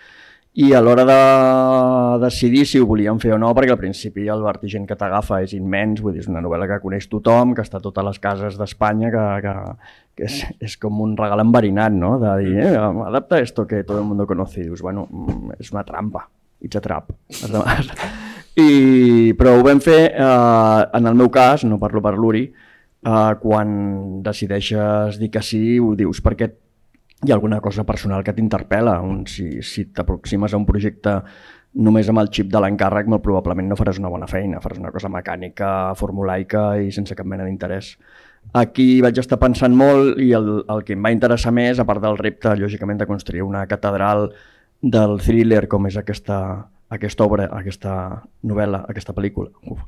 i 0.52 0.74
a 0.76 0.80
l'hora 0.84 1.04
de 1.08 2.24
decidir 2.26 2.66
si 2.68 2.78
ho 2.78 2.86
volíem 2.86 3.16
fer 3.20 3.32
o 3.32 3.38
no, 3.40 3.54
perquè 3.56 3.72
al 3.72 3.80
principi 3.80 4.26
el 4.28 4.42
vertigen 4.44 4.84
que 4.88 4.96
t'agafa 5.00 5.40
és 5.46 5.54
immens, 5.56 6.02
vull 6.04 6.12
dir, 6.12 6.20
és 6.26 6.28
una 6.28 6.42
novel·la 6.44 6.66
que 6.68 6.80
coneix 6.82 7.06
tothom, 7.08 7.54
que 7.56 7.64
està 7.64 7.80
a 7.80 7.84
totes 7.84 8.04
les 8.04 8.20
cases 8.20 8.58
d'Espanya, 8.60 9.08
que, 9.14 9.24
que, 9.46 9.54
que 10.18 10.26
és, 10.28 10.42
és 10.68 10.76
com 10.82 11.00
un 11.06 11.14
regal 11.16 11.40
enverinat, 11.40 11.96
no? 11.96 12.18
De 12.20 12.34
dir, 12.42 12.58
eh, 12.66 12.74
adapta 13.06 13.40
esto 13.40 13.64
que 13.66 13.80
todo 13.82 14.02
el 14.02 14.10
mundo 14.10 14.26
conoce, 14.28 14.60
i 14.60 14.66
dius, 14.68 14.84
bueno, 14.84 15.06
mm, 15.08 15.56
és 15.58 15.72
una 15.72 15.86
trampa, 15.88 16.26
it's 16.60 16.76
a 16.76 16.84
trap. 16.84 17.14
I, 18.60 19.32
però 19.38 19.56
ho 19.56 19.64
vam 19.64 19.80
fer, 19.80 20.02
eh, 20.12 20.82
en 20.98 21.08
el 21.08 21.16
meu 21.16 21.32
cas, 21.32 21.64
no 21.64 21.80
parlo 21.80 22.04
per 22.04 22.12
l'Uri, 22.18 22.44
eh, 23.08 23.32
quan 23.40 24.20
decideixes 24.22 25.16
dir 25.16 25.32
que 25.32 25.40
sí, 25.40 25.78
ho 25.80 25.94
dius 25.96 26.20
perquè 26.20 26.52
hi 27.24 27.30
ha 27.30 27.34
alguna 27.34 27.60
cosa 27.60 27.84
personal 27.86 28.24
que 28.24 28.34
t'interpel·la. 28.34 28.96
Si, 29.30 29.62
si 29.62 29.86
t'aproximes 29.94 30.52
a 30.52 30.58
un 30.58 30.66
projecte 30.66 31.20
només 31.72 32.08
amb 32.10 32.20
el 32.20 32.28
xip 32.34 32.50
de 32.52 32.60
l'encàrrec, 32.60 33.08
molt 33.08 33.22
probablement 33.24 33.70
no 33.70 33.78
faràs 33.78 34.00
una 34.02 34.10
bona 34.12 34.28
feina, 34.28 34.60
faràs 34.60 34.82
una 34.82 34.92
cosa 34.92 35.08
mecànica, 35.12 35.94
formulaica 35.96 36.72
i 36.82 36.90
sense 36.92 37.16
cap 37.16 37.28
mena 37.28 37.46
d'interès. 37.46 37.94
Aquí 38.58 39.00
vaig 39.00 39.22
estar 39.22 39.38
pensant 39.38 39.74
molt 39.78 40.18
i 40.20 40.32
el, 40.36 40.50
el 40.68 40.82
que 40.84 40.96
em 40.96 41.06
va 41.06 41.14
interessar 41.14 41.54
més, 41.54 41.78
a 41.78 41.86
part 41.88 42.02
del 42.02 42.18
repte, 42.18 42.56
lògicament, 42.58 42.98
de 43.00 43.08
construir 43.08 43.46
una 43.46 43.64
catedral 43.70 44.32
del 44.82 45.18
thriller 45.22 45.68
com 45.70 45.86
és 45.86 45.96
aquesta, 45.96 46.40
aquesta 46.90 47.24
obra, 47.24 47.46
aquesta 47.54 47.94
novel·la, 48.50 48.82
aquesta 48.90 49.14
pel·lícula. 49.14 49.54
Uf. 49.70 49.86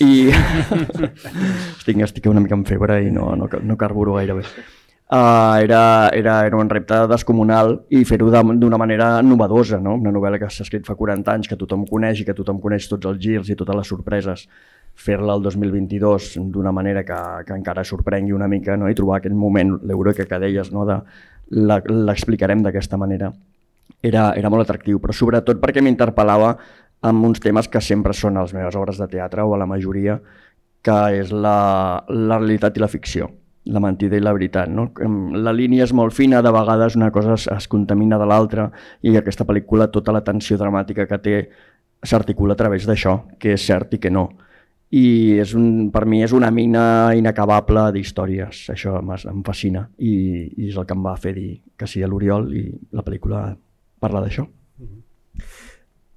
I 0.00 0.32
estic, 1.76 2.00
estic 2.08 2.32
una 2.32 2.40
mica 2.40 2.56
en 2.56 2.64
febre 2.64 3.02
i 3.04 3.12
no, 3.12 3.34
no, 3.36 3.52
no 3.60 3.78
carburo 3.78 4.16
gaire 4.16 4.40
bé 4.40 4.48
uh, 5.10 5.58
era, 5.60 6.08
era, 6.12 6.46
era 6.46 6.56
un 6.56 6.68
repte 6.70 7.06
descomunal 7.10 7.74
i 7.90 8.04
fer-ho 8.06 8.30
d'una 8.30 8.78
manera 8.78 9.20
novedosa, 9.22 9.80
no? 9.82 9.96
una 9.98 10.12
novel·la 10.14 10.38
que 10.38 10.50
s'ha 10.50 10.64
escrit 10.66 10.86
fa 10.86 10.96
40 10.98 11.34
anys, 11.34 11.48
que 11.50 11.58
tothom 11.58 11.86
coneix 11.88 12.22
i 12.22 12.26
que 12.28 12.36
tothom 12.36 12.60
coneix 12.62 12.88
tots 12.88 13.10
els 13.10 13.18
girs 13.22 13.50
i 13.50 13.58
totes 13.58 13.76
les 13.80 13.90
sorpreses, 13.90 14.46
fer-la 14.94 15.36
el 15.38 15.42
2022 15.42 16.34
d'una 16.52 16.72
manera 16.72 17.04
que, 17.06 17.18
que 17.46 17.56
encara 17.56 17.84
sorprengui 17.84 18.34
una 18.36 18.48
mica 18.48 18.76
no? 18.76 18.90
i 18.90 18.94
trobar 18.94 19.18
aquest 19.18 19.34
moment, 19.34 19.76
l'eureka 19.86 20.26
que 20.30 20.40
deies, 20.42 20.70
no? 20.74 20.86
de, 20.86 21.00
l'explicarem 21.50 22.62
d'aquesta 22.62 22.98
manera, 23.00 23.32
era, 24.02 24.30
era 24.38 24.50
molt 24.52 24.64
atractiu, 24.64 25.00
però 25.02 25.14
sobretot 25.16 25.58
perquè 25.60 25.82
m'interpel·lava 25.82 26.54
amb 27.10 27.26
uns 27.26 27.40
temes 27.40 27.66
que 27.72 27.80
sempre 27.80 28.14
són 28.14 28.36
a 28.36 28.44
les 28.44 28.54
meves 28.54 28.76
obres 28.76 29.00
de 29.00 29.08
teatre 29.08 29.42
o 29.42 29.54
a 29.56 29.58
la 29.58 29.66
majoria, 29.66 30.20
que 30.84 30.98
és 31.16 31.32
la, 31.32 32.00
la 32.08 32.38
realitat 32.38 32.76
i 32.76 32.80
la 32.80 32.88
ficció 32.88 33.28
la 33.70 33.80
mentida 33.80 34.18
i 34.18 34.22
la 34.22 34.34
veritat. 34.34 34.70
No? 34.70 34.88
La 35.38 35.54
línia 35.54 35.86
és 35.86 35.94
molt 35.96 36.14
fina, 36.16 36.42
de 36.42 36.52
vegades 36.54 36.96
una 36.98 37.10
cosa 37.14 37.34
es, 37.38 37.46
es 37.50 37.68
contamina 37.70 38.18
de 38.18 38.28
l'altra 38.28 38.68
i 39.02 39.16
aquesta 39.16 39.46
pel·lícula 39.46 39.90
tota 39.94 40.14
la 40.14 40.24
tensió 40.26 40.58
dramàtica 40.60 41.06
que 41.06 41.18
té 41.22 41.40
s'articula 42.02 42.56
a 42.56 42.60
través 42.60 42.86
d'això, 42.88 43.16
que 43.38 43.54
és 43.56 43.66
cert 43.66 43.94
i 43.94 44.00
que 44.02 44.12
no. 44.12 44.28
I 44.90 45.38
és 45.38 45.52
un, 45.54 45.90
per 45.94 46.02
mi 46.10 46.24
és 46.26 46.32
una 46.34 46.50
mina 46.50 46.82
inacabable 47.14 47.86
d'històries, 47.94 48.64
això 48.74 48.96
em 48.98 49.42
fascina 49.46 49.84
i, 49.98 50.14
i 50.56 50.70
és 50.72 50.78
el 50.80 50.88
que 50.88 50.96
em 50.96 51.04
va 51.04 51.14
fer 51.20 51.36
dir 51.36 51.50
que 51.78 51.86
sí 51.86 52.02
a 52.02 52.08
l'Oriol 52.10 52.50
i 52.56 52.64
la 52.96 53.06
pel·lícula 53.06 53.44
parla 54.02 54.24
d'això. 54.24 54.48
Mm 54.48 54.86
-hmm. 54.86 55.02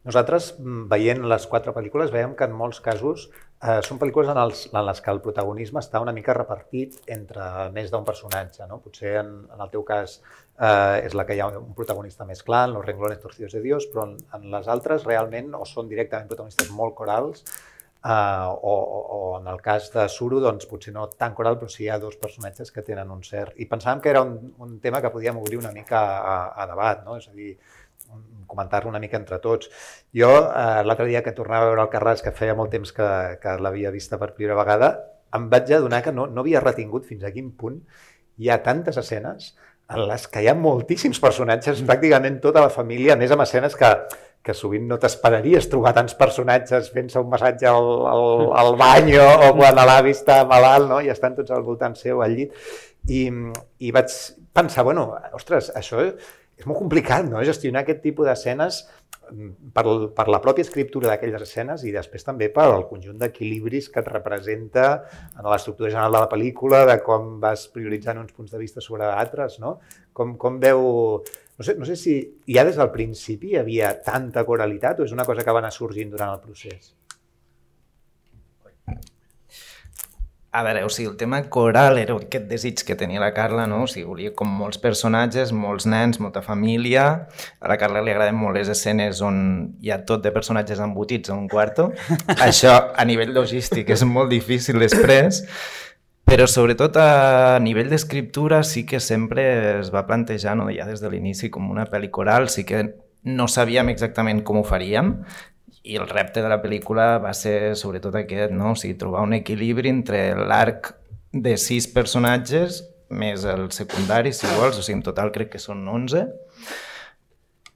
Nosaltres, 0.04 0.56
mm, 0.60 0.88
veient 0.92 1.24
les 1.32 1.46
quatre 1.48 1.72
pel·lícules, 1.72 2.12
veiem 2.12 2.36
que 2.36 2.44
en 2.44 2.56
molts 2.60 2.82
casos 2.82 3.30
eh, 3.64 3.80
són 3.86 4.00
pel·lícules 4.02 4.30
en, 4.32 4.40
els, 4.44 4.66
en 4.72 4.86
les 4.88 5.02
que 5.02 5.12
el 5.14 5.22
protagonisme 5.24 5.82
està 5.84 6.02
una 6.04 6.14
mica 6.16 6.36
repartit 6.36 7.00
entre 7.16 7.50
més 7.76 7.92
d'un 7.92 8.06
personatge. 8.08 8.68
No? 8.70 8.80
Potser 8.84 9.18
en, 9.22 9.36
en 9.54 9.66
el 9.66 9.74
teu 9.74 9.86
cas 9.88 10.20
eh, 10.20 11.04
és 11.06 11.16
la 11.18 11.26
que 11.28 11.38
hi 11.38 11.44
ha 11.44 11.50
un 11.60 11.76
protagonista 11.78 12.28
més 12.30 12.44
clar, 12.44 12.66
en 12.68 12.78
Los 12.78 12.86
renglones 12.86 13.22
torcidos 13.24 13.56
de 13.56 13.62
Dios, 13.66 13.88
però 13.92 14.08
en, 14.10 14.18
en 14.36 14.50
les 14.54 14.72
altres 14.72 15.08
realment 15.10 15.54
o 15.60 15.64
són 15.70 15.92
directament 15.92 16.32
protagonistes 16.32 16.74
molt 16.76 16.98
corals 16.98 17.46
eh, 17.46 18.10
o, 18.12 18.74
o, 18.74 19.00
o 19.18 19.22
en 19.40 19.48
el 19.48 19.62
cas 19.62 19.90
de 19.94 20.08
Suru, 20.12 20.42
doncs 20.44 20.68
potser 20.70 20.96
no 20.96 21.08
tan 21.12 21.36
coral, 21.38 21.60
però 21.62 21.72
sí 21.72 21.86
hi 21.86 21.94
ha 21.94 22.02
dos 22.02 22.20
personatges 22.20 22.72
que 22.72 22.84
tenen 22.84 23.12
un 23.14 23.24
cert... 23.24 23.56
I 23.58 23.70
pensàvem 23.72 24.04
que 24.04 24.12
era 24.12 24.26
un, 24.28 24.54
un 24.60 24.76
tema 24.84 25.02
que 25.02 25.14
podíem 25.14 25.40
obrir 25.40 25.62
una 25.62 25.72
mica 25.72 26.04
a, 26.20 26.36
a 26.64 26.68
debat, 26.68 27.06
no? 27.08 27.18
és 27.22 27.30
a 27.32 27.38
dir, 27.38 27.56
comentar-lo 28.54 28.94
una 28.94 29.02
mica 29.04 29.20
entre 29.20 29.42
tots. 29.44 29.70
Jo, 30.16 30.32
eh, 30.46 30.86
l'altre 30.88 31.10
dia 31.10 31.26
que 31.26 31.36
tornava 31.36 31.68
a 31.68 31.74
veure 31.74 31.86
el 31.88 31.92
Carràs, 31.92 32.24
que 32.24 32.36
feia 32.38 32.56
molt 32.56 32.72
temps 32.74 32.96
que, 32.96 33.10
que 33.44 33.58
l'havia 33.60 33.92
vista 33.92 34.22
per 34.22 34.32
primera 34.38 34.58
vegada, 34.62 34.94
em 35.34 35.50
vaig 35.50 35.74
adonar 35.74 36.04
que 36.06 36.14
no, 36.14 36.28
no 36.30 36.46
havia 36.46 36.62
retingut 36.62 37.08
fins 37.10 37.26
a 37.26 37.34
quin 37.34 37.52
punt 37.58 37.82
hi 38.38 38.50
ha 38.50 38.62
tantes 38.66 38.98
escenes 39.02 39.54
en 39.94 40.06
les 40.08 40.28
que 40.32 40.42
hi 40.42 40.50
ha 40.50 40.56
moltíssims 40.58 41.20
personatges, 41.22 41.82
pràcticament 41.88 42.40
tota 42.44 42.64
la 42.64 42.72
família, 42.74 43.14
a 43.14 43.20
més 43.20 43.34
amb 43.34 43.44
escenes 43.44 43.76
que, 43.78 43.90
que 44.44 44.56
sovint 44.58 44.86
no 44.90 45.00
t'esperaries 45.00 45.68
trobar 45.72 45.94
tants 45.98 46.16
personatges 46.20 46.90
fent-se 46.94 47.22
un 47.22 47.30
massatge 47.32 47.68
al, 47.70 47.90
al, 48.12 48.26
al 48.62 48.78
bany 48.84 49.12
o, 49.20 49.28
o 49.48 49.52
quan 49.60 49.80
l'avi 49.80 50.16
està 50.16 50.42
malalt 50.50 50.90
no? 50.92 51.02
i 51.04 51.12
estan 51.14 51.38
tots 51.40 51.54
al 51.54 51.66
voltant 51.68 51.98
seu 52.00 52.24
al 52.24 52.38
llit. 52.38 52.56
I, 53.12 53.28
I 53.84 53.92
vaig 53.92 54.14
pensar, 54.56 54.86
bueno, 54.88 55.10
ostres, 55.36 55.70
això 55.76 56.06
és 56.64 56.70
molt 56.70 56.80
complicat 56.80 57.28
no? 57.28 57.44
gestionar 57.44 57.84
aquest 57.84 58.00
tipus 58.06 58.30
d'escenes 58.30 58.80
mm, 59.34 59.72
per, 59.76 59.84
per 60.16 60.26
la 60.32 60.40
pròpia 60.44 60.64
escriptura 60.64 61.12
d'aquelles 61.12 61.44
escenes 61.44 61.84
i 61.84 61.92
després 61.92 62.24
també 62.24 62.48
per 62.56 62.70
el 62.72 62.88
conjunt 62.88 63.20
d'equilibris 63.20 63.92
que 63.92 64.00
et 64.00 64.10
representa 64.14 64.88
en 65.36 65.50
l'estructura 65.50 65.92
general 65.92 66.16
de 66.16 66.24
la 66.24 66.32
pel·lícula, 66.32 66.86
de 66.88 66.98
com 67.04 67.38
vas 67.44 67.68
prioritzant 67.76 68.24
uns 68.24 68.32
punts 68.32 68.56
de 68.56 68.64
vista 68.64 68.84
sobre 68.84 69.12
altres, 69.12 69.60
no? 69.60 69.78
Com, 70.16 70.38
com 70.40 70.62
veu... 70.64 70.84
No 71.54 71.66
sé, 71.68 71.76
no 71.78 71.86
sé 71.86 71.94
si 72.00 72.16
ja 72.50 72.64
des 72.66 72.80
del 72.80 72.90
principi 72.96 73.52
hi 73.52 73.60
havia 73.60 73.92
tanta 74.02 74.42
coralitat 74.48 75.04
o 75.04 75.06
és 75.06 75.14
una 75.14 75.28
cosa 75.28 75.44
que 75.46 75.54
va 75.54 75.62
anar 75.62 75.74
sorgint 75.76 76.10
durant 76.16 76.34
el 76.34 76.42
procés? 76.42 76.94
A 80.54 80.62
veure, 80.62 80.84
o 80.86 80.90
sigui, 80.94 81.08
el 81.10 81.16
tema 81.18 81.40
coral 81.50 81.98
era 81.98 82.14
aquest 82.14 82.44
desig 82.46 82.84
que 82.86 82.94
tenia 82.94 83.18
la 83.18 83.32
Carla, 83.34 83.64
no? 83.66 83.80
O 83.84 83.88
sigui, 83.90 84.04
volia 84.06 84.34
com 84.38 84.52
molts 84.54 84.78
personatges, 84.78 85.50
molts 85.50 85.88
nens, 85.90 86.20
molta 86.22 86.44
família. 86.46 87.06
A 87.58 87.72
la 87.72 87.78
Carla 87.82 88.04
li 88.06 88.14
agraden 88.14 88.38
molt 88.38 88.60
les 88.60 88.70
escenes 88.70 89.24
on 89.26 89.40
hi 89.82 89.90
ha 89.90 90.04
tot 90.06 90.22
de 90.22 90.30
personatges 90.36 90.78
embotits 90.86 91.34
a 91.34 91.38
un 91.40 91.48
quarto. 91.50 91.88
Això, 92.48 92.76
a 92.94 93.06
nivell 93.10 93.34
logístic, 93.34 93.90
és 93.98 94.06
molt 94.06 94.30
difícil 94.30 94.78
després. 94.78 95.42
Però 96.30 96.46
sobretot 96.46 97.02
a 97.02 97.58
nivell 97.58 97.90
d'escriptura 97.90 98.62
sí 98.62 98.86
que 98.86 99.02
sempre 99.02 99.48
es 99.80 99.90
va 99.90 100.06
plantejar, 100.06 100.54
no, 100.60 100.70
ja 100.70 100.86
des 100.86 101.02
de 101.02 101.10
l'inici, 101.10 101.50
com 101.50 101.74
una 101.74 101.90
pel·li 101.90 102.14
coral, 102.14 102.46
sí 102.54 102.62
que 102.62 102.92
no 103.24 103.50
sabíem 103.50 103.90
exactament 103.90 104.44
com 104.46 104.62
ho 104.62 104.64
faríem 104.68 105.16
i 105.84 105.98
el 106.00 106.08
repte 106.08 106.42
de 106.42 106.50
la 106.52 106.62
pel·lícula 106.64 107.18
va 107.24 107.34
ser 107.36 107.76
sobretot 107.80 108.16
aquest, 108.16 108.54
no? 108.56 108.72
o 108.72 108.80
sigui, 108.80 108.96
trobar 109.00 109.26
un 109.28 109.36
equilibri 109.36 109.92
entre 109.92 110.32
l'arc 110.40 110.94
de 111.34 111.58
sis 111.60 111.90
personatges 111.92 112.84
més 113.14 113.44
els 113.46 113.78
secundaris, 113.78 114.40
si 114.40 114.50
vols, 114.58 114.80
o 114.80 114.84
sigui, 114.84 115.00
en 115.00 115.06
total 115.06 115.32
crec 115.36 115.52
que 115.54 115.62
són 115.62 115.84
11, 115.92 116.24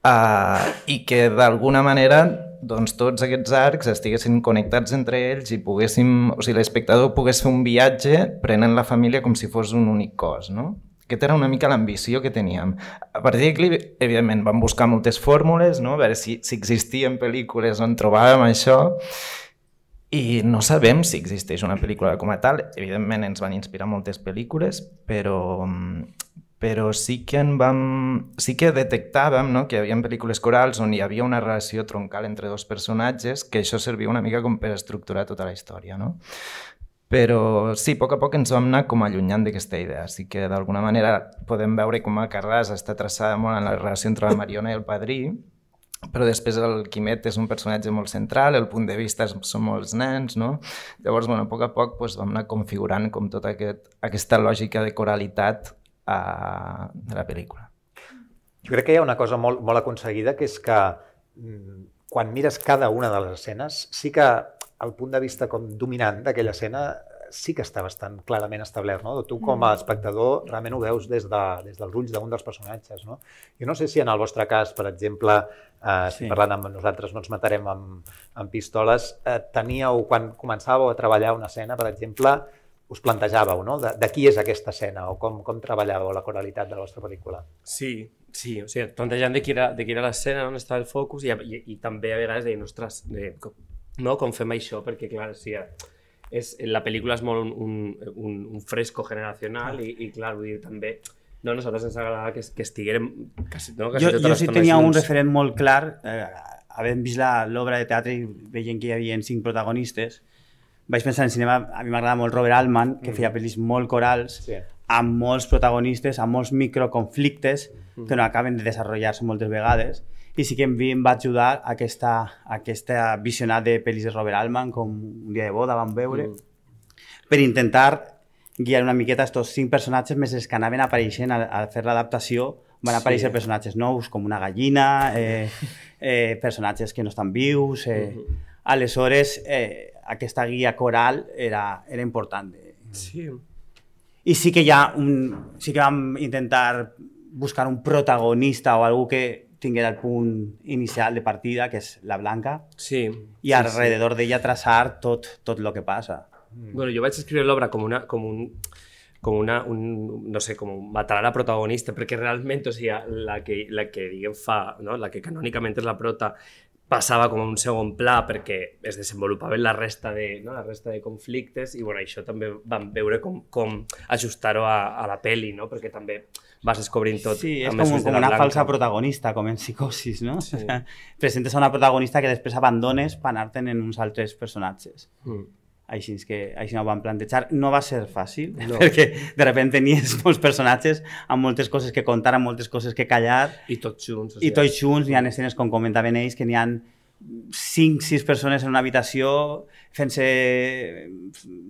uh, 0.07 0.67
i 0.89 1.01
que 1.09 1.27
d'alguna 1.33 1.83
manera 1.85 2.23
doncs, 2.67 2.95
tots 2.97 3.21
aquests 3.21 3.53
arcs 3.53 3.91
estiguessin 3.91 4.39
connectats 4.45 4.95
entre 4.97 5.19
ells 5.33 5.53
i 5.53 5.59
poguéssim, 5.63 6.31
o 6.33 6.41
sigui, 6.41 6.57
l'espectador 6.57 7.13
pogués 7.17 7.43
fer 7.43 7.51
un 7.51 7.63
viatge 7.67 8.23
prenent 8.41 8.73
la 8.77 8.87
família 8.87 9.21
com 9.25 9.35
si 9.37 9.51
fos 9.51 9.75
un 9.77 9.87
únic 9.91 10.15
cos, 10.17 10.49
no? 10.49 10.71
Aquesta 11.07 11.29
era 11.29 11.35
una 11.39 11.47
mica 11.47 11.69
l'ambició 11.71 12.19
que 12.19 12.33
teníem. 12.35 12.73
A 13.15 13.21
partir 13.23 13.47
d'aquí, 13.47 13.69
evidentment, 14.03 14.41
vam 14.43 14.59
buscar 14.59 14.89
moltes 14.91 15.21
fórmules, 15.23 15.79
no? 15.79 15.93
a 15.95 16.01
veure 16.01 16.17
si, 16.19 16.41
si 16.43 16.57
existien 16.59 17.15
pel·lícules 17.21 17.79
on 17.79 17.95
trobàvem 17.95 18.43
això, 18.43 18.75
i 20.11 20.41
no 20.43 20.59
sabem 20.59 21.05
si 21.07 21.15
existeix 21.19 21.63
una 21.63 21.77
pel·lícula 21.79 22.17
com 22.19 22.31
a 22.31 22.41
tal. 22.43 22.59
Evidentment 22.75 23.23
ens 23.27 23.39
van 23.43 23.55
inspirar 23.55 23.87
moltes 23.87 24.19
pel·lícules, 24.19 24.81
però, 25.07 25.63
però 26.59 26.89
sí 26.91 27.21
que 27.23 27.39
en 27.39 27.55
vam, 27.59 27.79
sí 28.35 28.57
que 28.59 28.73
detectàvem 28.75 29.51
no? 29.55 29.63
que 29.67 29.77
hi 29.77 29.85
havia 29.85 29.99
pel·lícules 30.03 30.43
corals 30.43 30.83
on 30.83 30.91
hi 30.91 30.99
havia 31.05 31.23
una 31.23 31.39
relació 31.39 31.87
troncal 31.87 32.27
entre 32.27 32.51
dos 32.51 32.67
personatges, 32.67 33.47
que 33.47 33.63
això 33.63 33.79
servia 33.79 34.11
una 34.11 34.23
mica 34.23 34.43
com 34.43 34.59
per 34.59 34.75
estructurar 34.75 35.23
tota 35.31 35.47
la 35.47 35.55
història. 35.55 35.95
No? 35.95 36.17
Però 37.07 37.73
sí, 37.79 37.93
a 37.95 37.99
poc 38.01 38.17
a 38.17 38.19
poc 38.19 38.33
ens 38.35 38.51
vam 38.51 38.65
anar 38.67 38.83
com 38.91 39.03
allunyant 39.05 39.45
d'aquesta 39.47 39.79
idea. 39.79 40.03
Així 40.03 40.25
que 40.27 40.49
d'alguna 40.51 40.81
manera 40.83 41.13
podem 41.47 41.77
veure 41.79 42.01
com 42.03 42.19
a 42.19 42.27
Carràs 42.31 42.73
està 42.75 42.97
traçada 42.99 43.37
molt 43.39 43.55
en 43.55 43.69
la 43.69 43.77
relació 43.77 44.11
entre 44.11 44.27
la 44.27 44.35
Mariona 44.35 44.73
i 44.73 44.75
el 44.75 44.83
padrí, 44.87 45.21
però 46.13 46.27
després 46.27 46.59
el 46.61 46.83
Quimet 46.93 47.25
és 47.25 47.39
un 47.41 47.47
personatge 47.49 47.91
molt 47.95 48.11
central, 48.11 48.55
el 48.59 48.67
punt 48.69 48.85
de 48.89 48.97
vista 48.99 49.25
són 49.27 49.63
molts 49.65 49.95
nens, 49.97 50.35
no? 50.37 50.57
Llavors, 51.05 51.29
bueno, 51.31 51.47
a 51.47 51.49
poc 51.49 51.63
a 51.65 51.71
poc 51.73 51.95
doncs, 51.97 52.17
vam 52.19 52.35
anar 52.35 52.45
configurant 52.51 53.09
com 53.13 53.31
tota 53.33 53.55
aquest, 53.55 53.87
aquesta 54.05 54.37
lògica 54.41 54.83
de 54.85 54.93
coralitat 54.97 55.71
a, 56.05 56.19
de 56.93 57.17
la 57.17 57.25
pel·lícula. 57.27 57.69
Jo 58.67 58.75
crec 58.75 58.89
que 58.89 58.97
hi 58.97 58.99
ha 58.99 59.05
una 59.05 59.17
cosa 59.17 59.39
molt, 59.41 59.63
molt 59.63 59.79
aconseguida, 59.79 60.35
que 60.37 60.45
és 60.45 60.59
que 60.61 60.77
mm, 61.39 61.87
quan 62.11 62.35
mires 62.35 62.59
cada 62.59 62.91
una 62.93 63.09
de 63.09 63.23
les 63.23 63.39
escenes, 63.39 63.87
sí 63.95 64.11
que 64.13 64.27
el 64.83 64.93
punt 64.93 65.13
de 65.13 65.21
vista 65.21 65.47
com 65.49 65.69
dominant 65.77 66.23
d'aquella 66.25 66.53
escena 66.53 66.81
sí 67.33 67.53
que 67.55 67.63
està 67.65 67.81
bastant 67.83 68.19
clarament 68.27 68.63
establert. 68.63 69.03
No? 69.03 69.15
Tu 69.27 69.39
com 69.39 69.55
a 69.63 69.71
mm. 69.71 69.79
espectador 69.79 70.45
realment 70.47 70.77
ho 70.77 70.81
veus 70.83 71.07
des, 71.11 71.25
de, 71.29 71.43
des 71.65 71.79
dels 71.79 71.95
ulls 72.01 72.13
d'un 72.13 72.29
dels 72.31 72.45
personatges. 72.45 73.03
No? 73.07 73.19
Jo 73.59 73.69
no 73.69 73.75
sé 73.75 73.87
si 73.91 74.01
en 74.03 74.11
el 74.11 74.19
vostre 74.19 74.47
cas, 74.47 74.73
per 74.77 74.87
exemple, 74.91 75.39
eh, 75.81 76.07
si 76.13 76.23
sí. 76.23 76.29
parlant 76.31 76.57
amb 76.57 76.69
nosaltres 76.75 77.13
no 77.13 77.23
ens 77.23 77.31
matarem 77.33 77.67
amb, 77.67 78.13
amb 78.39 78.53
pistoles, 78.53 79.13
eh, 79.25 79.39
teníeu, 79.53 80.05
quan 80.09 80.31
començàveu 80.39 80.91
a 80.91 80.97
treballar 80.99 81.35
una 81.35 81.51
escena, 81.51 81.77
per 81.79 81.89
exemple, 81.91 82.37
us 82.87 83.03
plantejàveu, 83.03 83.63
no? 83.67 83.75
De, 83.83 83.91
de 83.99 84.11
qui 84.13 84.29
és 84.29 84.37
aquesta 84.39 84.71
escena 84.71 85.09
o 85.11 85.17
com, 85.19 85.41
com 85.43 85.59
treballàveu 85.63 86.13
la 86.15 86.23
coralitat 86.23 86.69
de 86.69 86.77
la 86.77 86.85
vostra 86.85 87.03
pel·lícula? 87.03 87.41
Sí, 87.67 87.91
sí, 88.31 88.61
o 88.63 88.69
sigui, 88.71 88.87
plantejant 88.95 89.35
de 89.35 89.41
qui 89.43 89.51
era, 89.51 89.73
de 89.75 89.83
qui 89.83 89.95
era 89.95 90.05
l'escena, 90.05 90.47
on 90.47 90.55
estava 90.55 90.79
el 90.79 90.87
focus 90.87 91.27
i, 91.27 91.33
i, 91.33 91.65
i 91.73 91.81
també 91.83 92.13
a 92.15 92.21
vegades 92.21 92.47
deien, 92.47 92.63
ostres, 92.63 93.01
de, 93.11 93.33
no? 94.03 94.17
com 94.17 94.33
fem 94.35 94.55
això, 94.55 94.81
perquè 94.85 95.09
clar, 95.11 95.31
sí, 95.37 95.55
és, 96.31 96.55
la 96.67 96.83
pel·lícula 96.85 97.15
és 97.17 97.23
molt 97.25 97.45
un, 97.45 97.77
un, 98.15 98.35
un, 98.51 98.61
fresco 98.67 99.05
generacional 99.07 99.79
i, 99.83 99.93
i 100.05 100.11
clar, 100.15 100.35
vull 100.35 100.51
dir, 100.51 100.59
també 100.63 100.97
no, 101.43 101.53
nosaltres 101.53 101.87
ens 101.87 101.97
agradava 101.97 102.33
que, 102.35 102.43
que 102.55 102.65
estiguérem 102.65 103.09
quasi, 103.51 103.75
no? 103.77 103.91
quasi 103.93 104.05
jo, 104.05 104.13
tota 104.17 104.33
jo 104.33 104.39
sí 104.41 104.49
tenia 104.51 104.79
un 104.81 104.95
referent 104.95 105.29
molt 105.31 105.55
clar, 105.59 105.81
eh, 106.03 106.25
havent 106.77 107.03
vist 107.05 107.21
l'obra 107.53 107.79
de 107.81 107.87
teatre 107.89 108.15
i 108.15 108.25
veient 108.53 108.81
que 108.81 108.91
hi 108.91 108.95
havia 108.97 109.17
cinc 109.25 109.45
protagonistes, 109.45 110.21
vaig 110.87 111.03
pensar 111.03 111.27
en 111.27 111.33
cinema, 111.33 111.59
a 111.73 111.83
mi 111.83 111.93
m'agrada 111.93 112.17
molt 112.19 112.35
Robert 112.35 112.57
Altman, 112.57 112.97
que 113.01 113.11
mm. 113.11 113.17
feia 113.19 113.31
pel·lis 113.33 113.57
molt 113.59 113.89
corals, 113.91 114.41
sí. 114.47 114.59
amb 114.93 115.17
molts 115.19 115.47
protagonistes, 115.51 116.19
amb 116.23 116.37
molts 116.37 116.53
microconflictes 116.55 117.69
mm. 117.71 118.05
que 118.07 118.19
no 118.19 118.23
acaben 118.23 118.59
de 118.59 118.67
desenvolupar-se 118.67 119.27
moltes 119.27 119.51
vegades, 119.51 120.03
i 120.37 120.45
sí 120.45 120.55
que 120.55 120.67
em 120.67 121.01
va 121.03 121.15
ajudar 121.17 121.63
aquesta, 121.65 122.11
aquesta 122.45 123.15
visionat 123.23 123.65
de 123.65 123.79
pel·lis 123.83 124.05
de 124.05 124.13
Robert 124.13 124.37
Altman, 124.37 124.71
com 124.71 124.93
Un 124.93 125.33
dia 125.33 125.49
de 125.49 125.55
boda 125.55 125.75
vam 125.75 125.95
veure, 125.97 126.27
mm. 126.29 127.25
per 127.27 127.39
intentar 127.41 127.89
guiar 128.57 128.83
una 128.83 128.93
miqueta 128.93 129.25
aquests 129.25 129.53
cinc 129.53 129.71
personatges 129.73 130.17
més 130.17 130.47
que 130.47 130.55
anaven 130.55 130.81
apareixent 130.81 131.33
a, 131.33 131.43
a 131.49 131.65
fer 131.73 131.83
l'adaptació 131.85 132.55
van 132.81 132.95
sí. 132.95 133.01
aparèixer 133.01 133.31
personatges 133.33 133.75
nous 133.75 134.09
com 134.09 134.25
una 134.25 134.39
gallina, 134.39 135.13
eh, 135.17 135.49
eh, 135.99 136.37
personatges 136.41 136.93
que 136.93 137.03
no 137.03 137.09
estan 137.09 137.33
vius... 137.33 137.87
Eh. 137.87 138.13
Mm 138.13 138.19
-hmm. 138.19 138.43
Aleshores, 138.67 139.41
eh, 139.47 139.93
aquesta 140.03 140.45
guia 140.45 140.75
coral 140.75 141.25
era, 141.37 141.85
era 141.87 142.01
important. 142.01 142.53
Sí. 142.91 143.29
I 144.25 144.35
sí 144.35 144.51
que 144.51 144.65
ja 144.65 144.91
un, 144.95 145.53
sí 145.57 145.71
que 145.71 145.79
vam 145.79 146.17
intentar 146.17 146.93
buscar 147.31 147.65
un 147.67 147.81
protagonista 147.81 148.75
o 148.75 148.83
algú 148.83 149.07
que, 149.07 149.46
tinguera 149.59 149.89
el 149.89 149.99
punt 150.01 150.33
inicial 150.63 151.15
de 151.15 151.23
partida, 151.25 151.69
que 151.69 151.81
és 151.81 151.97
la 152.07 152.17
Blanca, 152.21 152.59
sí, 152.75 153.07
i 153.07 153.51
sí, 153.51 153.55
alrededor 153.57 154.15
sí. 154.15 154.21
d'ella 154.21 154.41
traçar 154.43 154.97
tot, 155.03 155.29
tot 155.47 155.61
el 155.63 155.71
que 155.73 155.85
passa. 155.85 156.25
Mm. 156.51 156.73
Bueno, 156.73 156.91
jo 156.93 157.05
vaig 157.05 157.17
escriure 157.17 157.45
l'obra 157.45 157.71
com, 157.73 157.83
una, 157.85 158.05
com 158.07 158.25
un 158.25 158.45
com 159.27 159.33
una, 159.35 159.63
un, 159.65 159.79
no 160.31 160.39
sé, 160.39 160.53
com 160.55 160.69
matar 160.93 161.17
a 161.19 161.23
la 161.25 161.33
protagonista, 161.35 161.91
perquè 161.91 162.15
realment, 162.19 162.61
o 162.69 162.71
sigui, 162.71 162.93
la 163.25 163.41
que, 163.43 163.63
la 163.73 163.87
que 163.91 164.05
diguem 164.11 164.35
fa, 164.37 164.77
no? 164.85 164.95
la 164.95 165.09
que 165.11 165.23
canònicament 165.25 165.75
és 165.81 165.87
la 165.87 165.97
prota, 165.99 166.35
passava 166.87 167.27
com 167.27 167.41
a 167.41 167.47
un 167.49 167.57
segon 167.59 167.91
pla 167.99 168.21
perquè 168.27 168.57
es 168.87 168.95
desenvolupaven 168.95 169.59
la 169.59 169.73
resta 169.75 170.13
de, 170.15 170.39
no? 170.43 170.53
la 170.55 170.63
resta 170.63 170.93
de 170.93 171.01
conflictes 171.03 171.75
i 171.75 171.83
bueno, 171.83 171.99
això 171.99 172.23
també 172.23 172.53
vam 172.63 172.91
veure 172.95 173.19
com, 173.19 173.41
com 173.51 173.81
ajustar-ho 174.15 174.63
a, 174.63 174.77
a 174.95 175.07
la 175.11 175.19
peli, 175.21 175.51
no? 175.57 175.67
perquè 175.67 175.91
també 175.91 176.21
vas 176.65 176.79
descobrint 176.81 177.19
tot. 177.23 177.37
Sí, 177.41 177.59
és 177.63 177.75
com, 177.75 177.83
com 178.03 178.17
una 178.17 178.31
falsa 178.37 178.65
protagonista, 178.69 179.33
com 179.35 179.49
en 179.51 179.59
psicosis, 179.59 180.23
no? 180.25 180.39
Sí. 180.41 180.57
O 180.57 180.63
sea, 180.63 180.81
presentes 181.19 181.55
a 181.55 181.61
una 181.61 181.71
protagonista 181.73 182.23
que 182.23 182.31
després 182.31 182.57
abandones 182.57 183.17
per 183.21 183.33
anar-te'n 183.33 183.69
en 183.73 183.83
uns 183.83 184.01
altres 184.03 184.33
personatges. 184.39 185.09
Mm. 185.25 185.45
Així 185.87 186.17
que 186.27 186.37
així 186.59 186.75
no 186.75 186.81
ho 186.83 186.87
vam 186.89 186.99
plantejar. 186.99 187.45
No 187.55 187.69
va 187.71 187.79
ser 187.85 188.01
fàcil, 188.11 188.57
no. 188.59 188.75
perquè 188.81 189.05
de 189.37 189.45
sobte 189.47 189.67
tenies 189.77 190.17
molts 190.19 190.41
personatges 190.43 190.99
amb 191.31 191.47
moltes 191.47 191.71
coses 191.71 191.95
que 191.95 192.03
contar, 192.07 192.35
amb 192.35 192.49
moltes 192.49 192.67
coses 192.67 192.97
que 192.97 193.07
callar. 193.07 193.53
I 193.71 193.79
tots 193.83 194.09
junts. 194.09 194.35
O 194.35 194.41
sigui. 194.41 194.51
I 194.51 194.55
tots 194.57 194.81
junts, 194.81 195.07
hi 195.07 195.15
ha 195.15 195.23
escenes, 195.29 195.55
com 195.55 195.71
comentaven 195.71 196.19
ells, 196.19 196.35
que 196.35 196.47
n'hi 196.47 196.59
ha 196.59 196.65
5-6 197.17 198.25
persones 198.25 198.63
en 198.63 198.69
una 198.69 198.79
habitació 198.83 199.29
fent-se 199.97 200.25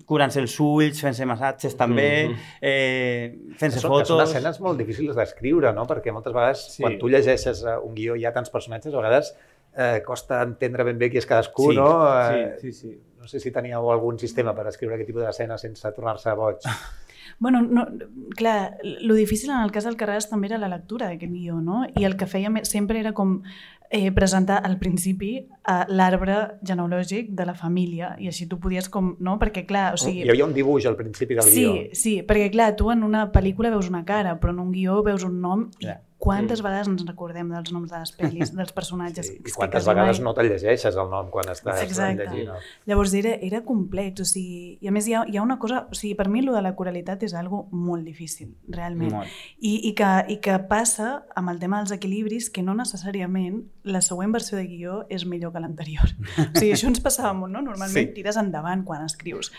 curant-se 0.07 0.41
els 0.43 0.55
ulls, 0.59 0.99
fent-se 1.01 1.25
massatges 1.25 1.77
també, 1.79 2.27
mm 2.27 2.33
-hmm. 2.33 2.57
eh, 2.61 3.55
fent-se 3.57 3.79
fotos... 3.79 4.09
Són 4.09 4.23
escenes 4.25 4.59
molt 4.59 4.77
difícils 4.77 5.15
d'escriure, 5.15 5.71
no? 5.73 5.87
Perquè 5.87 6.11
moltes 6.11 6.33
vegades, 6.33 6.65
sí. 6.75 6.83
quan 6.83 6.97
tu 6.99 7.07
llegeixes 7.07 7.63
eh, 7.63 7.77
un 7.79 7.95
guió 7.95 8.15
i 8.15 8.21
hi 8.21 8.25
ha 8.25 8.33
tants 8.33 8.49
personatges, 8.49 8.93
a 8.93 8.97
vegades 8.97 9.33
eh, 9.77 10.01
costa 10.05 10.41
entendre 10.41 10.83
ben 10.83 10.97
bé 10.97 11.09
qui 11.09 11.17
és 11.17 11.25
cadascú, 11.25 11.71
sí, 11.71 11.77
no? 11.77 11.89
Eh, 12.29 12.57
sí, 12.59 12.71
sí, 12.71 12.79
sí. 12.79 13.01
No 13.17 13.27
sé 13.27 13.39
si 13.39 13.51
teníeu 13.51 13.91
algun 13.91 14.19
sistema 14.19 14.53
per 14.53 14.67
escriure 14.67 14.95
aquest 14.95 15.07
tipus 15.07 15.23
d'escena 15.23 15.57
sense 15.57 15.91
tornar-se 15.91 16.33
boig. 16.33 16.57
Bueno, 17.39 17.61
no, 17.61 17.87
clar, 18.35 18.77
lo 19.01 19.13
difícil 19.13 19.51
en 19.51 19.61
el 19.61 19.71
cas 19.71 19.85
del 19.85 19.97
Carràs 19.97 20.25
també 20.29 20.49
era 20.49 20.57
la 20.57 20.69
lectura 20.71 21.11
d'aquest 21.11 21.33
guió, 21.33 21.59
no? 21.61 21.83
I 21.93 22.07
el 22.07 22.17
que 22.17 22.25
feia 22.25 22.49
sempre 22.65 22.97
era 22.99 23.11
com 23.13 23.43
eh, 23.91 24.11
presentar 24.11 24.57
al 24.65 24.79
principi 24.81 25.31
eh, 25.37 25.83
l'arbre 25.87 26.37
genealògic 26.65 27.29
de 27.37 27.45
la 27.45 27.53
família 27.53 28.15
i 28.17 28.31
així 28.31 28.47
tu 28.49 28.57
podies 28.59 28.89
com, 28.89 29.13
no? 29.19 29.37
Perquè 29.37 29.67
clar, 29.69 29.91
o 29.93 30.01
sigui... 30.01 30.25
Hi 30.25 30.33
havia 30.33 30.49
un 30.49 30.57
dibuix 30.57 30.89
al 30.89 30.97
principi 30.97 31.37
del 31.37 31.45
sí, 31.45 31.61
guió. 31.61 31.75
Sí, 31.91 32.01
sí, 32.01 32.15
perquè 32.25 32.49
clar, 32.57 32.71
tu 32.79 32.89
en 32.91 33.05
una 33.05 33.27
pel·lícula 33.31 33.71
veus 33.75 33.91
una 33.93 34.03
cara, 34.05 34.39
però 34.41 34.55
en 34.55 34.65
un 34.65 34.73
guió 34.73 35.03
veus 35.05 35.27
un 35.27 35.37
nom 35.43 35.69
i 35.77 35.91
yeah. 35.91 36.01
Quantes 36.27 36.59
sí. 36.59 36.65
vegades 36.65 36.89
ens 36.91 37.03
recordem 37.07 37.51
dels 37.53 37.71
noms 37.73 37.91
de 37.91 38.01
les 38.01 38.13
pel·lis, 38.17 38.53
dels 38.55 38.75
personatges? 38.75 39.27
Sí, 39.37 39.39
I 39.43 39.51
quantes 39.51 39.85
vegades 39.87 40.19
mai... 40.19 40.25
no 40.27 40.31
te'l 40.37 40.47
llegeixes 40.53 40.95
el 40.99 41.09
nom 41.11 41.27
quan 41.33 41.49
estàs 41.51 41.81
Exacte. 41.83 42.27
llegint? 42.27 42.51
No? 42.51 42.59
Llavors 42.87 43.13
era, 43.17 43.33
era 43.43 43.63
complex, 43.65 44.23
o 44.23 44.27
sigui, 44.27 44.77
i 44.83 44.89
a 44.89 44.93
més 44.95 45.07
hi 45.09 45.15
ha, 45.17 45.23
hi 45.27 45.39
ha 45.39 45.43
una 45.43 45.57
cosa, 45.59 45.81
o 45.91 45.97
sigui, 45.97 46.13
per 46.19 46.27
mi 46.31 46.43
lo 46.45 46.55
de 46.55 46.61
la 46.63 46.73
coralitat 46.77 47.25
és 47.27 47.35
algo 47.37 47.65
molt 47.71 48.07
difícil, 48.07 48.53
realment. 48.71 49.11
Molt. 49.15 49.39
I, 49.57 49.73
i, 49.89 49.93
que, 49.97 50.11
I 50.35 50.37
que 50.43 50.59
passa 50.69 51.09
amb 51.37 51.51
el 51.53 51.59
tema 51.63 51.81
dels 51.81 51.95
equilibris 51.97 52.51
que 52.53 52.63
no 52.65 52.75
necessàriament 52.77 53.63
la 53.87 54.03
següent 54.05 54.35
versió 54.35 54.59
de 54.59 54.67
guió 54.69 55.01
és 55.13 55.25
millor 55.25 55.53
que 55.55 55.63
l'anterior. 55.63 56.13
o 56.45 56.53
sigui, 56.53 56.73
això 56.75 56.91
ens 56.91 57.03
passava 57.03 57.33
molt, 57.37 57.53
no? 57.55 57.63
Normalment 57.65 58.11
sí. 58.11 58.15
tires 58.15 58.39
endavant 58.39 58.85
quan 58.87 59.05
escrius. 59.07 59.51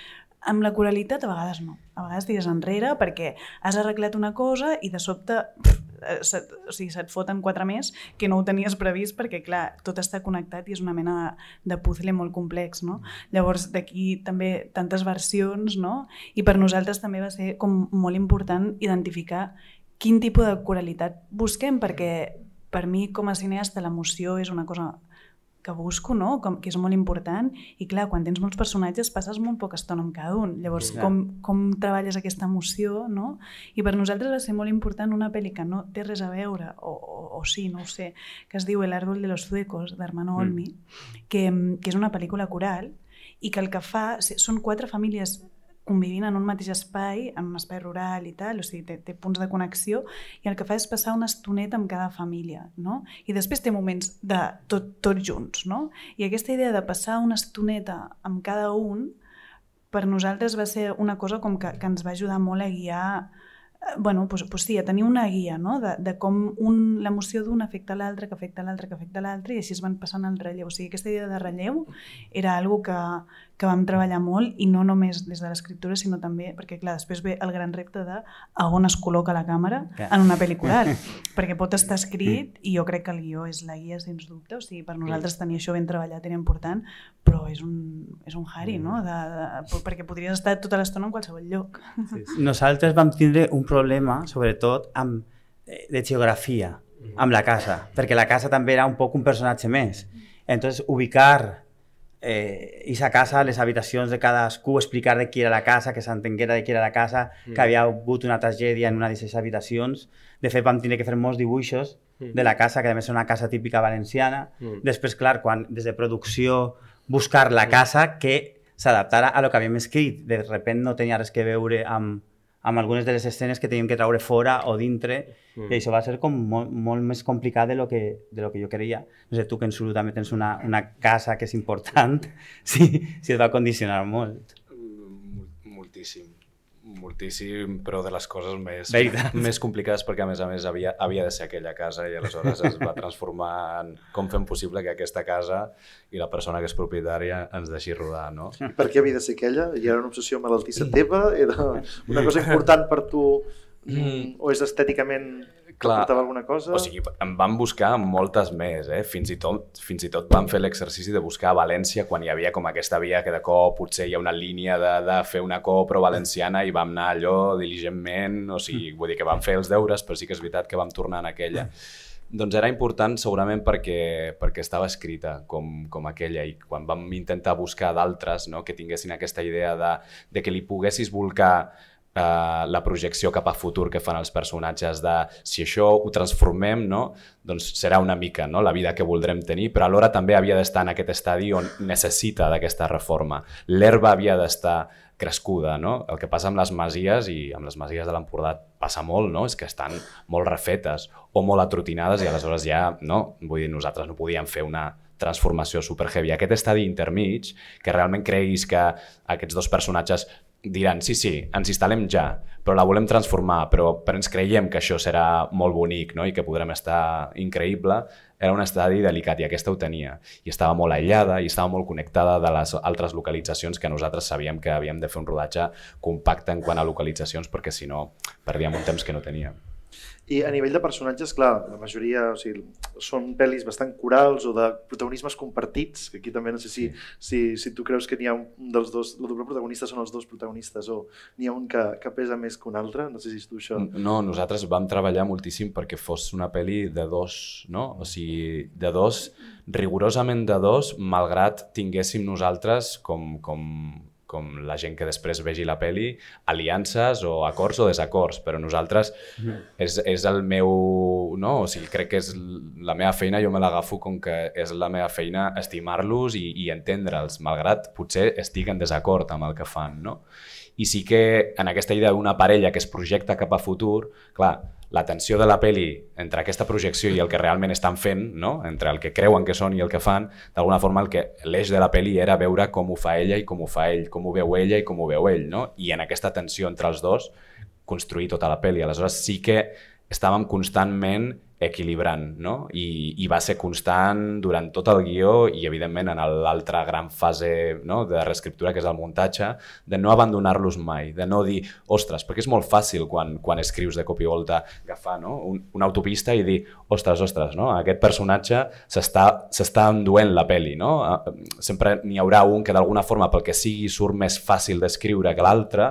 Amb 0.48 0.62
la 0.62 0.72
coralitat 0.74 1.24
a 1.24 1.31
vegades 1.33 1.61
no. 1.64 1.76
A 1.98 2.07
vegades 2.07 2.28
tires 2.28 2.46
enrere 2.50 2.94
perquè 3.00 3.35
has 3.66 3.78
arreglat 3.81 4.14
una 4.16 4.33
cosa 4.38 4.76
i 4.83 4.92
de 4.92 5.00
sobte 5.02 5.42
pff, 5.64 5.88
eh, 6.02 6.18
set, 6.22 6.50
o 6.68 6.74
sigui, 6.74 6.90
se't 6.94 7.12
foten 7.12 7.42
quatre 7.44 7.66
més 7.68 7.92
que 8.18 8.28
no 8.28 8.38
ho 8.38 8.44
tenies 8.46 8.76
previst 8.78 9.16
perquè, 9.18 9.42
clar, 9.46 9.78
tot 9.87 9.98
està 10.02 10.22
connectat 10.24 10.68
i 10.68 10.76
és 10.76 10.82
una 10.84 10.94
mena 10.96 11.16
de, 11.18 11.74
de 11.74 11.80
puzzle 11.82 12.14
molt 12.16 12.34
complex, 12.34 12.82
no? 12.87 13.00
Llavors, 13.34 13.68
d'aquí 13.74 14.18
també 14.26 14.70
tantes 14.74 15.04
versions, 15.06 15.78
no? 15.80 16.06
I 16.34 16.44
per 16.46 16.58
nosaltres 16.58 17.02
també 17.02 17.22
va 17.24 17.32
ser 17.34 17.56
com 17.58 17.87
molt 17.92 18.16
important 18.16 18.74
identificar 18.84 19.52
quin 19.98 20.20
tipus 20.22 20.46
de 20.46 20.54
coralitat 20.64 21.18
busquem, 21.30 21.80
perquè 21.82 22.12
per 22.70 22.87
mi, 22.87 23.08
com 23.12 23.28
a 23.28 23.34
cineasta, 23.34 23.82
l'emoció 23.82 24.37
és 24.38 24.52
una 24.52 24.66
cosa 24.68 24.92
que 25.68 25.76
busco, 25.76 26.14
no? 26.16 26.38
Com, 26.40 26.57
que 26.64 26.72
és 26.72 26.78
molt 26.81 26.96
important. 26.96 27.50
I 27.78 27.87
clar, 27.90 28.09
quan 28.09 28.24
tens 28.24 28.40
molts 28.40 28.57
personatges 28.57 29.11
passes 29.12 29.37
molt 29.44 29.61
poca 29.61 29.76
estona 29.76 30.02
amb 30.07 30.14
cada 30.16 30.35
un. 30.40 30.57
Llavors, 30.64 30.94
Ja. 30.94 31.02
com, 31.04 31.40
com 31.44 31.74
treballes 31.76 32.16
aquesta 32.16 32.46
emoció, 32.48 33.04
no? 33.09 33.38
I 33.76 33.85
per 33.85 33.92
nosaltres 33.96 34.33
va 34.33 34.40
ser 34.40 34.54
molt 34.57 34.72
important 34.72 35.12
una 35.12 35.28
pel·li 35.35 35.52
que 35.52 35.66
no 35.68 35.85
té 35.92 36.07
res 36.07 36.22
a 36.24 36.31
veure, 36.33 36.72
o, 36.81 36.92
o, 36.96 37.18
o 37.38 37.44
sí, 37.44 37.68
no 37.68 37.83
ho 37.83 37.87
sé, 37.87 38.14
que 38.48 38.57
es 38.57 38.66
diu 38.66 38.83
El 38.83 38.92
árbol 38.96 39.20
de 39.20 39.28
los 39.28 39.46
zuecos, 39.48 39.96
d'Armando 39.98 40.33
Mm. 40.33 40.37
Olmi, 40.40 40.66
que, 41.28 41.44
que 41.83 41.90
és 41.90 41.96
una 41.96 42.11
pel·lícula 42.12 42.48
coral 42.48 42.92
i 43.40 43.50
que 43.50 43.61
el 43.61 43.70
que 43.70 43.81
fa... 43.85 44.18
Són 44.20 44.61
quatre 44.61 44.88
famílies 44.88 45.42
convivint 45.88 46.27
en 46.29 46.37
un 46.38 46.44
mateix 46.46 46.70
espai, 46.74 47.29
en 47.33 47.51
un 47.51 47.59
espai 47.59 47.81
rural 47.83 48.29
i 48.29 48.35
tal, 48.38 48.61
o 48.61 48.66
sigui, 48.66 48.85
té, 48.87 48.98
té 49.05 49.14
punts 49.16 49.40
de 49.40 49.48
connexió, 49.51 50.05
i 50.44 50.51
el 50.51 50.57
que 50.59 50.66
fa 50.68 50.77
és 50.79 50.88
passar 50.90 51.16
una 51.16 51.29
estoneta 51.31 51.79
amb 51.81 51.88
cada 51.90 52.11
família, 52.14 52.68
no? 52.77 53.03
I 53.27 53.37
després 53.37 53.64
té 53.64 53.72
moments 53.74 54.14
de 54.22 54.40
tot, 54.70 54.92
tots 55.05 55.24
junts, 55.24 55.64
no? 55.70 55.88
I 56.20 56.29
aquesta 56.29 56.55
idea 56.55 56.74
de 56.77 56.85
passar 56.87 57.18
una 57.24 57.38
estoneta 57.40 58.05
amb 58.29 58.44
cada 58.46 58.70
un, 58.77 59.09
per 59.90 60.05
nosaltres 60.07 60.59
va 60.59 60.68
ser 60.68 60.92
una 61.01 61.16
cosa 61.18 61.40
com 61.40 61.57
que, 61.59 61.72
que 61.81 61.88
ens 61.88 62.05
va 62.05 62.12
ajudar 62.12 62.38
molt 62.44 62.62
a 62.62 62.68
guiar 62.68 63.09
bueno, 63.96 64.28
pues, 64.28 64.44
pues 64.44 64.62
sí, 64.64 64.76
a 64.78 64.84
tenir 64.84 65.04
una 65.04 65.26
guia 65.28 65.58
no? 65.58 65.80
de, 65.80 65.96
de 65.98 66.18
com 66.18 66.54
un, 66.58 67.02
l'emoció 67.02 67.44
d'un 67.44 67.62
afecta 67.62 67.94
l'altre, 67.94 68.28
que 68.28 68.34
afecta 68.34 68.62
l'altre, 68.62 68.88
que 68.88 68.94
afecta 68.94 69.22
l'altre, 69.22 69.54
i 69.54 69.62
així 69.62 69.74
es 69.76 69.82
van 69.82 69.96
passant 70.02 70.26
el 70.28 70.38
relleu. 70.38 70.68
O 70.68 70.74
sigui, 70.74 70.88
aquesta 70.90 71.10
idea 71.10 71.28
de 71.30 71.38
relleu 71.38 71.84
era 72.34 72.56
algo 72.58 72.80
que, 72.82 72.96
que 73.58 73.66
vam 73.66 73.84
treballar 73.86 74.20
molt, 74.22 74.54
i 74.58 74.68
no 74.70 74.84
només 74.86 75.24
des 75.26 75.42
de 75.42 75.50
l'escriptura, 75.50 75.96
sinó 75.98 76.20
també, 76.22 76.52
perquè 76.58 76.78
clar, 76.82 76.96
després 76.98 77.22
ve 77.24 77.36
el 77.42 77.52
gran 77.54 77.72
repte 77.74 78.04
de 78.06 78.20
a 78.22 78.66
on 78.74 78.86
es 78.86 78.98
col·loca 78.98 79.34
la 79.34 79.44
càmera 79.48 79.84
en 79.98 80.26
una 80.26 80.38
pel·lícula, 80.40 80.84
perquè 81.36 81.56
pot 81.58 81.74
estar 81.74 81.98
escrit, 81.98 82.58
i 82.62 82.76
jo 82.76 82.84
crec 82.88 83.06
que 83.06 83.14
el 83.14 83.22
guió 83.24 83.46
és 83.50 83.64
la 83.66 83.78
guia, 83.78 83.98
sens 84.02 84.28
dubte, 84.30 84.58
o 84.58 84.62
sigui, 84.62 84.84
per 84.86 84.98
nosaltres 84.98 85.38
tenir 85.40 85.58
això 85.58 85.74
ben 85.74 85.86
treballat 85.90 86.26
era 86.26 86.38
important, 86.38 86.84
però 87.26 87.46
és 87.50 87.62
un, 87.64 88.06
és 88.26 88.36
un 88.38 88.46
hari, 88.46 88.78
no? 88.82 89.00
De, 89.06 89.18
de, 89.34 89.82
perquè 89.86 90.06
podries 90.06 90.38
estar 90.38 90.56
tota 90.62 90.78
l'estona 90.80 91.08
en 91.08 91.14
qualsevol 91.14 91.46
lloc. 91.50 91.82
Nosaltres 92.38 92.94
vam 92.96 93.10
tindre 93.14 93.48
un 93.52 93.66
problema, 93.68 94.22
sobretot, 94.26 94.90
amb, 94.98 95.24
eh, 95.66 95.87
de 95.92 96.02
geografia, 96.04 96.78
amb 97.16 97.33
la 97.33 97.44
casa, 97.46 97.88
perquè 97.94 98.16
la 98.16 98.26
casa 98.26 98.50
també 98.50 98.74
era 98.74 98.87
un 98.87 98.96
poc 98.98 99.14
un 99.14 99.24
personatge 99.24 99.68
més. 99.70 100.07
Entonces, 100.46 100.85
ubicar 100.88 101.64
eh, 102.20 102.83
esa 102.87 103.11
casa, 103.11 103.44
les 103.44 103.59
habitacions 103.59 104.11
de 104.11 104.18
cadascú, 104.18 104.78
explicar 104.78 105.16
de 105.18 105.28
qui 105.31 105.42
era 105.42 105.50
la 105.50 105.62
casa, 105.64 105.92
que 105.94 106.02
s'entenguera 106.02 106.54
de 106.54 106.64
qui 106.64 106.72
era 106.72 106.81
la 106.81 106.92
casa, 106.92 107.31
que 107.46 107.61
havia 107.61 107.83
hagut 107.83 108.24
una 108.24 108.40
tragèdia 108.40 108.88
en 108.88 108.96
una 108.96 109.09
d'aquestes 109.09 109.37
habitacions. 109.38 110.09
De 110.42 110.50
fet, 110.50 110.64
vam 110.64 110.81
tenir 110.83 110.98
que 110.98 111.07
fer 111.07 111.16
molts 111.16 111.38
dibuixos 111.38 111.98
de 112.18 112.42
la 112.42 112.57
casa, 112.57 112.83
que 112.83 112.90
a 112.90 112.96
més 112.98 113.07
és 113.07 113.14
una 113.14 113.26
casa 113.26 113.48
típica 113.48 113.81
valenciana. 113.81 114.48
Mm. 114.59 114.83
Després, 114.87 115.14
clar, 115.14 115.38
quan 115.42 115.66
des 115.70 115.87
de 115.87 115.94
producció 115.94 116.78
buscar 117.07 117.52
la 117.52 117.68
casa 117.68 118.18
que 118.18 118.59
s'adaptara 118.78 119.28
a 119.28 119.42
lo 119.42 119.50
que 119.50 119.57
havíem 119.59 119.76
escrit. 119.76 120.24
De 120.26 120.42
repent 120.42 120.83
no 120.83 120.94
tenia 120.98 121.18
res 121.18 121.31
que 121.35 121.46
veure 121.46 121.85
amb, 121.87 122.22
amb 122.62 122.78
algunes 122.78 123.04
de 123.06 123.12
les 123.12 123.24
escenes 123.24 123.60
que 123.60 123.68
teníem 123.68 123.86
que 123.88 123.96
treure 123.96 124.18
fora 124.18 124.62
o 124.66 124.76
dintre 124.76 125.36
Mm. 125.58 125.72
i 125.72 125.76
això 125.80 125.90
va 125.90 126.00
ser 126.02 126.18
com 126.22 126.30
molt, 126.48 126.70
molt 126.70 127.02
més 127.02 127.24
complicat 127.26 127.66
de 127.68 127.74
lo 127.74 127.88
que, 127.88 128.20
de 128.30 128.42
lo 128.42 128.52
que 128.52 128.60
jo 128.62 128.68
creia. 128.68 129.00
No 129.30 129.36
sé, 129.36 129.44
tu 129.44 129.58
que 129.58 129.64
en 129.66 129.72
Sulu 129.72 129.92
també 129.92 130.12
tens 130.12 130.30
una, 130.32 130.60
una 130.64 130.94
casa 131.02 131.36
que 131.36 131.46
és 131.46 131.54
important, 131.54 132.22
sí, 132.64 132.86
sí 133.22 133.32
et 133.34 133.40
va 133.40 133.50
condicionar 133.50 134.04
molt. 134.06 134.54
Mol- 134.70 135.48
Moltíssim. 135.64 136.26
Moltíssim, 136.96 137.79
però 137.85 138.01
de 138.05 138.11
les 138.14 138.24
coses 138.31 138.57
més, 138.62 138.90
Veritat. 138.94 139.35
més 139.37 139.59
complicades 139.61 140.05
perquè 140.09 140.24
a 140.24 140.29
més 140.31 140.40
a 140.40 140.46
més 140.48 140.64
havia, 140.68 140.94
havia 141.05 141.27
de 141.27 141.33
ser 141.35 141.44
aquella 141.44 141.74
casa 141.77 142.07
i 142.09 142.16
aleshores 142.16 142.62
es 142.64 142.79
va 142.81 142.94
transformar 142.96 143.53
en 143.83 143.92
com 144.16 144.31
fem 144.33 144.46
possible 144.48 144.83
que 144.85 144.94
aquesta 144.94 145.24
casa 145.29 145.66
i 146.11 146.22
la 146.22 146.31
persona 146.33 146.62
que 146.62 146.70
és 146.70 146.77
propietària 146.79 147.42
ens 147.59 147.68
deixi 147.72 147.92
rodar, 147.96 148.31
no? 148.33 148.51
Per 148.79 148.88
què 148.88 149.03
havia 149.03 149.18
de 149.18 149.24
ser 149.24 149.37
aquella? 149.37 149.70
I 149.77 149.85
era 149.85 150.01
una 150.01 150.09
obsessió 150.09 150.40
malaltissa 150.40 150.88
teva? 150.94 151.29
Era 151.37 151.70
una 152.09 152.24
cosa 152.24 152.40
important 152.46 152.88
per 152.88 153.03
tu? 153.12 153.24
Mm. 153.88 154.37
O 154.40 154.51
és 154.53 154.61
estèticament 154.64 155.29
Clar. 155.78 156.00
portava 156.00 156.20
alguna 156.20 156.42
cosa? 156.42 156.72
O 156.74 156.78
sigui, 156.82 156.98
em 157.22 157.34
van 157.38 157.54
buscar 157.58 157.92
moltes 158.02 158.50
més, 158.50 158.88
eh? 158.90 159.04
Fins 159.06 159.30
i 159.30 159.36
tot, 159.38 159.78
fins 159.78 160.02
i 160.08 160.10
tot 160.10 160.26
vam 160.32 160.48
fer 160.50 160.58
l'exercici 160.58 161.14
de 161.14 161.22
buscar 161.22 161.52
a 161.52 161.58
València 161.60 162.04
quan 162.08 162.24
hi 162.24 162.32
havia 162.32 162.50
com 162.54 162.66
aquesta 162.66 162.98
via 162.98 163.22
que 163.22 163.34
de 163.34 163.40
cop 163.46 163.76
potser 163.78 164.08
hi 164.08 164.16
ha 164.16 164.22
una 164.22 164.34
línia 164.34 164.78
de, 164.82 164.92
de 165.06 165.20
fer 165.30 165.42
una 165.44 165.60
copro 165.62 166.02
valenciana 166.02 166.64
i 166.66 166.74
vam 166.74 166.90
anar 166.96 167.12
allò 167.14 167.38
diligentment, 167.60 168.42
o 168.50 168.58
sigui, 168.62 168.90
vull 168.98 169.14
dir 169.14 169.18
que 169.20 169.28
vam 169.28 169.42
fer 169.44 169.54
els 169.60 169.70
deures, 169.70 170.02
però 170.02 170.18
sí 170.18 170.26
que 170.26 170.34
és 170.34 170.42
veritat 170.42 170.66
que 170.66 170.80
vam 170.80 170.90
tornar 170.90 171.22
en 171.22 171.30
aquella. 171.30 171.68
Doncs 172.28 172.58
era 172.58 172.68
important 172.68 173.14
segurament 173.16 173.62
perquè, 173.64 174.34
perquè 174.36 174.60
estava 174.60 174.88
escrita 174.90 175.38
com, 175.48 175.86
com 175.88 176.10
aquella 176.10 176.42
i 176.44 176.58
quan 176.60 176.84
vam 176.88 177.06
intentar 177.16 177.54
buscar 177.56 177.94
d'altres 177.96 178.50
no, 178.52 178.60
que 178.66 178.76
tinguessin 178.76 179.14
aquesta 179.14 179.46
idea 179.46 179.72
de, 179.80 179.94
de 180.34 180.42
que 180.42 180.52
li 180.52 180.60
poguessis 180.66 181.08
volcar 181.14 181.70
eh, 182.18 182.66
la 182.66 182.83
projecció 182.85 183.33
cap 183.35 183.48
a 183.48 183.54
futur 183.57 183.88
que 183.92 184.02
fan 184.02 184.18
els 184.18 184.33
personatges 184.35 185.02
de 185.04 185.16
si 185.46 185.64
això 185.64 185.88
ho 185.96 186.12
transformem, 186.14 186.87
no? 186.90 187.02
doncs 187.48 187.70
serà 187.78 188.02
una 188.02 188.16
mica 188.18 188.46
no? 188.50 188.61
la 188.61 188.74
vida 188.76 188.94
que 188.94 189.07
voldrem 189.07 189.40
tenir, 189.46 189.70
però 189.72 189.87
alhora 189.87 190.11
també 190.12 190.37
havia 190.37 190.57
d'estar 190.59 190.85
en 190.85 190.92
aquest 190.92 191.14
estadi 191.14 191.52
on 191.57 191.68
necessita 191.87 192.50
d'aquesta 192.52 192.90
reforma. 192.90 193.42
L'herba 193.72 194.12
havia 194.12 194.37
d'estar 194.40 194.81
crescuda, 195.18 195.76
no? 195.83 196.04
El 196.09 196.16
que 196.16 196.28
passa 196.31 196.46
amb 196.48 196.61
les 196.61 196.70
masies, 196.70 197.26
i 197.28 197.50
amb 197.57 197.66
les 197.66 197.76
masies 197.76 198.07
de 198.07 198.14
l'Empordà 198.14 198.54
passa 198.78 199.02
molt, 199.02 199.33
no? 199.35 199.44
És 199.50 199.59
que 199.59 199.66
estan 199.66 199.96
molt 200.31 200.46
refetes 200.48 201.09
o 201.35 201.42
molt 201.42 201.64
atrotinades 201.64 202.22
i 202.22 202.31
aleshores 202.31 202.64
ja, 202.64 202.85
no? 203.02 203.35
Vull 203.42 203.64
dir, 203.64 203.72
nosaltres 203.72 204.07
no 204.09 204.16
podíem 204.16 204.46
fer 204.46 204.62
una 204.64 204.87
transformació 205.18 205.83
super 205.83 206.07
heavy. 206.12 206.31
Aquest 206.31 206.54
estadi 206.54 206.87
intermig, 206.87 207.50
que 207.83 207.94
realment 207.94 208.22
creguis 208.24 208.64
que 208.70 208.85
aquests 209.35 209.59
dos 209.59 209.68
personatges 209.68 210.28
diran, 210.62 211.02
sí, 211.02 211.14
sí, 211.14 211.32
ens 211.54 211.70
instal·lem 211.70 212.06
ja, 212.10 212.24
però 212.64 212.76
la 212.76 212.84
volem 212.84 213.06
transformar, 213.08 213.68
però, 213.72 213.92
però 214.04 214.18
ens 214.18 214.28
creiem 214.28 214.66
que 214.68 214.80
això 214.80 214.98
serà 215.00 215.48
molt 215.56 215.76
bonic 215.76 216.14
no? 216.18 216.26
i 216.28 216.34
que 216.36 216.44
podrem 216.44 216.74
estar 216.74 217.30
increïble, 217.40 218.00
era 218.38 218.52
un 218.54 218.60
estadi 218.62 219.00
delicat 219.02 219.40
i 219.40 219.46
aquesta 219.46 219.72
ho 219.72 219.78
tenia. 219.80 220.18
I 220.44 220.52
estava 220.52 220.76
molt 220.78 220.94
aïllada 220.94 221.40
i 221.40 221.48
estava 221.50 221.70
molt 221.72 221.88
connectada 221.88 222.36
de 222.42 222.52
les 222.58 222.74
altres 222.82 223.14
localitzacions 223.16 223.80
que 223.80 223.90
nosaltres 223.90 224.30
sabíem 224.30 224.60
que 224.60 224.74
havíem 224.74 225.00
de 225.00 225.08
fer 225.08 225.22
un 225.22 225.30
rodatge 225.30 225.70
compacte 226.04 226.54
en 226.54 226.62
quant 226.62 226.78
a 226.78 226.86
localitzacions 226.86 227.50
perquè 227.50 227.74
si 227.74 227.90
no 227.90 228.12
perdíem 228.44 228.78
un 228.78 228.86
temps 228.86 229.04
que 229.06 229.16
no 229.16 229.24
teníem. 229.24 229.67
I 230.28 230.42
a 230.44 230.50
nivell 230.52 230.74
de 230.74 230.80
personatges, 230.84 231.32
clar, 231.37 231.52
la 231.70 231.78
majoria 231.80 232.26
o 232.34 232.37
sigui, 232.37 232.61
són 233.00 233.30
pel·lis 233.38 233.64
bastant 233.64 233.94
corals 233.96 234.44
o 234.48 234.52
de 234.56 234.66
protagonismes 234.90 235.37
compartits, 235.40 236.11
que 236.12 236.20
aquí 236.20 236.32
també 236.34 236.52
no 236.52 236.61
sé 236.61 236.68
si, 236.68 236.88
si, 237.16 237.40
si 237.56 237.72
tu 237.76 237.87
creus 237.87 238.08
que 238.08 238.18
n'hi 238.20 238.28
ha 238.28 238.34
un 238.37 238.72
dels 238.74 238.92
dos, 238.92 239.14
el 239.16 239.30
doble 239.30 239.46
protagonista 239.48 239.88
són 239.88 240.02
els 240.02 240.12
dos 240.12 240.28
protagonistes 240.28 240.90
o 240.92 240.98
n'hi 241.38 241.48
ha 241.48 241.54
un 241.56 241.64
que, 241.70 241.84
que 242.02 242.12
pesa 242.16 242.37
més 242.37 242.58
que 242.61 242.68
un 242.68 242.76
altre, 242.76 243.08
no 243.08 243.22
sé 243.22 243.32
si 243.32 243.40
és 243.40 243.48
tu 243.48 243.62
això. 243.62 243.80
No, 243.96 244.18
nosaltres 244.26 244.66
vam 244.68 244.88
treballar 244.90 245.24
moltíssim 245.28 245.72
perquè 245.76 245.96
fos 246.00 246.28
una 246.37 246.50
pel·li 246.52 246.84
de 246.92 247.08
dos, 247.08 247.38
no? 247.72 247.90
O 247.96 248.08
sigui, 248.08 248.68
de 248.76 248.92
dos, 248.92 249.30
rigorosament 249.68 250.44
de 250.48 250.61
dos, 250.61 250.92
malgrat 250.98 251.70
tinguéssim 251.76 252.24
nosaltres 252.28 252.96
com, 253.04 253.38
com, 253.44 253.64
com 254.28 254.50
la 254.68 254.76
gent 254.80 254.94
que 254.98 255.06
després 255.08 255.40
vegi 255.44 255.64
la 255.64 255.78
peli, 255.80 256.10
aliances 256.52 257.24
o 257.24 257.46
acords 257.48 257.80
o 257.80 257.88
desacords, 257.88 258.42
però 258.44 258.60
nosaltres 258.60 259.14
és, 259.80 259.98
és 260.04 260.26
el 260.28 260.42
meu... 260.44 260.68
No? 261.40 261.54
O 261.64 261.66
sigui, 261.70 261.88
crec 261.88 262.12
que 262.12 262.20
és 262.20 262.34
la 262.84 262.96
meva 262.98 263.14
feina, 263.16 263.40
jo 263.40 263.50
me 263.54 263.62
l'agafo 263.62 263.98
com 264.02 264.20
que 264.20 264.36
és 264.52 264.74
la 264.76 264.90
meva 264.92 265.08
feina 265.08 265.48
estimar-los 265.56 266.36
i, 266.36 266.44
i 266.64 266.68
entendre'ls, 266.74 267.40
malgrat 267.44 267.92
potser 267.96 268.34
estic 268.44 268.68
en 268.68 268.78
desacord 268.84 269.32
amb 269.32 269.48
el 269.48 269.56
que 269.56 269.66
fan, 269.68 270.02
no? 270.04 270.20
I 270.78 270.86
sí 270.86 271.02
que 271.04 271.54
en 271.58 271.68
aquesta 271.68 271.94
idea 271.98 272.14
d'una 272.14 272.36
parella 272.38 272.70
que 272.70 272.78
es 272.78 272.86
projecta 272.86 273.36
cap 273.36 273.52
a 273.52 273.58
futur, 273.58 274.12
clar, 274.32 274.54
la 274.90 275.04
tensió 275.04 275.36
de 275.36 275.46
la 275.46 275.58
peli 275.60 275.88
entre 276.16 276.40
aquesta 276.40 276.64
projecció 276.64 277.10
i 277.12 277.18
el 277.20 277.28
que 277.28 277.40
realment 277.40 277.74
estan 277.74 277.98
fent, 278.00 278.22
no? 278.40 278.62
entre 278.64 278.88
el 278.94 279.00
que 279.02 279.12
creuen 279.12 279.44
que 279.44 279.56
són 279.58 279.76
i 279.76 279.82
el 279.84 279.90
que 279.92 280.00
fan, 280.00 280.30
d'alguna 280.56 280.80
forma 280.80 281.02
el 281.04 281.10
que 281.12 281.26
l'eix 281.44 281.68
de 281.74 281.82
la 281.82 281.90
peli 281.92 282.16
era 282.22 282.38
veure 282.40 282.70
com 282.72 282.94
ho 282.94 282.96
fa 282.96 283.18
ella 283.20 283.36
i 283.36 283.44
com 283.44 283.60
ho 283.60 283.68
fa 283.68 283.90
ell, 283.92 284.06
com 284.08 284.26
ho 284.26 284.32
veu 284.32 284.56
ella 284.56 284.80
i 284.80 284.86
com 284.88 285.00
ho 285.00 285.10
veu 285.10 285.28
ell, 285.28 285.44
no? 285.50 285.72
i 285.76 285.92
en 285.92 286.06
aquesta 286.06 286.32
tensió 286.32 286.70
entre 286.70 286.88
els 286.88 287.04
dos 287.04 287.30
construir 287.88 288.28
tota 288.28 288.48
la 288.48 288.60
peli. 288.60 288.82
Aleshores 288.84 289.18
sí 289.24 289.40
que 289.42 289.58
estàvem 290.12 290.48
constantment 290.48 291.32
equilibrant, 291.58 292.36
no? 292.38 292.52
I, 292.70 293.14
i 293.18 293.26
va 293.30 293.40
ser 293.42 293.56
constant 293.58 294.38
durant 294.42 294.68
tot 294.74 294.86
el 294.92 295.00
guió 295.08 295.32
i, 295.50 295.64
evidentment, 295.66 296.12
en 296.12 296.20
l'altra 296.44 296.84
gran 296.86 297.08
fase 297.10 297.50
no? 297.82 298.04
de 298.06 298.22
reescriptura, 298.22 298.70
que 298.72 298.78
és 298.78 298.86
el 298.86 298.94
muntatge, 298.94 299.48
de 299.82 299.98
no 299.98 300.12
abandonar-los 300.12 300.78
mai, 300.78 301.10
de 301.16 301.26
no 301.26 301.42
dir, 301.46 301.64
ostres, 301.94 302.22
perquè 302.28 302.44
és 302.44 302.50
molt 302.50 302.68
fàcil 302.70 303.08
quan, 303.10 303.36
quan 303.42 303.58
escrius 303.58 303.98
de 303.98 304.06
cop 304.06 304.22
i 304.22 304.30
volta 304.30 304.60
agafar 304.84 305.16
no? 305.24 305.34
Un, 305.50 305.58
una 305.74 305.90
autopista 305.90 306.36
i 306.36 306.46
dir, 306.46 306.60
ostres, 306.94 307.24
ostres, 307.26 307.58
no? 307.58 307.72
aquest 307.74 307.98
personatge 308.06 308.62
s'està 308.86 309.88
enduent 309.90 310.30
la 310.38 310.46
peli, 310.46 310.76
no? 310.78 310.94
Sempre 311.58 311.98
n'hi 312.04 312.22
haurà 312.22 312.44
un 312.46 312.62
que 312.62 312.76
d'alguna 312.76 313.02
forma, 313.02 313.32
pel 313.34 313.42
que 313.42 313.56
sigui, 313.56 313.90
surt 313.90 314.14
més 314.14 314.38
fàcil 314.38 314.78
d'escriure 314.78 315.34
que 315.34 315.42
l'altre, 315.42 315.90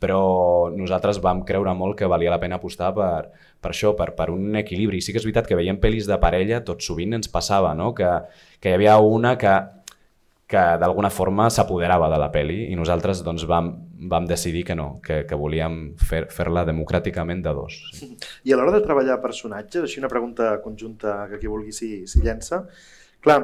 però 0.00 0.70
nosaltres 0.72 1.18
vam 1.20 1.42
creure 1.44 1.74
molt 1.76 1.98
que 1.98 2.08
valia 2.08 2.32
la 2.32 2.40
pena 2.40 2.56
apostar 2.56 2.94
per, 2.96 3.26
per 3.60 3.74
això, 3.74 3.92
per, 3.96 4.12
per 4.18 4.30
un 4.32 4.56
equilibri. 4.60 5.02
Sí 5.04 5.12
que 5.12 5.20
és 5.20 5.26
veritat 5.26 5.48
que 5.48 5.58
veiem 5.58 5.80
pel·lis 5.80 6.08
de 6.08 6.18
parella, 6.22 6.62
tot 6.66 6.82
sovint 6.84 7.18
ens 7.18 7.30
passava, 7.32 7.74
no? 7.78 7.92
que, 7.96 8.08
que 8.60 8.72
hi 8.72 8.78
havia 8.78 8.96
una 9.04 9.36
que, 9.40 9.52
que 10.50 10.62
d'alguna 10.82 11.12
forma 11.14 11.46
s'apoderava 11.54 12.10
de 12.10 12.18
la 12.18 12.30
pel·li 12.34 12.64
i 12.72 12.76
nosaltres 12.78 13.22
doncs, 13.26 13.46
vam, 13.46 13.70
vam 14.10 14.26
decidir 14.26 14.64
que 14.66 14.74
no, 14.74 14.92
que, 15.04 15.22
que 15.28 15.38
volíem 15.38 15.80
fer-la 16.00 16.64
fer 16.64 16.68
democràticament 16.72 17.44
de 17.44 17.54
dos. 17.54 17.78
I 18.48 18.52
a 18.52 18.58
l'hora 18.58 18.74
de 18.74 18.82
treballar 18.84 19.20
personatges, 19.22 19.84
així 19.86 20.02
una 20.02 20.10
pregunta 20.10 20.56
conjunta 20.64 21.22
que 21.30 21.38
qui 21.42 21.50
vulgui 21.50 21.74
s'hi 21.76 21.92
si 22.10 22.24
llença, 22.24 22.64
clar, 23.22 23.40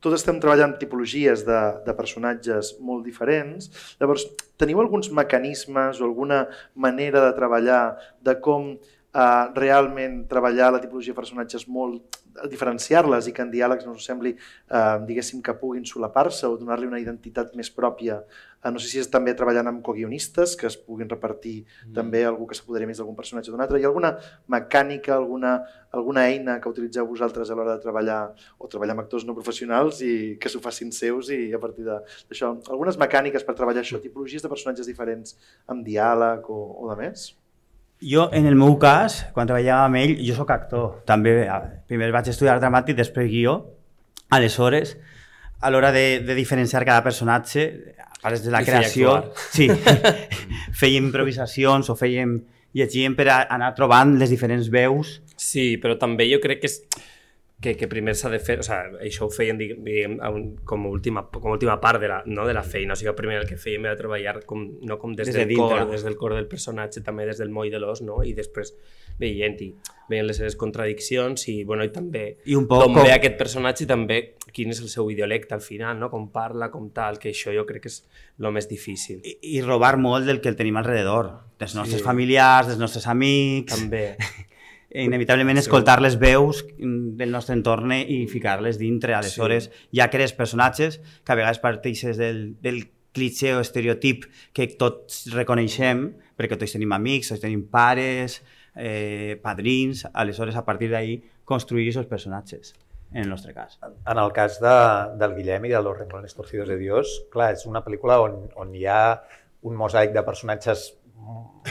tots 0.00 0.16
estem 0.16 0.40
treballant 0.40 0.78
tipologies 0.80 1.44
de, 1.46 1.58
de 1.84 1.94
personatges 1.94 2.72
molt 2.80 3.04
diferents, 3.06 3.68
llavors 4.00 4.24
teniu 4.60 4.80
alguns 4.80 5.10
mecanismes 5.12 6.00
o 6.00 6.08
alguna 6.08 6.46
manera 6.74 7.22
de 7.26 7.34
treballar 7.36 7.82
de 8.24 8.34
com 8.40 8.72
eh, 9.14 9.44
realment 9.56 10.24
treballar 10.30 10.72
la 10.74 10.82
tipologia 10.82 11.14
de 11.14 11.20
personatges 11.20 11.66
molt 11.68 12.20
diferenciar-les 12.50 13.26
i 13.28 13.32
que 13.34 13.42
en 13.42 13.50
diàlegs 13.50 13.86
no 13.86 13.96
us 13.96 14.06
sembli, 14.06 14.32
eh, 14.36 14.98
diguéssim, 15.06 15.42
que 15.42 15.54
puguin 15.58 15.84
solapar-se 15.84 16.46
o 16.46 16.56
donar-li 16.56 16.86
una 16.86 17.00
identitat 17.00 17.54
més 17.58 17.70
pròpia. 17.70 18.20
Eh, 18.62 18.70
no 18.70 18.78
sé 18.78 18.88
si 18.88 19.00
és 19.00 19.08
també 19.10 19.34
treballant 19.34 19.66
amb 19.66 19.82
coguionistes, 19.82 20.54
que 20.56 20.66
es 20.68 20.76
puguin 20.76 21.08
repartir 21.08 21.64
mm. 21.64 21.94
també 21.96 22.24
algú 22.24 22.46
que 22.46 22.54
s'apoderi 22.54 22.86
més 22.86 23.00
d'algun 23.00 23.16
personatge 23.16 23.50
d'un 23.50 23.60
altre. 23.60 23.80
Hi 23.80 23.84
ha 23.84 23.90
alguna 23.90 24.12
mecànica, 24.48 25.16
alguna, 25.16 25.56
alguna 25.90 26.28
eina 26.28 26.60
que 26.60 26.70
utilitzeu 26.70 27.08
vosaltres 27.08 27.50
a 27.50 27.58
l'hora 27.58 27.76
de 27.76 27.82
treballar 27.82 28.20
o 28.58 28.68
treballar 28.68 28.94
amb 28.96 29.04
actors 29.04 29.26
no 29.26 29.34
professionals 29.34 30.02
i 30.06 30.36
que 30.40 30.48
s'ho 30.52 30.62
facin 30.62 30.92
seus 30.92 31.32
i 31.34 31.50
a 31.52 31.58
partir 31.58 31.88
d'això, 31.88 32.54
algunes 32.70 33.00
mecàniques 33.00 33.44
per 33.44 33.58
treballar 33.58 33.82
això, 33.82 34.00
tipologies 34.00 34.42
de 34.42 34.52
personatges 34.52 34.86
diferents 34.86 35.36
amb 35.66 35.84
diàleg 35.86 36.46
o, 36.50 36.62
o 36.84 36.90
de 36.92 37.00
més? 37.00 37.30
Jo, 38.00 38.30
en 38.32 38.46
el 38.48 38.56
meu 38.56 38.78
cas, 38.80 39.26
quan 39.36 39.48
treballava 39.48 39.84
amb 39.90 39.98
ell, 40.00 40.14
jo 40.24 40.34
sóc 40.38 40.50
actor. 40.54 41.02
També, 41.08 41.34
primer 41.90 42.08
vaig 42.14 42.30
estudiar 42.32 42.56
dramàtic, 42.60 42.96
després 42.96 43.28
guió. 43.28 43.58
Aleshores, 44.32 44.94
a 45.60 45.70
l'hora 45.70 45.90
de, 45.92 46.20
de 46.24 46.36
diferenciar 46.38 46.86
cada 46.88 47.04
personatge, 47.04 47.66
a 48.00 48.16
part 48.22 48.40
de 48.40 48.54
la 48.54 48.62
I 48.62 48.68
creació, 48.70 49.18
sí, 49.56 49.68
fèiem 50.80 51.10
improvisacions 51.10 51.92
o 51.92 51.96
fèiem 51.98 52.38
llegíem 52.76 53.16
per 53.18 53.26
a 53.28 53.40
anar 53.52 53.74
trobant 53.76 54.16
les 54.20 54.32
diferents 54.32 54.70
veus. 54.72 55.18
Sí, 55.36 55.74
però 55.82 55.98
també 56.00 56.30
jo 56.30 56.40
crec 56.40 56.62
que 56.62 56.70
és 56.70 56.80
que, 57.60 57.76
que 57.76 57.88
primer 57.88 58.14
s'ha 58.16 58.30
de 58.32 58.38
fer, 58.40 58.56
o 58.62 58.64
sigui, 58.64 58.96
això 59.04 59.26
ho 59.26 59.32
feien 59.32 59.58
diguem, 59.60 60.16
com, 60.64 60.86
a 60.86 60.90
última, 60.90 61.26
com 61.28 61.50
a 61.50 61.56
última 61.58 61.76
part 61.80 62.00
de 62.00 62.08
la, 62.08 62.22
no, 62.24 62.46
de 62.48 62.54
la 62.56 62.62
feina, 62.64 62.96
o 62.96 62.96
sigui, 62.96 63.12
primer 63.18 63.36
el 63.42 63.46
que 63.48 63.58
fèiem 63.60 63.84
era 63.84 63.98
treballar 63.98 64.38
com, 64.48 64.64
no 64.88 64.96
com 65.00 65.12
des, 65.12 65.28
des 65.28 65.42
del 65.42 65.52
de 65.52 65.60
cor, 65.60 65.84
des 65.90 66.06
del 66.06 66.16
cor 66.16 66.34
del 66.38 66.48
personatge, 66.48 67.04
també 67.04 67.28
des 67.28 67.42
del 67.42 67.52
moll 67.52 67.68
de 67.70 67.82
l'os, 67.82 68.00
no? 68.06 68.22
i 68.24 68.32
després 68.36 68.72
veient-hi, 69.20 69.74
veient 70.08 70.26
les 70.30 70.40
seves 70.40 70.56
contradiccions 70.56 71.44
i, 71.52 71.58
bueno, 71.68 71.84
i 71.84 71.92
també 71.92 72.24
I 72.48 72.56
un 72.56 72.64
poc 72.70 72.86
com, 72.86 72.96
com 72.96 73.04
ve 73.04 73.12
aquest 73.12 73.36
personatge 73.36 73.84
i 73.84 73.90
també 73.90 74.20
quin 74.50 74.72
és 74.72 74.80
el 74.80 74.88
seu 74.88 75.10
ideolecte 75.12 75.52
al 75.54 75.60
final, 75.60 76.00
no? 76.00 76.08
com 76.08 76.30
parla, 76.32 76.70
com 76.72 76.88
tal, 76.96 77.20
que 77.20 77.34
això 77.34 77.52
jo 77.52 77.68
crec 77.68 77.84
que 77.84 77.92
és 77.92 78.00
el 78.40 78.48
més 78.56 78.72
difícil. 78.72 79.20
I, 79.20 79.36
i 79.58 79.60
robar 79.60 79.98
molt 80.00 80.24
del 80.24 80.40
que 80.40 80.48
el 80.48 80.56
tenim 80.56 80.80
alrededor, 80.80 81.34
dels 81.60 81.76
nostres 81.76 82.00
sí. 82.00 82.08
familiars, 82.08 82.72
dels 82.72 82.80
nostres 82.80 83.04
amics... 83.12 83.76
També. 83.76 84.06
inevitablement 84.90 85.60
escoltar 85.60 86.00
les 86.02 86.16
veus 86.18 86.64
del 86.78 87.30
nostre 87.30 87.54
entorn 87.54 87.92
i 88.00 88.24
ficar-les 88.30 88.78
dintre. 88.80 89.14
Aleshores, 89.14 89.70
sí. 89.70 89.90
ja 90.00 90.10
crees 90.10 90.34
personatges 90.34 91.00
que 91.24 91.32
a 91.32 91.38
vegades 91.38 91.62
parteixes 91.62 92.18
del, 92.18 92.56
del 92.62 92.84
cliché 93.14 93.54
o 93.54 93.62
estereotip 93.62 94.26
que 94.56 94.68
tots 94.80 95.24
reconeixem, 95.34 96.08
perquè 96.38 96.58
tots 96.58 96.76
tenim 96.76 96.94
amics, 96.94 97.32
tots 97.32 97.42
tenim 97.42 97.64
pares, 97.70 98.40
eh, 98.74 99.38
padrins, 99.42 100.06
aleshores 100.12 100.56
a 100.56 100.64
partir 100.66 100.90
d'ahí 100.92 101.18
construir 101.44 101.90
aquests 101.90 102.10
personatges 102.10 102.74
en 103.12 103.24
el 103.24 103.30
nostre 103.30 103.52
cas. 103.54 103.78
En 103.82 104.18
el 104.18 104.32
cas 104.32 104.60
de, 104.62 104.76
del 105.18 105.34
Guillem 105.34 105.66
i 105.66 105.74
de 105.74 105.82
Los 105.82 105.98
Renglones 105.98 106.34
Torcidos 106.34 106.68
de 106.70 106.78
Dios, 106.78 107.24
clar, 107.32 107.52
és 107.56 107.66
una 107.66 107.82
pel·lícula 107.82 108.20
on, 108.22 108.44
on 108.54 108.74
hi 108.74 108.86
ha 108.86 109.02
un 109.66 109.74
mosaic 109.76 110.14
de 110.14 110.22
personatges 110.24 110.92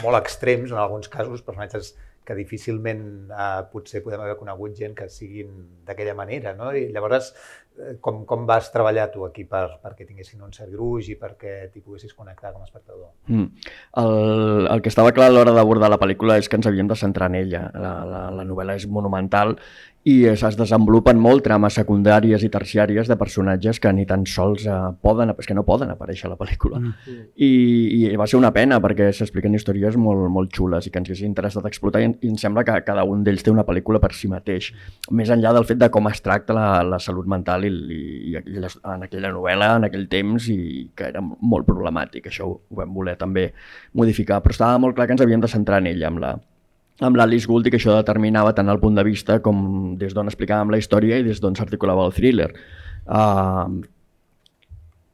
molt 0.02 0.18
extrems, 0.20 0.70
en 0.70 0.78
alguns 0.78 1.08
casos, 1.08 1.42
personatges 1.42 1.94
que 2.30 2.36
difícilment 2.38 3.02
eh, 3.34 3.62
potser 3.72 4.04
podem 4.04 4.22
haver 4.22 4.36
conegut 4.38 4.76
gent 4.78 4.94
que 4.94 5.08
siguin 5.10 5.50
d'aquella 5.86 6.14
manera, 6.14 6.54
no? 6.54 6.70
I 6.70 6.86
llavors, 6.94 7.32
eh, 7.74 7.96
com, 8.04 8.22
com 8.28 8.46
vas 8.46 8.70
treballar 8.70 9.08
tu 9.10 9.24
aquí 9.26 9.42
per, 9.50 9.64
perquè 9.82 10.06
tinguessin 10.06 10.44
un 10.46 10.54
cert 10.54 10.70
gruix 10.70 11.10
i 11.10 11.18
perquè 11.18 11.56
t'hi 11.72 11.82
poguessis 11.82 12.14
connectar 12.14 12.52
com 12.54 12.62
a 12.62 12.68
espectador? 12.68 13.10
Mm. 13.26 13.48
El, 14.04 14.68
el 14.76 14.84
que 14.84 14.92
estava 14.94 15.14
clar 15.16 15.30
a 15.30 15.34
l'hora 15.34 15.56
d'abordar 15.56 15.90
la 15.90 15.98
pel·lícula 15.98 16.38
és 16.38 16.46
que 16.46 16.60
ens 16.60 16.70
havíem 16.70 16.90
de 16.90 16.98
centrar 17.02 17.32
en 17.32 17.40
ella. 17.42 17.66
La, 17.74 17.94
la, 18.06 18.24
la 18.38 18.46
novel·la 18.46 18.78
és 18.78 18.86
monumental 18.86 19.56
i 20.08 20.14
es 20.30 20.40
desenvolupen 20.56 21.18
molt 21.20 21.42
trames 21.44 21.74
secundàries 21.76 22.40
i 22.46 22.48
terciàries 22.52 23.08
de 23.10 23.16
personatges 23.20 23.80
que 23.84 23.90
ni 23.92 24.06
tan 24.08 24.22
sols 24.24 24.64
eh, 24.64 24.76
poden, 25.04 25.34
és 25.36 25.48
que 25.48 25.56
no 25.56 25.64
poden 25.66 25.92
aparèixer 25.92 26.28
a 26.28 26.32
la 26.32 26.38
pel·lícula. 26.40 26.80
Mm. 26.80 27.18
I, 27.36 27.50
I 28.08 28.16
va 28.16 28.24
ser 28.30 28.38
una 28.38 28.52
pena 28.54 28.78
perquè 28.80 29.10
s'expliquen 29.12 29.58
històries 29.58 29.98
molt, 30.00 30.24
molt 30.32 30.54
xules 30.56 30.88
i 30.88 30.92
que 30.92 31.02
ens 31.02 31.10
hagués 31.10 31.22
interessat 31.28 31.68
explotar 31.68 32.00
i, 32.00 32.08
i 32.24 32.32
em 32.32 32.38
sembla 32.40 32.64
que 32.64 32.78
cada 32.86 33.04
un 33.04 33.26
d'ells 33.26 33.44
té 33.44 33.52
una 33.52 33.66
pel·lícula 33.68 34.00
per 34.00 34.14
si 34.16 34.30
mateix. 34.32 34.70
Més 35.12 35.32
enllà 35.34 35.52
del 35.56 35.68
fet 35.68 35.82
de 35.82 35.90
com 35.92 36.08
es 36.08 36.24
tracta 36.24 36.56
la, 36.56 36.68
la 36.86 37.00
salut 37.02 37.28
mental 37.28 37.68
i, 37.68 37.72
i, 38.32 38.36
i 38.40 38.64
en 38.64 39.04
aquella 39.04 39.34
novel·la, 39.36 39.74
en 39.82 39.90
aquell 39.90 40.08
temps, 40.08 40.48
i 40.48 40.88
que 40.96 41.10
era 41.12 41.20
molt 41.20 41.68
problemàtic. 41.68 42.32
Això 42.32 42.48
ho, 42.48 42.56
ho 42.70 42.80
vam 42.80 42.96
voler 42.96 43.18
també 43.20 43.50
modificar, 43.92 44.40
però 44.40 44.56
estava 44.56 44.80
molt 44.80 44.96
clar 44.96 45.10
que 45.10 45.18
ens 45.18 45.26
havíem 45.26 45.44
de 45.44 45.52
centrar 45.52 45.84
en 45.84 45.92
ella, 45.92 46.08
amb 46.08 46.24
la, 46.24 46.38
amb 47.00 47.16
l'Alice 47.16 47.48
Gould 47.48 47.66
i 47.66 47.72
que 47.72 47.80
això 47.80 47.96
determinava 47.96 48.52
tant 48.56 48.68
el 48.68 48.80
punt 48.80 48.98
de 48.98 49.04
vista 49.06 49.40
com 49.44 49.96
des 50.00 50.14
d'on 50.14 50.28
explicàvem 50.28 50.72
la 50.72 50.80
història 50.80 51.18
i 51.18 51.26
des 51.26 51.40
d'on 51.40 51.56
s'articulava 51.56 52.04
el 52.06 52.14
thriller. 52.16 52.50
Uh, 53.06 53.80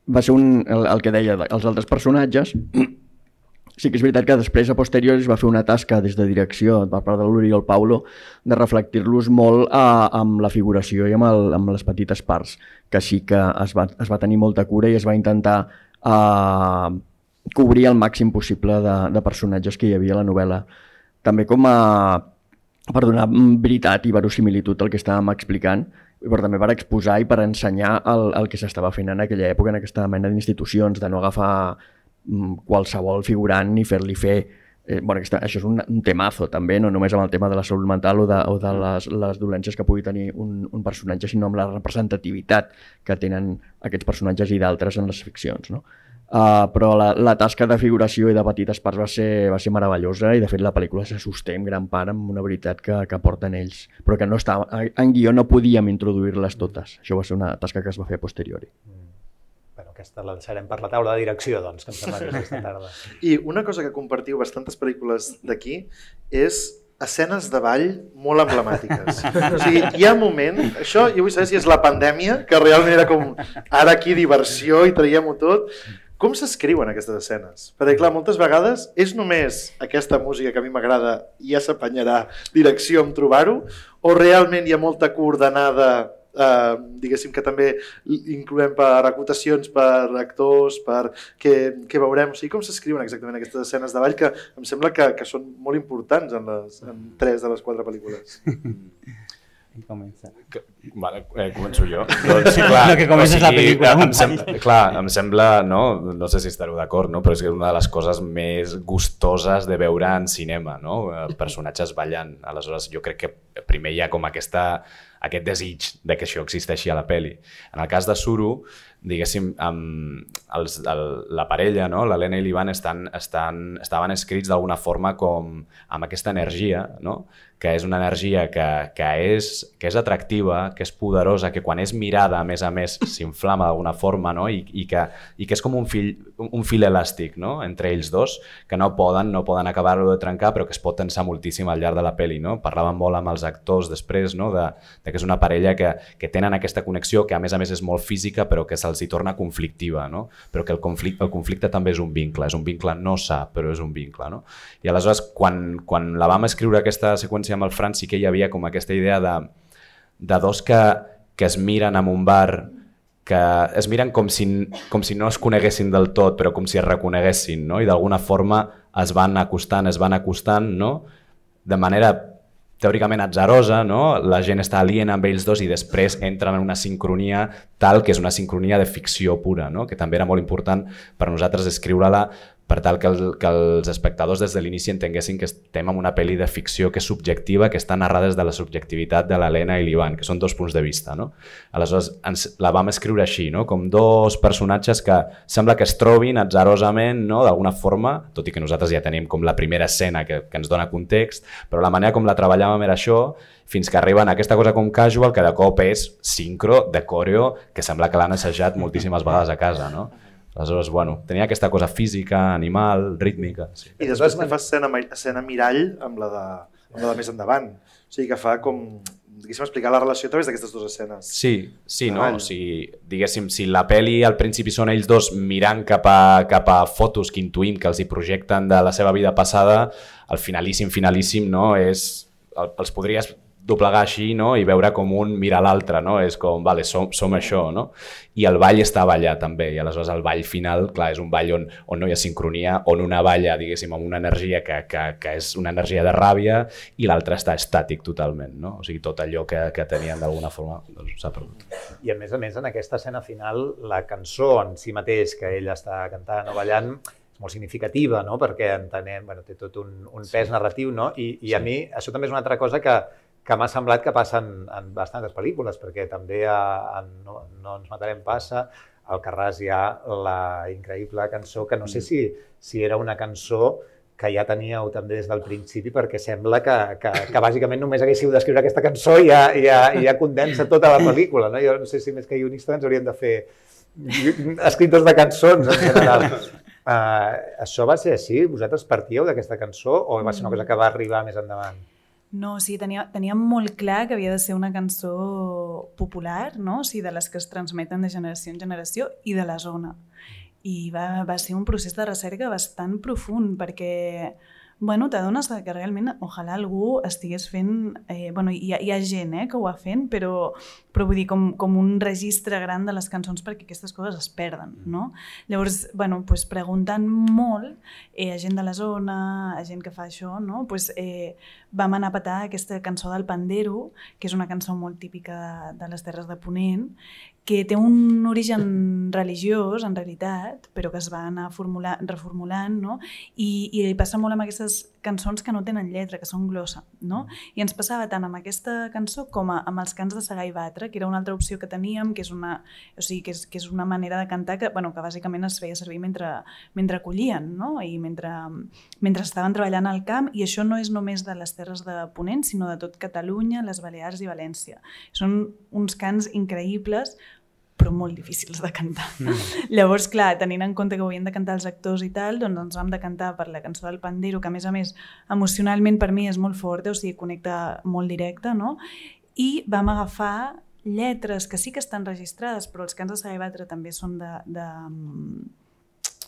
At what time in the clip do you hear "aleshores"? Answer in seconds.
112.46-112.90, 154.92-155.25, 191.79-192.10, 210.57-210.88, 239.83-240.12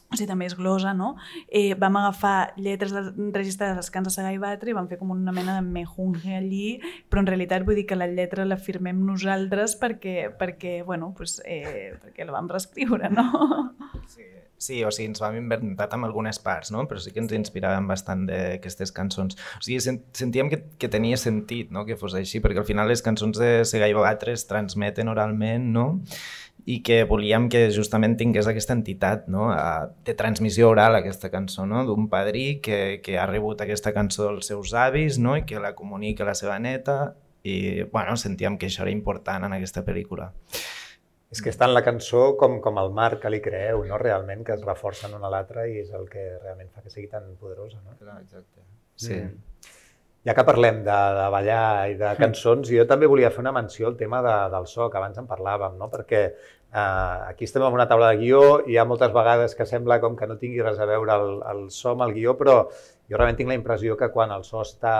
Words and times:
o 0.09 0.16
sigui, 0.16 0.28
també 0.30 0.46
és 0.48 0.56
glosa, 0.56 0.94
no? 0.96 1.14
Eh, 1.48 1.74
vam 1.76 1.98
agafar 2.00 2.54
lletres 2.56 2.94
registrades 3.34 3.76
als 3.76 3.90
cants 3.92 4.09
de 4.09 4.14
Segar 4.14 4.32
i 4.32 4.40
Batre 4.40 4.72
i 4.72 4.76
vam 4.76 4.88
fer 4.88 4.96
com 5.00 5.12
una 5.12 5.34
mena 5.36 5.59
de 5.59 5.64
mejunge 5.66 6.32
allí, 6.38 6.78
però 7.12 7.20
en 7.20 7.28
realitat 7.28 7.66
vull 7.68 7.76
dir 7.76 7.84
que 7.90 7.98
la 7.98 8.09
lletra 8.09 8.48
la 8.48 8.56
firmem 8.56 9.02
nosaltres 9.04 9.76
perquè, 9.76 10.30
perquè 10.40 10.78
bueno, 10.86 11.12
pues, 11.16 11.42
eh, 11.44 11.92
perquè 12.00 12.24
la 12.24 12.38
vam 12.38 12.48
reescriure, 12.48 13.12
no? 13.12 13.28
Sí, 14.09 14.24
sí, 14.56 14.80
o 14.84 14.90
sigui, 14.90 15.11
ens 15.12 15.20
vam 15.20 15.36
inventar 15.36 15.90
amb 15.92 16.09
algunes 16.09 16.40
parts, 16.40 16.72
no? 16.72 16.86
però 16.88 17.00
sí 17.04 17.12
que 17.12 17.20
ens 17.20 17.34
inspiràvem 17.36 17.84
bastant 17.90 18.24
d'aquestes 18.30 18.94
cançons. 18.96 19.36
O 19.61 19.64
sigui, 19.64 19.78
sentíem 20.16 20.48
que, 20.48 20.62
que 20.80 20.88
tenia 20.88 21.20
sentit 21.20 21.68
no? 21.74 21.84
que 21.84 21.98
fos 22.00 22.16
així, 22.16 22.40
perquè 22.40 22.64
al 22.64 22.68
final 22.68 22.88
les 22.88 23.04
cançons 23.04 23.36
de 23.36 23.66
Segar 23.68 23.90
i 23.92 23.96
Batre 23.98 24.32
es 24.32 24.48
transmeten 24.48 25.12
oralment, 25.12 25.68
no? 25.76 25.86
I 26.69 26.83
que 26.85 26.99
volíem 27.09 27.47
que 27.49 27.62
justament 27.73 28.19
tingués 28.21 28.49
aquesta 28.51 28.75
entitat 28.77 29.29
no? 29.33 29.47
de 30.05 30.14
transmissió 30.19 30.69
oral 30.69 30.99
aquesta 30.99 31.31
cançó, 31.33 31.64
no? 31.64 31.87
d'un 31.89 32.11
padrí 32.12 32.61
que, 32.61 33.01
que 33.05 33.16
ha 33.16 33.25
rebut 33.31 33.62
aquesta 33.64 33.95
cançó 33.97 34.27
dels 34.27 34.51
seus 34.53 34.75
avis 34.77 35.16
no? 35.16 35.39
i 35.39 35.47
que 35.49 35.62
la 35.64 35.73
comunica 35.79 36.27
a 36.27 36.29
la 36.29 36.37
seva 36.37 36.59
neta 36.61 37.14
i 37.49 37.85
bueno, 37.89 38.19
sentíem 38.21 38.59
que 38.61 38.69
això 38.69 38.85
era 38.85 38.93
important 38.93 39.47
en 39.49 39.57
aquesta 39.57 39.85
pel·lícula. 39.87 40.29
És 41.33 41.41
que 41.45 41.53
està 41.53 41.69
en 41.69 41.75
la 41.77 41.85
cançó 41.85 42.35
com, 42.41 42.59
com 42.64 42.79
el 42.81 42.93
marc 42.97 43.23
que 43.25 43.33
li 43.33 43.41
creeu, 43.45 43.83
no? 43.89 43.97
realment, 44.01 44.45
que 44.45 44.57
es 44.57 44.64
reforcen 44.64 45.16
una 45.16 45.29
a 45.29 45.33
l'altra 45.33 45.66
i 45.69 45.77
és 45.83 45.93
el 45.97 46.09
que 46.09 46.25
realment 46.43 46.69
fa 46.73 46.85
que 46.85 46.93
sigui 46.93 47.09
tan 47.09 47.35
poderosa. 47.41 47.81
No? 47.85 47.97
Clar, 48.01 48.21
exacte. 48.25 48.64
Sí. 48.97 49.16
Mm. 49.16 49.75
Ja 50.27 50.35
que 50.35 50.45
parlem 50.45 50.81
de, 50.85 50.97
de 51.16 51.27
ballar 51.33 51.64
i 51.93 51.99
de 52.01 52.14
cançons, 52.23 52.73
jo 52.73 52.85
també 52.89 53.09
volia 53.09 53.31
fer 53.33 53.45
una 53.45 53.53
menció 53.57 53.89
al 53.89 53.97
tema 54.01 54.23
de, 54.25 54.37
del 54.55 54.66
so, 54.69 54.89
que 54.89 54.99
abans 55.01 55.21
en 55.21 55.29
parlàvem, 55.29 55.77
no? 55.81 55.91
perquè 55.93 56.25
eh, 56.73 57.29
aquí 57.29 57.45
estem 57.45 57.62
en 57.62 57.73
una 57.73 57.89
taula 57.89 58.11
de 58.12 58.19
guió 58.23 58.43
i 58.66 58.75
hi 58.75 58.79
ha 58.79 58.87
moltes 58.89 59.12
vegades 59.14 59.55
que 59.55 59.66
sembla 59.66 60.01
com 60.01 60.16
que 60.16 60.27
no 60.27 60.39
tingui 60.41 60.62
res 60.62 60.79
a 60.79 60.89
veure 60.89 61.14
el, 61.14 61.33
el 61.53 61.64
so 61.75 61.95
amb 61.95 62.05
el 62.09 62.14
guió, 62.16 62.37
però 62.39 62.61
jo 62.69 63.16
realment 63.16 63.39
tinc 63.41 63.53
la 63.53 63.59
impressió 63.59 63.97
que 63.97 64.11
quan 64.14 64.33
el 64.35 64.45
so 64.45 64.62
està 64.64 64.95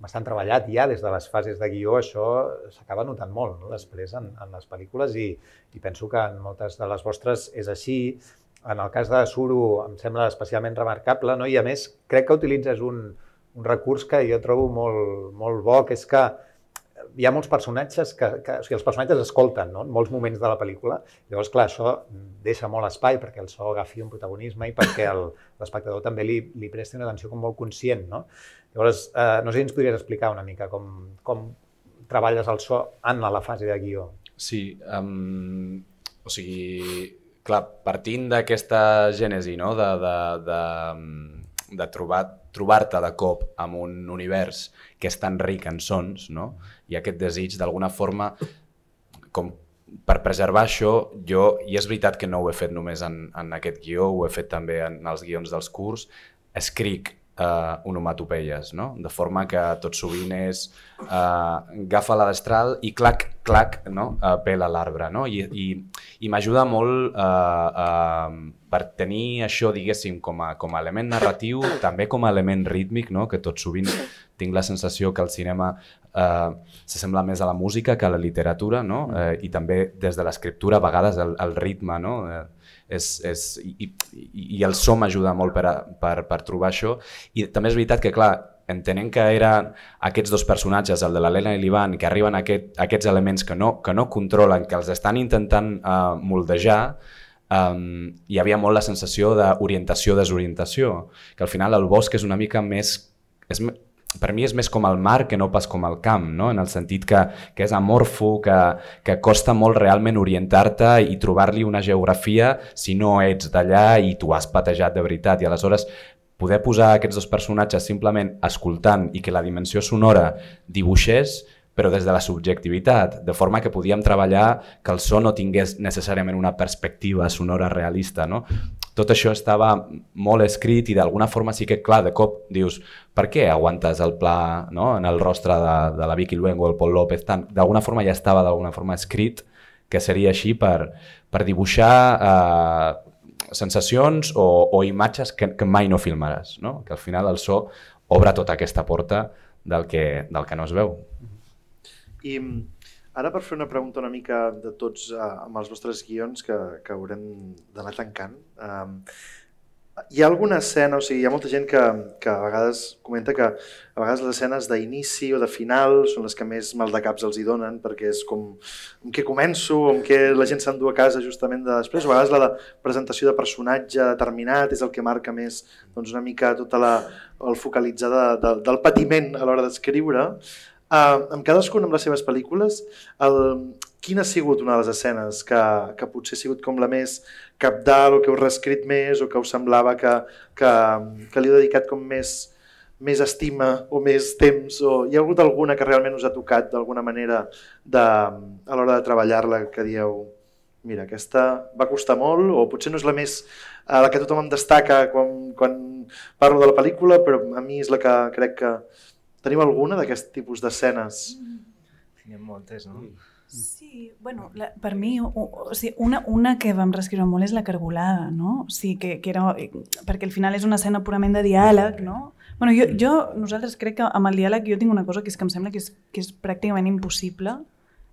bastant 0.00 0.24
treballat 0.24 0.68
ja 0.72 0.86
des 0.88 1.02
de 1.04 1.10
les 1.12 1.26
fases 1.28 1.58
de 1.60 1.68
guió, 1.68 1.98
això 1.98 2.26
s'acaba 2.72 3.04
notant 3.04 3.32
molt 3.32 3.58
no? 3.60 3.70
després 3.72 4.14
en, 4.16 4.30
en 4.40 4.54
les 4.56 4.68
pel·lícules 4.68 5.16
i, 5.16 5.30
i 5.76 5.82
penso 5.82 6.08
que 6.08 6.20
en 6.20 6.38
moltes 6.40 6.78
de 6.80 6.88
les 6.88 7.04
vostres 7.04 7.50
és 7.54 7.68
així. 7.68 7.98
En 8.70 8.80
el 8.80 8.90
cas 8.92 9.08
de 9.08 9.20
Suro 9.28 9.86
em 9.86 9.96
sembla 10.00 10.26
especialment 10.28 10.76
remarcable 10.76 11.36
no? 11.36 11.48
i 11.48 11.56
a 11.56 11.64
més 11.64 11.86
crec 12.12 12.26
que 12.28 12.36
utilitzes 12.40 12.80
un, 12.84 13.10
un 13.56 13.64
recurs 13.64 14.04
que 14.08 14.22
jo 14.28 14.40
trobo 14.40 14.68
molt, 14.72 15.30
molt 15.36 15.62
bo, 15.64 15.78
que 15.88 15.96
és 15.96 16.04
que 16.08 16.24
hi 17.20 17.26
ha 17.28 17.32
molts 17.34 17.50
personatges 17.52 18.14
que, 18.16 18.28
que 18.44 18.54
o 18.62 18.64
sigui, 18.64 18.78
els 18.78 18.84
personatges 18.86 19.18
escolten 19.26 19.74
no? 19.74 19.84
en 19.84 19.90
molts 19.92 20.12
moments 20.12 20.40
de 20.40 20.48
la 20.48 20.56
pel·lícula. 20.60 20.96
Llavors, 21.28 21.50
clar, 21.52 21.66
això 21.68 21.92
deixa 22.44 22.70
molt 22.72 22.88
espai 22.88 23.18
perquè 23.20 23.42
el 23.42 23.50
so 23.52 23.68
agafi 23.74 24.00
un 24.00 24.08
protagonisme 24.12 24.70
i 24.70 24.74
perquè 24.76 25.10
l'espectador 25.12 26.00
també 26.04 26.24
li, 26.24 26.38
li 26.62 26.72
presti 26.72 26.96
una 26.96 27.10
atenció 27.10 27.28
com 27.28 27.44
molt 27.44 27.58
conscient. 27.58 28.06
No? 28.08 28.24
Llavors, 28.72 29.10
eh, 29.12 29.42
no 29.44 29.52
sé 29.52 29.60
si 29.60 29.66
ens 29.68 29.76
podries 29.76 29.98
explicar 29.98 30.32
una 30.32 30.46
mica 30.46 30.70
com, 30.72 30.88
com 31.26 31.50
treballes 32.10 32.48
el 32.48 32.64
so 32.64 32.80
en 33.04 33.20
la 33.20 33.44
fase 33.44 33.68
de 33.68 33.78
guió. 33.82 34.08
Sí, 34.40 34.80
um, 34.88 35.76
o 36.24 36.32
sigui, 36.32 37.10
clar, 37.44 37.66
partint 37.84 38.30
d'aquesta 38.32 39.12
gènesi, 39.12 39.58
no?, 39.60 39.74
de, 39.76 39.90
de, 40.00 40.16
de, 40.48 41.76
de 41.76 41.92
trobar 41.92 42.24
trobar-te 42.54 43.00
de 43.02 43.10
cop 43.18 43.44
amb 43.60 43.78
un 43.80 43.96
univers 44.10 44.68
que 44.98 45.10
és 45.10 45.18
tan 45.20 45.38
ric 45.38 45.66
en 45.70 45.80
sons, 45.80 46.28
no? 46.30 46.54
i 46.88 46.98
aquest 46.98 47.20
desig 47.20 47.56
d'alguna 47.60 47.90
forma, 47.92 48.32
com 49.30 49.52
per 50.06 50.20
preservar 50.22 50.64
això, 50.66 50.92
jo, 51.26 51.44
i 51.66 51.78
és 51.78 51.86
veritat 51.90 52.18
que 52.18 52.28
no 52.30 52.42
ho 52.42 52.50
he 52.50 52.56
fet 52.56 52.74
només 52.74 53.02
en, 53.06 53.24
en 53.36 53.54
aquest 53.56 53.80
guió, 53.84 54.10
ho 54.10 54.26
he 54.26 54.32
fet 54.32 54.50
també 54.50 54.80
en 54.86 55.00
els 55.10 55.24
guions 55.26 55.50
dels 55.50 55.70
curs, 55.74 56.06
escric 56.54 57.14
eh, 57.38 57.76
onomatopeies, 57.84 58.72
no? 58.74 58.94
de 58.98 59.08
forma 59.08 59.46
que 59.48 59.60
tot 59.82 59.96
sovint 59.96 60.32
és 60.36 60.66
eh, 61.06 61.82
agafa 61.84 62.16
la 62.18 62.28
destral 62.30 62.76
i 62.82 62.92
clac, 62.96 63.26
clac, 63.46 63.80
no? 63.88 64.12
eh, 64.22 64.36
pela 64.44 64.68
l'arbre. 64.68 65.10
No? 65.12 65.26
I, 65.26 65.44
i, 65.50 65.66
i 66.20 66.32
m'ajuda 66.32 66.66
molt 66.68 67.14
eh, 67.14 67.84
eh, 67.84 68.40
per 68.70 68.82
tenir 68.98 69.44
això, 69.46 69.72
diguéssim, 69.74 70.20
com 70.22 70.42
a, 70.46 70.54
com 70.60 70.76
a 70.76 70.82
element 70.84 71.10
narratiu, 71.14 71.62
també 71.82 72.06
com 72.10 72.24
a 72.24 72.34
element 72.34 72.66
rítmic, 72.68 73.10
no? 73.14 73.26
que 73.30 73.42
tot 73.42 73.58
sovint 73.58 73.88
tinc 74.40 74.54
la 74.56 74.64
sensació 74.64 75.12
que 75.12 75.24
el 75.24 75.32
cinema 75.32 75.74
eh, 76.14 76.50
s'assembla 76.84 77.24
més 77.26 77.40
a 77.40 77.48
la 77.48 77.56
música 77.56 77.96
que 77.98 78.06
a 78.06 78.12
la 78.12 78.20
literatura, 78.20 78.82
no? 78.82 79.08
eh, 79.16 79.34
i 79.42 79.50
també 79.52 79.82
des 80.00 80.16
de 80.16 80.26
l'escriptura 80.26 80.78
a 80.78 80.84
vegades 80.86 81.20
el, 81.20 81.36
el 81.40 81.56
ritme, 81.56 81.98
no? 82.00 82.16
Eh, 82.30 82.44
és, 82.90 83.10
és, 83.26 83.44
i, 83.64 83.90
i, 84.12 84.46
i 84.58 84.62
el 84.66 84.74
so 84.78 84.96
m'ajuda 84.98 85.34
molt 85.38 85.54
per, 85.54 85.66
a, 85.70 85.74
per, 86.02 86.16
per 86.28 86.40
trobar 86.46 86.70
això. 86.72 86.96
I 87.38 87.46
també 87.54 87.70
és 87.70 87.78
veritat 87.78 88.02
que, 88.02 88.12
clar, 88.14 88.32
entenent 88.70 89.10
que 89.14 89.24
eren 89.36 89.72
aquests 90.08 90.32
dos 90.32 90.44
personatges, 90.46 91.02
el 91.06 91.16
de 91.16 91.22
l'Helena 91.22 91.54
i 91.56 91.60
l'Ivan, 91.62 91.96
que 91.98 92.08
arriben 92.08 92.36
a, 92.36 92.44
aquest, 92.44 92.72
a 92.78 92.86
aquests 92.86 93.10
elements 93.10 93.46
que 93.46 93.56
no, 93.58 93.76
que 93.84 93.94
no 93.96 94.08
controlen, 94.12 94.66
que 94.70 94.78
els 94.78 94.90
estan 94.92 95.18
intentant 95.20 95.76
uh, 95.80 96.14
moldejar, 96.22 96.80
um, 97.50 98.10
hi 98.30 98.40
havia 98.42 98.58
molt 98.60 98.78
la 98.78 98.84
sensació 98.86 99.34
d'orientació-desorientació, 99.38 100.96
que 101.36 101.46
al 101.46 101.52
final 101.52 101.78
el 101.78 101.88
bosc 101.90 102.18
és 102.18 102.26
una 102.26 102.38
mica 102.40 102.62
més... 102.64 102.96
És, 103.50 103.62
per 104.18 104.32
mi 104.34 104.42
és 104.42 104.54
més 104.58 104.66
com 104.72 104.86
el 104.88 104.98
mar 104.98 105.28
que 105.30 105.38
no 105.38 105.50
pas 105.54 105.68
com 105.70 105.84
el 105.86 106.00
camp, 106.02 106.26
no? 106.34 106.50
en 106.50 106.58
el 106.58 106.66
sentit 106.72 107.04
que, 107.06 107.20
que 107.54 107.66
és 107.66 107.74
amorfo, 107.76 108.40
que, 108.42 108.56
que 109.06 109.20
costa 109.22 109.54
molt 109.54 109.78
realment 109.78 110.18
orientar-te 110.18 110.96
i 111.12 111.18
trobar-li 111.22 111.62
una 111.66 111.82
geografia 111.84 112.56
si 112.74 112.96
no 112.98 113.20
ets 113.22 113.52
d'allà 113.54 114.00
i 114.02 114.16
tu 114.18 114.34
has 114.34 114.50
patejat 114.50 114.96
de 114.96 115.04
veritat. 115.06 115.42
I 115.42 115.46
aleshores 115.46 115.86
poder 116.40 116.58
posar 116.64 116.94
aquests 116.96 117.20
dos 117.20 117.30
personatges 117.30 117.86
simplement 117.86 118.34
escoltant 118.42 119.10
i 119.14 119.22
que 119.22 119.34
la 119.34 119.44
dimensió 119.46 119.84
sonora 119.84 120.32
dibuixés 120.66 121.42
però 121.80 121.88
des 121.88 122.04
de 122.04 122.12
la 122.12 122.20
subjectivitat, 122.20 123.20
de 123.24 123.32
forma 123.32 123.60
que 123.62 123.70
podíem 123.72 124.02
treballar 124.04 124.60
que 124.84 124.92
el 124.92 124.98
so 125.00 125.20
no 125.22 125.32
tingués 125.32 125.78
necessàriament 125.80 126.36
una 126.36 126.56
perspectiva 126.58 127.30
sonora 127.30 127.70
realista. 127.72 128.26
No? 128.26 128.42
Tot 129.00 129.10
això 129.14 129.32
estava 129.32 129.72
molt 130.20 130.44
escrit 130.44 130.92
i 130.92 130.96
d'alguna 130.96 131.28
forma 131.32 131.54
sí 131.56 131.66
que, 131.66 131.80
clar, 131.82 132.02
de 132.04 132.12
cop 132.16 132.42
dius 132.52 132.78
per 133.16 133.26
què 133.32 133.48
aguantes 133.50 134.02
el 134.04 134.14
pla 134.20 134.68
no? 134.76 134.92
en 134.98 135.08
el 135.08 135.20
rostre 135.20 135.56
de, 135.56 135.76
de 135.96 136.08
la 136.10 136.16
Vicky 136.18 136.36
Luengo 136.36 136.68
o 136.68 136.70
el 136.70 136.78
Paul 136.78 136.92
López? 136.94 137.24
D'alguna 137.26 137.82
forma 137.84 138.04
ja 138.06 138.14
estava 138.14 138.44
d'alguna 138.46 138.72
forma 138.76 138.98
escrit 138.98 139.44
que 139.90 140.00
seria 140.00 140.30
així 140.30 140.54
per, 140.54 140.92
per 141.32 141.42
dibuixar 141.48 141.94
eh, 142.30 142.90
sensacions 143.56 144.34
o, 144.36 144.46
o 144.70 144.82
imatges 144.86 145.32
que, 145.34 145.52
que 145.58 145.66
mai 145.66 145.88
no 145.90 145.98
filmaràs, 145.98 146.58
no? 146.62 146.80
que 146.86 146.94
al 146.94 147.02
final 147.02 147.28
el 147.32 147.40
so 147.42 147.64
obre 148.14 148.34
tota 148.36 148.54
aquesta 148.54 148.86
porta 148.86 149.30
del 149.64 149.86
que, 149.90 150.26
del 150.30 150.46
que 150.46 150.58
no 150.58 150.66
es 150.68 150.74
veu. 150.76 150.94
I 152.22 152.38
Ara 153.20 153.28
per 153.34 153.42
fer 153.44 153.58
una 153.58 153.68
pregunta 153.68 154.00
una 154.00 154.08
mica 154.08 154.46
de 154.64 154.72
tots 154.80 155.10
uh, 155.12 155.44
amb 155.44 155.60
els 155.60 155.68
vostres 155.68 156.00
guions 156.06 156.40
que, 156.46 156.56
que 156.86 156.94
haurem 156.96 157.22
d'anar 157.76 157.92
tancant. 157.98 158.38
Um, 158.64 158.94
hi 160.08 160.22
ha 160.22 160.28
alguna 160.30 160.56
escena, 160.62 160.96
o 160.96 161.04
sigui, 161.04 161.20
hi 161.20 161.26
ha 161.28 161.32
molta 161.32 161.50
gent 161.50 161.66
que, 161.68 161.80
que 162.22 162.30
a 162.32 162.38
vegades 162.40 162.80
comenta 163.04 163.34
que 163.36 163.42
a 163.44 164.00
vegades 164.00 164.22
les 164.24 164.38
escenes 164.38 164.68
d'inici 164.70 165.28
o 165.36 165.40
de 165.42 165.48
final 165.50 166.06
són 166.08 166.24
les 166.24 166.36
que 166.38 166.46
més 166.48 166.70
mal 166.78 166.94
de 166.94 167.02
caps 167.04 167.26
els 167.28 167.36
hi 167.36 167.44
donen 167.44 167.76
perquè 167.82 168.08
és 168.08 168.22
com 168.28 168.46
amb 168.54 169.12
què 169.16 169.26
començo, 169.26 169.82
amb 169.90 170.06
què 170.06 170.20
la 170.32 170.48
gent 170.48 170.62
s'endú 170.64 170.88
a 170.88 170.94
casa 170.96 171.20
justament 171.24 171.66
de 171.66 171.74
després, 171.74 172.06
o 172.06 172.14
a 172.14 172.14
vegades 172.14 172.32
la 172.32 172.40
de 172.46 172.50
presentació 172.86 173.28
de 173.28 173.36
personatge 173.36 174.00
determinat 174.14 174.72
és 174.72 174.86
el 174.86 174.94
que 174.94 175.04
marca 175.04 175.34
més 175.36 175.62
doncs, 175.92 176.14
una 176.14 176.24
mica 176.24 176.54
tota 176.56 176.80
la, 176.80 176.94
el 177.52 177.60
focalitzar 177.66 178.12
de, 178.14 178.26
de, 178.46 178.56
del 178.70 178.80
patiment 178.86 179.34
a 179.36 179.44
l'hora 179.44 179.66
d'escriure. 179.66 180.30
Uh, 180.90 181.28
amb 181.36 181.44
cadascun 181.46 181.84
amb 181.86 181.92
les 181.94 182.02
seves 182.02 182.24
pel·lícules, 182.26 182.80
el, 183.22 183.36
quina 184.02 184.24
ha 184.24 184.26
sigut 184.26 184.62
una 184.64 184.74
de 184.74 184.82
les 184.82 184.88
escenes 184.90 185.44
que, 185.46 185.60
que 185.98 186.08
potser 186.10 186.34
ha 186.34 186.40
sigut 186.40 186.64
com 186.64 186.80
la 186.82 186.88
més 186.90 187.20
capdalt 187.62 188.16
o 188.16 188.22
que 188.24 188.32
heu 188.32 188.38
reescrit 188.40 188.82
més 188.90 189.20
o 189.22 189.28
que 189.30 189.38
us 189.38 189.52
semblava 189.54 189.94
que, 190.00 190.16
que, 190.58 190.72
que 191.30 191.44
li 191.44 191.52
heu 191.52 191.60
dedicat 191.60 191.86
com 191.86 192.02
més, 192.14 192.32
més 192.98 193.22
estima 193.22 193.70
o 193.86 194.00
més 194.02 194.32
temps? 194.40 194.80
O 194.82 195.04
hi 195.06 195.14
ha 195.14 195.22
hagut 195.22 195.44
alguna 195.44 195.76
que 195.78 195.86
realment 195.86 196.18
us 196.18 196.26
ha 196.26 196.34
tocat 196.34 196.72
d'alguna 196.72 197.06
manera 197.06 197.44
de, 197.84 198.02
a 198.02 198.74
l'hora 198.74 198.98
de 198.98 199.06
treballar-la 199.06 199.66
que 199.70 199.86
dieu 199.86 200.24
mira, 200.82 201.04
aquesta 201.04 201.44
va 201.76 201.88
costar 201.90 202.16
molt 202.16 202.50
o 202.56 202.64
potser 202.72 202.90
no 202.92 202.98
és 202.98 203.04
la 203.04 203.14
més 203.14 203.42
a 203.86 204.00
la 204.00 204.08
que 204.10 204.20
tothom 204.22 204.46
em 204.46 204.50
destaca 204.50 205.02
quan, 205.12 205.52
quan 205.56 205.76
parlo 206.40 206.60
de 206.62 206.70
la 206.70 206.76
pel·lícula, 206.76 207.20
però 207.24 207.42
a 207.54 207.62
mi 207.64 207.80
és 207.82 207.90
la 207.92 208.00
que 208.00 208.14
crec 208.34 208.56
que 208.62 208.72
Teniu 209.44 209.62
alguna 209.64 209.96
d'aquest 209.98 210.32
tipus 210.36 210.62
d'escenes? 210.64 211.20
N'hi 212.26 212.36
ha 212.36 212.40
moltes, 212.40 212.86
no? 212.86 213.02
Sí, 213.50 214.12
bueno, 214.20 214.52
la, 214.54 214.68
per 214.78 214.94
mi 214.94 215.18
o, 215.18 215.26
o 215.34 215.74
sigui, 215.74 215.96
una, 215.98 216.22
una 216.30 216.52
que 216.62 216.70
vam 216.76 216.92
reescriure 216.94 217.26
molt 217.26 217.48
és 217.48 217.54
la 217.56 217.64
cargolada, 217.66 218.28
no? 218.30 218.60
O 218.62 218.70
sigui, 218.70 218.94
que, 219.02 219.16
que 219.24 219.32
era, 219.32 219.48
perquè 220.06 220.28
al 220.28 220.34
final 220.34 220.54
és 220.54 220.66
una 220.68 220.78
escena 220.78 221.02
purament 221.02 221.34
de 221.34 221.42
diàleg, 221.42 221.98
no? 222.06 222.30
Bueno, 222.60 222.76
jo, 222.76 222.86
jo, 223.00 223.10
nosaltres 223.40 223.74
crec 223.80 223.96
que 223.98 224.06
amb 224.06 224.30
el 224.30 224.38
diàleg 224.38 224.68
jo 224.70 224.78
tinc 224.78 224.92
una 224.94 225.06
cosa 225.08 225.24
que 225.24 225.32
és 225.32 225.38
que 225.40 225.46
em 225.48 225.50
sembla 225.50 225.72
que 225.74 225.82
és, 225.82 225.90
que 226.14 226.22
és 226.22 226.30
pràcticament 226.30 226.86
impossible 226.86 227.56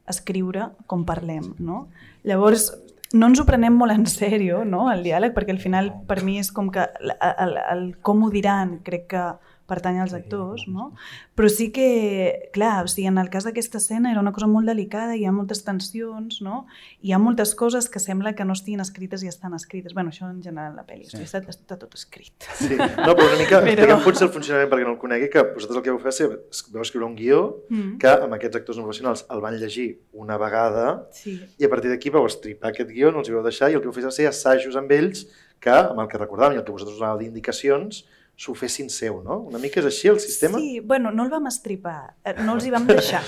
escriure 0.09 0.71
com 0.87 1.03
parlem, 1.05 1.51
no? 1.59 1.83
Llavors, 2.25 2.71
no 3.13 3.29
ens 3.29 3.39
ho 3.39 3.45
prenem 3.45 3.77
molt 3.77 3.93
en 3.93 4.07
sèrio, 4.09 4.63
no?, 4.65 4.87
el 4.89 5.03
diàleg, 5.05 5.35
perquè 5.35 5.53
al 5.53 5.61
final 5.61 5.91
per 6.09 6.23
mi 6.25 6.39
és 6.41 6.49
com 6.55 6.71
que 6.73 6.87
el, 6.87 7.13
el, 7.19 7.53
el 7.75 7.85
com 8.01 8.25
ho 8.25 8.31
diran 8.33 8.79
crec 8.87 9.05
que 9.13 9.27
pertany 9.67 9.99
als 9.99 10.13
actors, 10.15 10.63
no? 10.71 10.93
Però 11.37 11.49
sí 11.51 11.69
que, 11.75 12.49
clar, 12.55 12.85
o 12.85 12.91
sigui, 12.91 13.07
en 13.11 13.19
el 13.19 13.29
cas 13.29 13.45
d'aquesta 13.47 13.81
escena 13.81 14.11
era 14.13 14.21
una 14.23 14.31
cosa 14.33 14.47
molt 14.47 14.69
delicada, 14.69 15.17
hi 15.19 15.25
ha 15.27 15.33
moltes 15.35 15.63
tensions, 15.67 16.39
no? 16.41 16.63
Hi 17.03 17.11
ha 17.11 17.19
moltes 17.19 17.53
coses 17.59 17.89
que 17.91 17.99
sembla 17.99 18.33
que 18.37 18.47
no 18.47 18.55
estiguin 18.55 18.81
escrites 18.83 19.25
i 19.25 19.31
estan 19.31 19.53
escrites. 19.57 19.93
bueno, 19.93 20.09
això 20.09 20.29
en 20.29 20.41
general 20.43 20.71
en 20.71 20.77
la 20.79 20.85
pel·li, 20.87 21.05
sí. 21.09 21.19
està, 21.23 21.41
està 21.43 21.77
tot 21.77 21.93
escrit. 21.95 22.47
Sí, 22.57 22.75
no, 23.07 23.13
però 23.13 23.27
una 23.27 23.39
mica, 23.41 23.61
però... 23.61 23.99
potser 24.03 24.27
el 24.27 24.33
funcionament 24.33 24.71
perquè 24.71 24.87
no 24.87 24.95
el 24.95 25.01
conegui, 25.01 25.29
que 25.33 25.43
vosaltres 25.53 25.81
el 25.81 25.85
que 25.85 25.95
vau 25.95 26.01
fer 26.03 26.15
ser, 26.15 26.29
vau 26.73 26.85
escriure 26.85 27.07
un 27.07 27.15
guió 27.17 27.41
mm. 27.69 27.97
que 28.01 28.13
amb 28.27 28.37
aquests 28.37 28.61
actors 28.61 28.79
no 28.79 28.87
professionals 28.87 29.25
el 29.33 29.43
van 29.43 29.57
llegir 29.59 29.87
una 30.13 30.37
vegada 30.41 30.87
sí. 31.15 31.37
i 31.59 31.67
a 31.67 31.71
partir 31.71 31.91
d'aquí 31.91 32.13
vau 32.13 32.27
estripar 32.29 32.71
aquest 32.71 32.93
guió, 32.93 33.11
no 33.11 33.23
els 33.23 33.31
hi 33.31 33.35
vau 33.35 33.43
deixar 33.45 33.71
i 33.71 33.77
el 33.77 33.83
que 33.83 33.91
vau 33.91 33.97
fer 33.97 34.07
va 34.07 34.15
ser 34.15 34.29
assajos 34.29 34.77
amb 34.79 34.93
ells 34.95 35.25
que, 35.63 35.73
amb 35.73 35.99
el 36.03 36.09
que 36.11 36.21
recordàvem 36.21 36.55
i 36.55 36.61
el 36.61 36.65
que 36.65 36.73
vosaltres 36.73 36.97
us 36.97 37.03
anàveu 37.03 37.23
d'indicacions, 37.23 38.05
s'ho 38.37 38.53
fessin 38.53 38.91
seu, 38.93 39.15
no? 39.25 39.39
Una 39.49 39.57
mica 39.57 39.79
és 39.81 39.87
així 39.89 40.11
el 40.11 40.19
sistema? 40.21 40.59
Sí, 40.61 40.77
bueno, 40.79 41.09
no 41.09 41.23
el 41.25 41.31
vam 41.33 41.47
estripar, 41.49 42.13
eh, 42.21 42.35
no 42.45 42.53
els 42.53 42.67
hi 42.67 42.73
vam 42.73 42.85
deixar. 42.85 43.23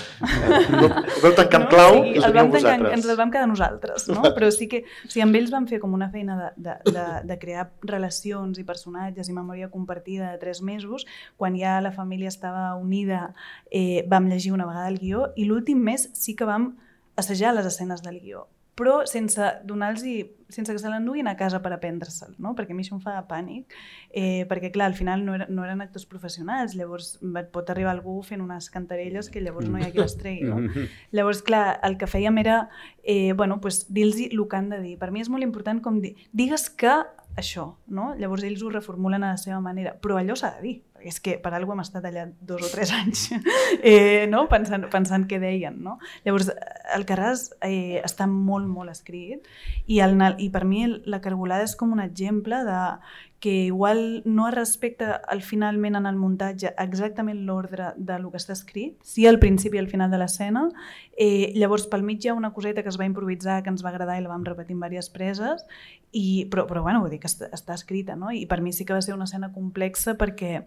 no, 0.70 0.86
ho 0.86 1.22
vau 1.24 1.32
tancar 1.34 1.58
amb 1.58 1.72
clau 1.72 1.96
no? 1.96 2.04
sí, 2.04 2.12
i 2.12 2.20
us 2.20 2.28
veniu 2.28 2.52
vosaltres. 2.52 2.94
Ens 2.94 3.08
el 3.10 3.18
vam 3.18 3.32
quedar 3.34 3.48
nosaltres, 3.50 4.06
no? 4.12 4.22
Però 4.36 4.50
sí 4.54 4.68
que 4.70 4.84
o 4.86 5.08
sigui, 5.08 5.24
amb 5.24 5.40
ells 5.40 5.50
vam 5.50 5.66
fer 5.66 5.80
com 5.82 5.96
una 5.98 6.12
feina 6.14 6.38
de, 6.38 6.52
de, 6.68 6.76
de, 6.94 7.08
de 7.26 7.38
crear 7.42 7.66
relacions 7.90 8.62
i 8.62 8.66
personatges 8.68 9.32
i 9.32 9.34
memòria 9.34 9.70
compartida 9.74 10.30
de 10.30 10.38
tres 10.44 10.62
mesos. 10.62 11.08
Quan 11.40 11.58
ja 11.58 11.80
la 11.82 11.90
família 11.96 12.30
estava 12.30 12.70
unida 12.78 13.32
eh, 13.66 14.06
vam 14.06 14.30
llegir 14.30 14.54
una 14.54 14.70
vegada 14.70 14.94
el 14.94 15.02
guió 15.02 15.32
i 15.34 15.50
l'últim 15.50 15.82
mes 15.90 16.06
sí 16.14 16.38
que 16.38 16.46
vam 16.46 16.76
assajar 17.18 17.56
les 17.58 17.66
escenes 17.66 18.06
del 18.06 18.22
guió 18.22 18.46
però 18.78 19.02
sense 19.06 19.54
donar-los 19.64 20.04
sense 20.50 20.72
que 20.72 20.78
se 20.78 20.90
l'enduguin 20.90 21.28
a 21.30 21.36
casa 21.38 21.60
per 21.62 21.72
aprendre-se'l, 21.72 22.34
no? 22.42 22.56
perquè 22.58 22.74
a 22.74 22.76
mi 22.76 22.84
això 22.84 22.96
em 22.96 23.02
fa 23.04 23.14
pànic, 23.28 23.70
eh, 24.10 24.46
perquè 24.50 24.72
clar, 24.74 24.88
al 24.90 24.96
final 24.98 25.22
no, 25.24 25.36
era, 25.38 25.46
no 25.48 25.64
eren 25.64 25.82
actors 25.84 26.06
professionals, 26.10 26.74
llavors 26.74 27.12
et 27.22 27.52
pot 27.54 27.70
arribar 27.70 27.94
algú 27.94 28.16
fent 28.26 28.42
unes 28.42 28.70
cantarelles 28.74 29.30
que 29.30 29.42
llavors 29.44 29.70
no 29.70 29.78
hi 29.78 29.86
ha 29.86 29.92
qui 29.94 30.02
les 30.02 30.16
tregui. 30.18 30.48
No? 30.50 30.84
Llavors, 31.14 31.44
clar, 31.46 31.78
el 31.86 31.96
que 32.00 32.10
fèiem 32.10 32.42
era 32.42 32.60
eh, 33.02 33.32
bueno, 33.32 33.60
pues, 33.60 33.84
dir-los 33.92 34.18
el 34.26 34.46
que 34.48 34.56
han 34.56 34.70
de 34.70 34.80
dir. 34.82 34.96
Per 34.98 35.10
mi 35.14 35.22
és 35.22 35.30
molt 35.30 35.46
important 35.46 35.80
com 35.84 36.00
dir, 36.02 36.16
digues 36.32 36.68
que 36.70 36.98
això, 37.38 37.76
no? 37.86 38.12
Llavors 38.18 38.44
ells 38.46 38.62
ho 38.62 38.70
reformulen 38.72 39.24
a 39.24 39.34
la 39.34 39.40
seva 39.40 39.60
manera, 39.62 39.94
però 40.02 40.18
allò 40.18 40.34
s'ha 40.36 40.56
de 40.56 40.64
dir, 40.64 40.76
és 41.06 41.20
que 41.22 41.36
per 41.42 41.52
alguna 41.54 41.78
hem 41.78 41.84
estat 41.84 42.06
allà 42.08 42.26
dos 42.40 42.64
o 42.66 42.70
tres 42.72 42.92
anys 42.96 43.28
eh, 43.82 44.26
no? 44.30 44.46
pensant, 44.50 44.86
pensant 44.92 45.26
què 45.30 45.40
deien. 45.42 45.80
No? 45.84 45.98
Llavors, 46.26 46.50
el 46.94 47.06
Carràs 47.08 47.48
eh, 47.66 48.00
està 48.04 48.28
molt, 48.30 48.68
molt 48.68 48.92
escrit 48.92 49.48
i, 49.86 50.00
el, 50.04 50.16
i 50.38 50.50
per 50.52 50.64
mi 50.68 50.86
la 51.06 51.22
cargolada 51.24 51.66
és 51.66 51.76
com 51.78 51.92
un 51.96 52.02
exemple 52.04 52.62
de 52.66 52.80
que 53.40 53.64
igual 53.64 54.22
no 54.26 54.48
es 54.48 54.54
respecta 54.54 55.14
al 55.14 55.40
finalment 55.40 55.96
en 55.96 56.06
el 56.06 56.16
muntatge 56.20 56.74
exactament 56.78 57.40
l'ordre 57.48 57.94
de 57.96 58.18
lo 58.20 58.30
que 58.30 58.36
està 58.36 58.52
escrit, 58.52 58.98
sí 59.02 59.26
al 59.26 59.40
principi 59.40 59.80
i 59.80 59.82
al 59.82 59.88
final 59.88 60.12
de 60.12 60.20
l'escena, 60.20 60.66
eh, 61.16 61.50
llavors 61.56 61.88
pel 61.88 62.04
mig 62.04 62.20
hi 62.22 62.30
ha 62.30 62.36
una 62.36 62.52
coseta 62.52 62.84
que 62.84 62.92
es 62.92 63.00
va 63.00 63.08
improvisar, 63.08 63.62
que 63.64 63.72
ens 63.72 63.84
va 63.84 63.90
agradar 63.94 64.18
i 64.20 64.24
la 64.24 64.30
vam 64.32 64.44
repetir 64.44 64.76
en 64.76 64.84
diverses 64.84 65.08
preses, 65.10 65.64
i, 66.12 66.46
però, 66.52 66.66
però 66.68 66.84
bueno, 66.84 67.00
vull 67.00 67.16
dir 67.16 67.20
que 67.22 67.32
està, 67.32 67.48
està 67.56 67.74
escrita, 67.74 68.14
no? 68.14 68.30
I 68.30 68.44
per 68.46 68.60
mi 68.60 68.74
sí 68.76 68.84
que 68.84 68.92
va 68.92 69.00
ser 69.00 69.16
una 69.16 69.24
escena 69.24 69.54
complexa 69.54 70.18
perquè 70.20 70.66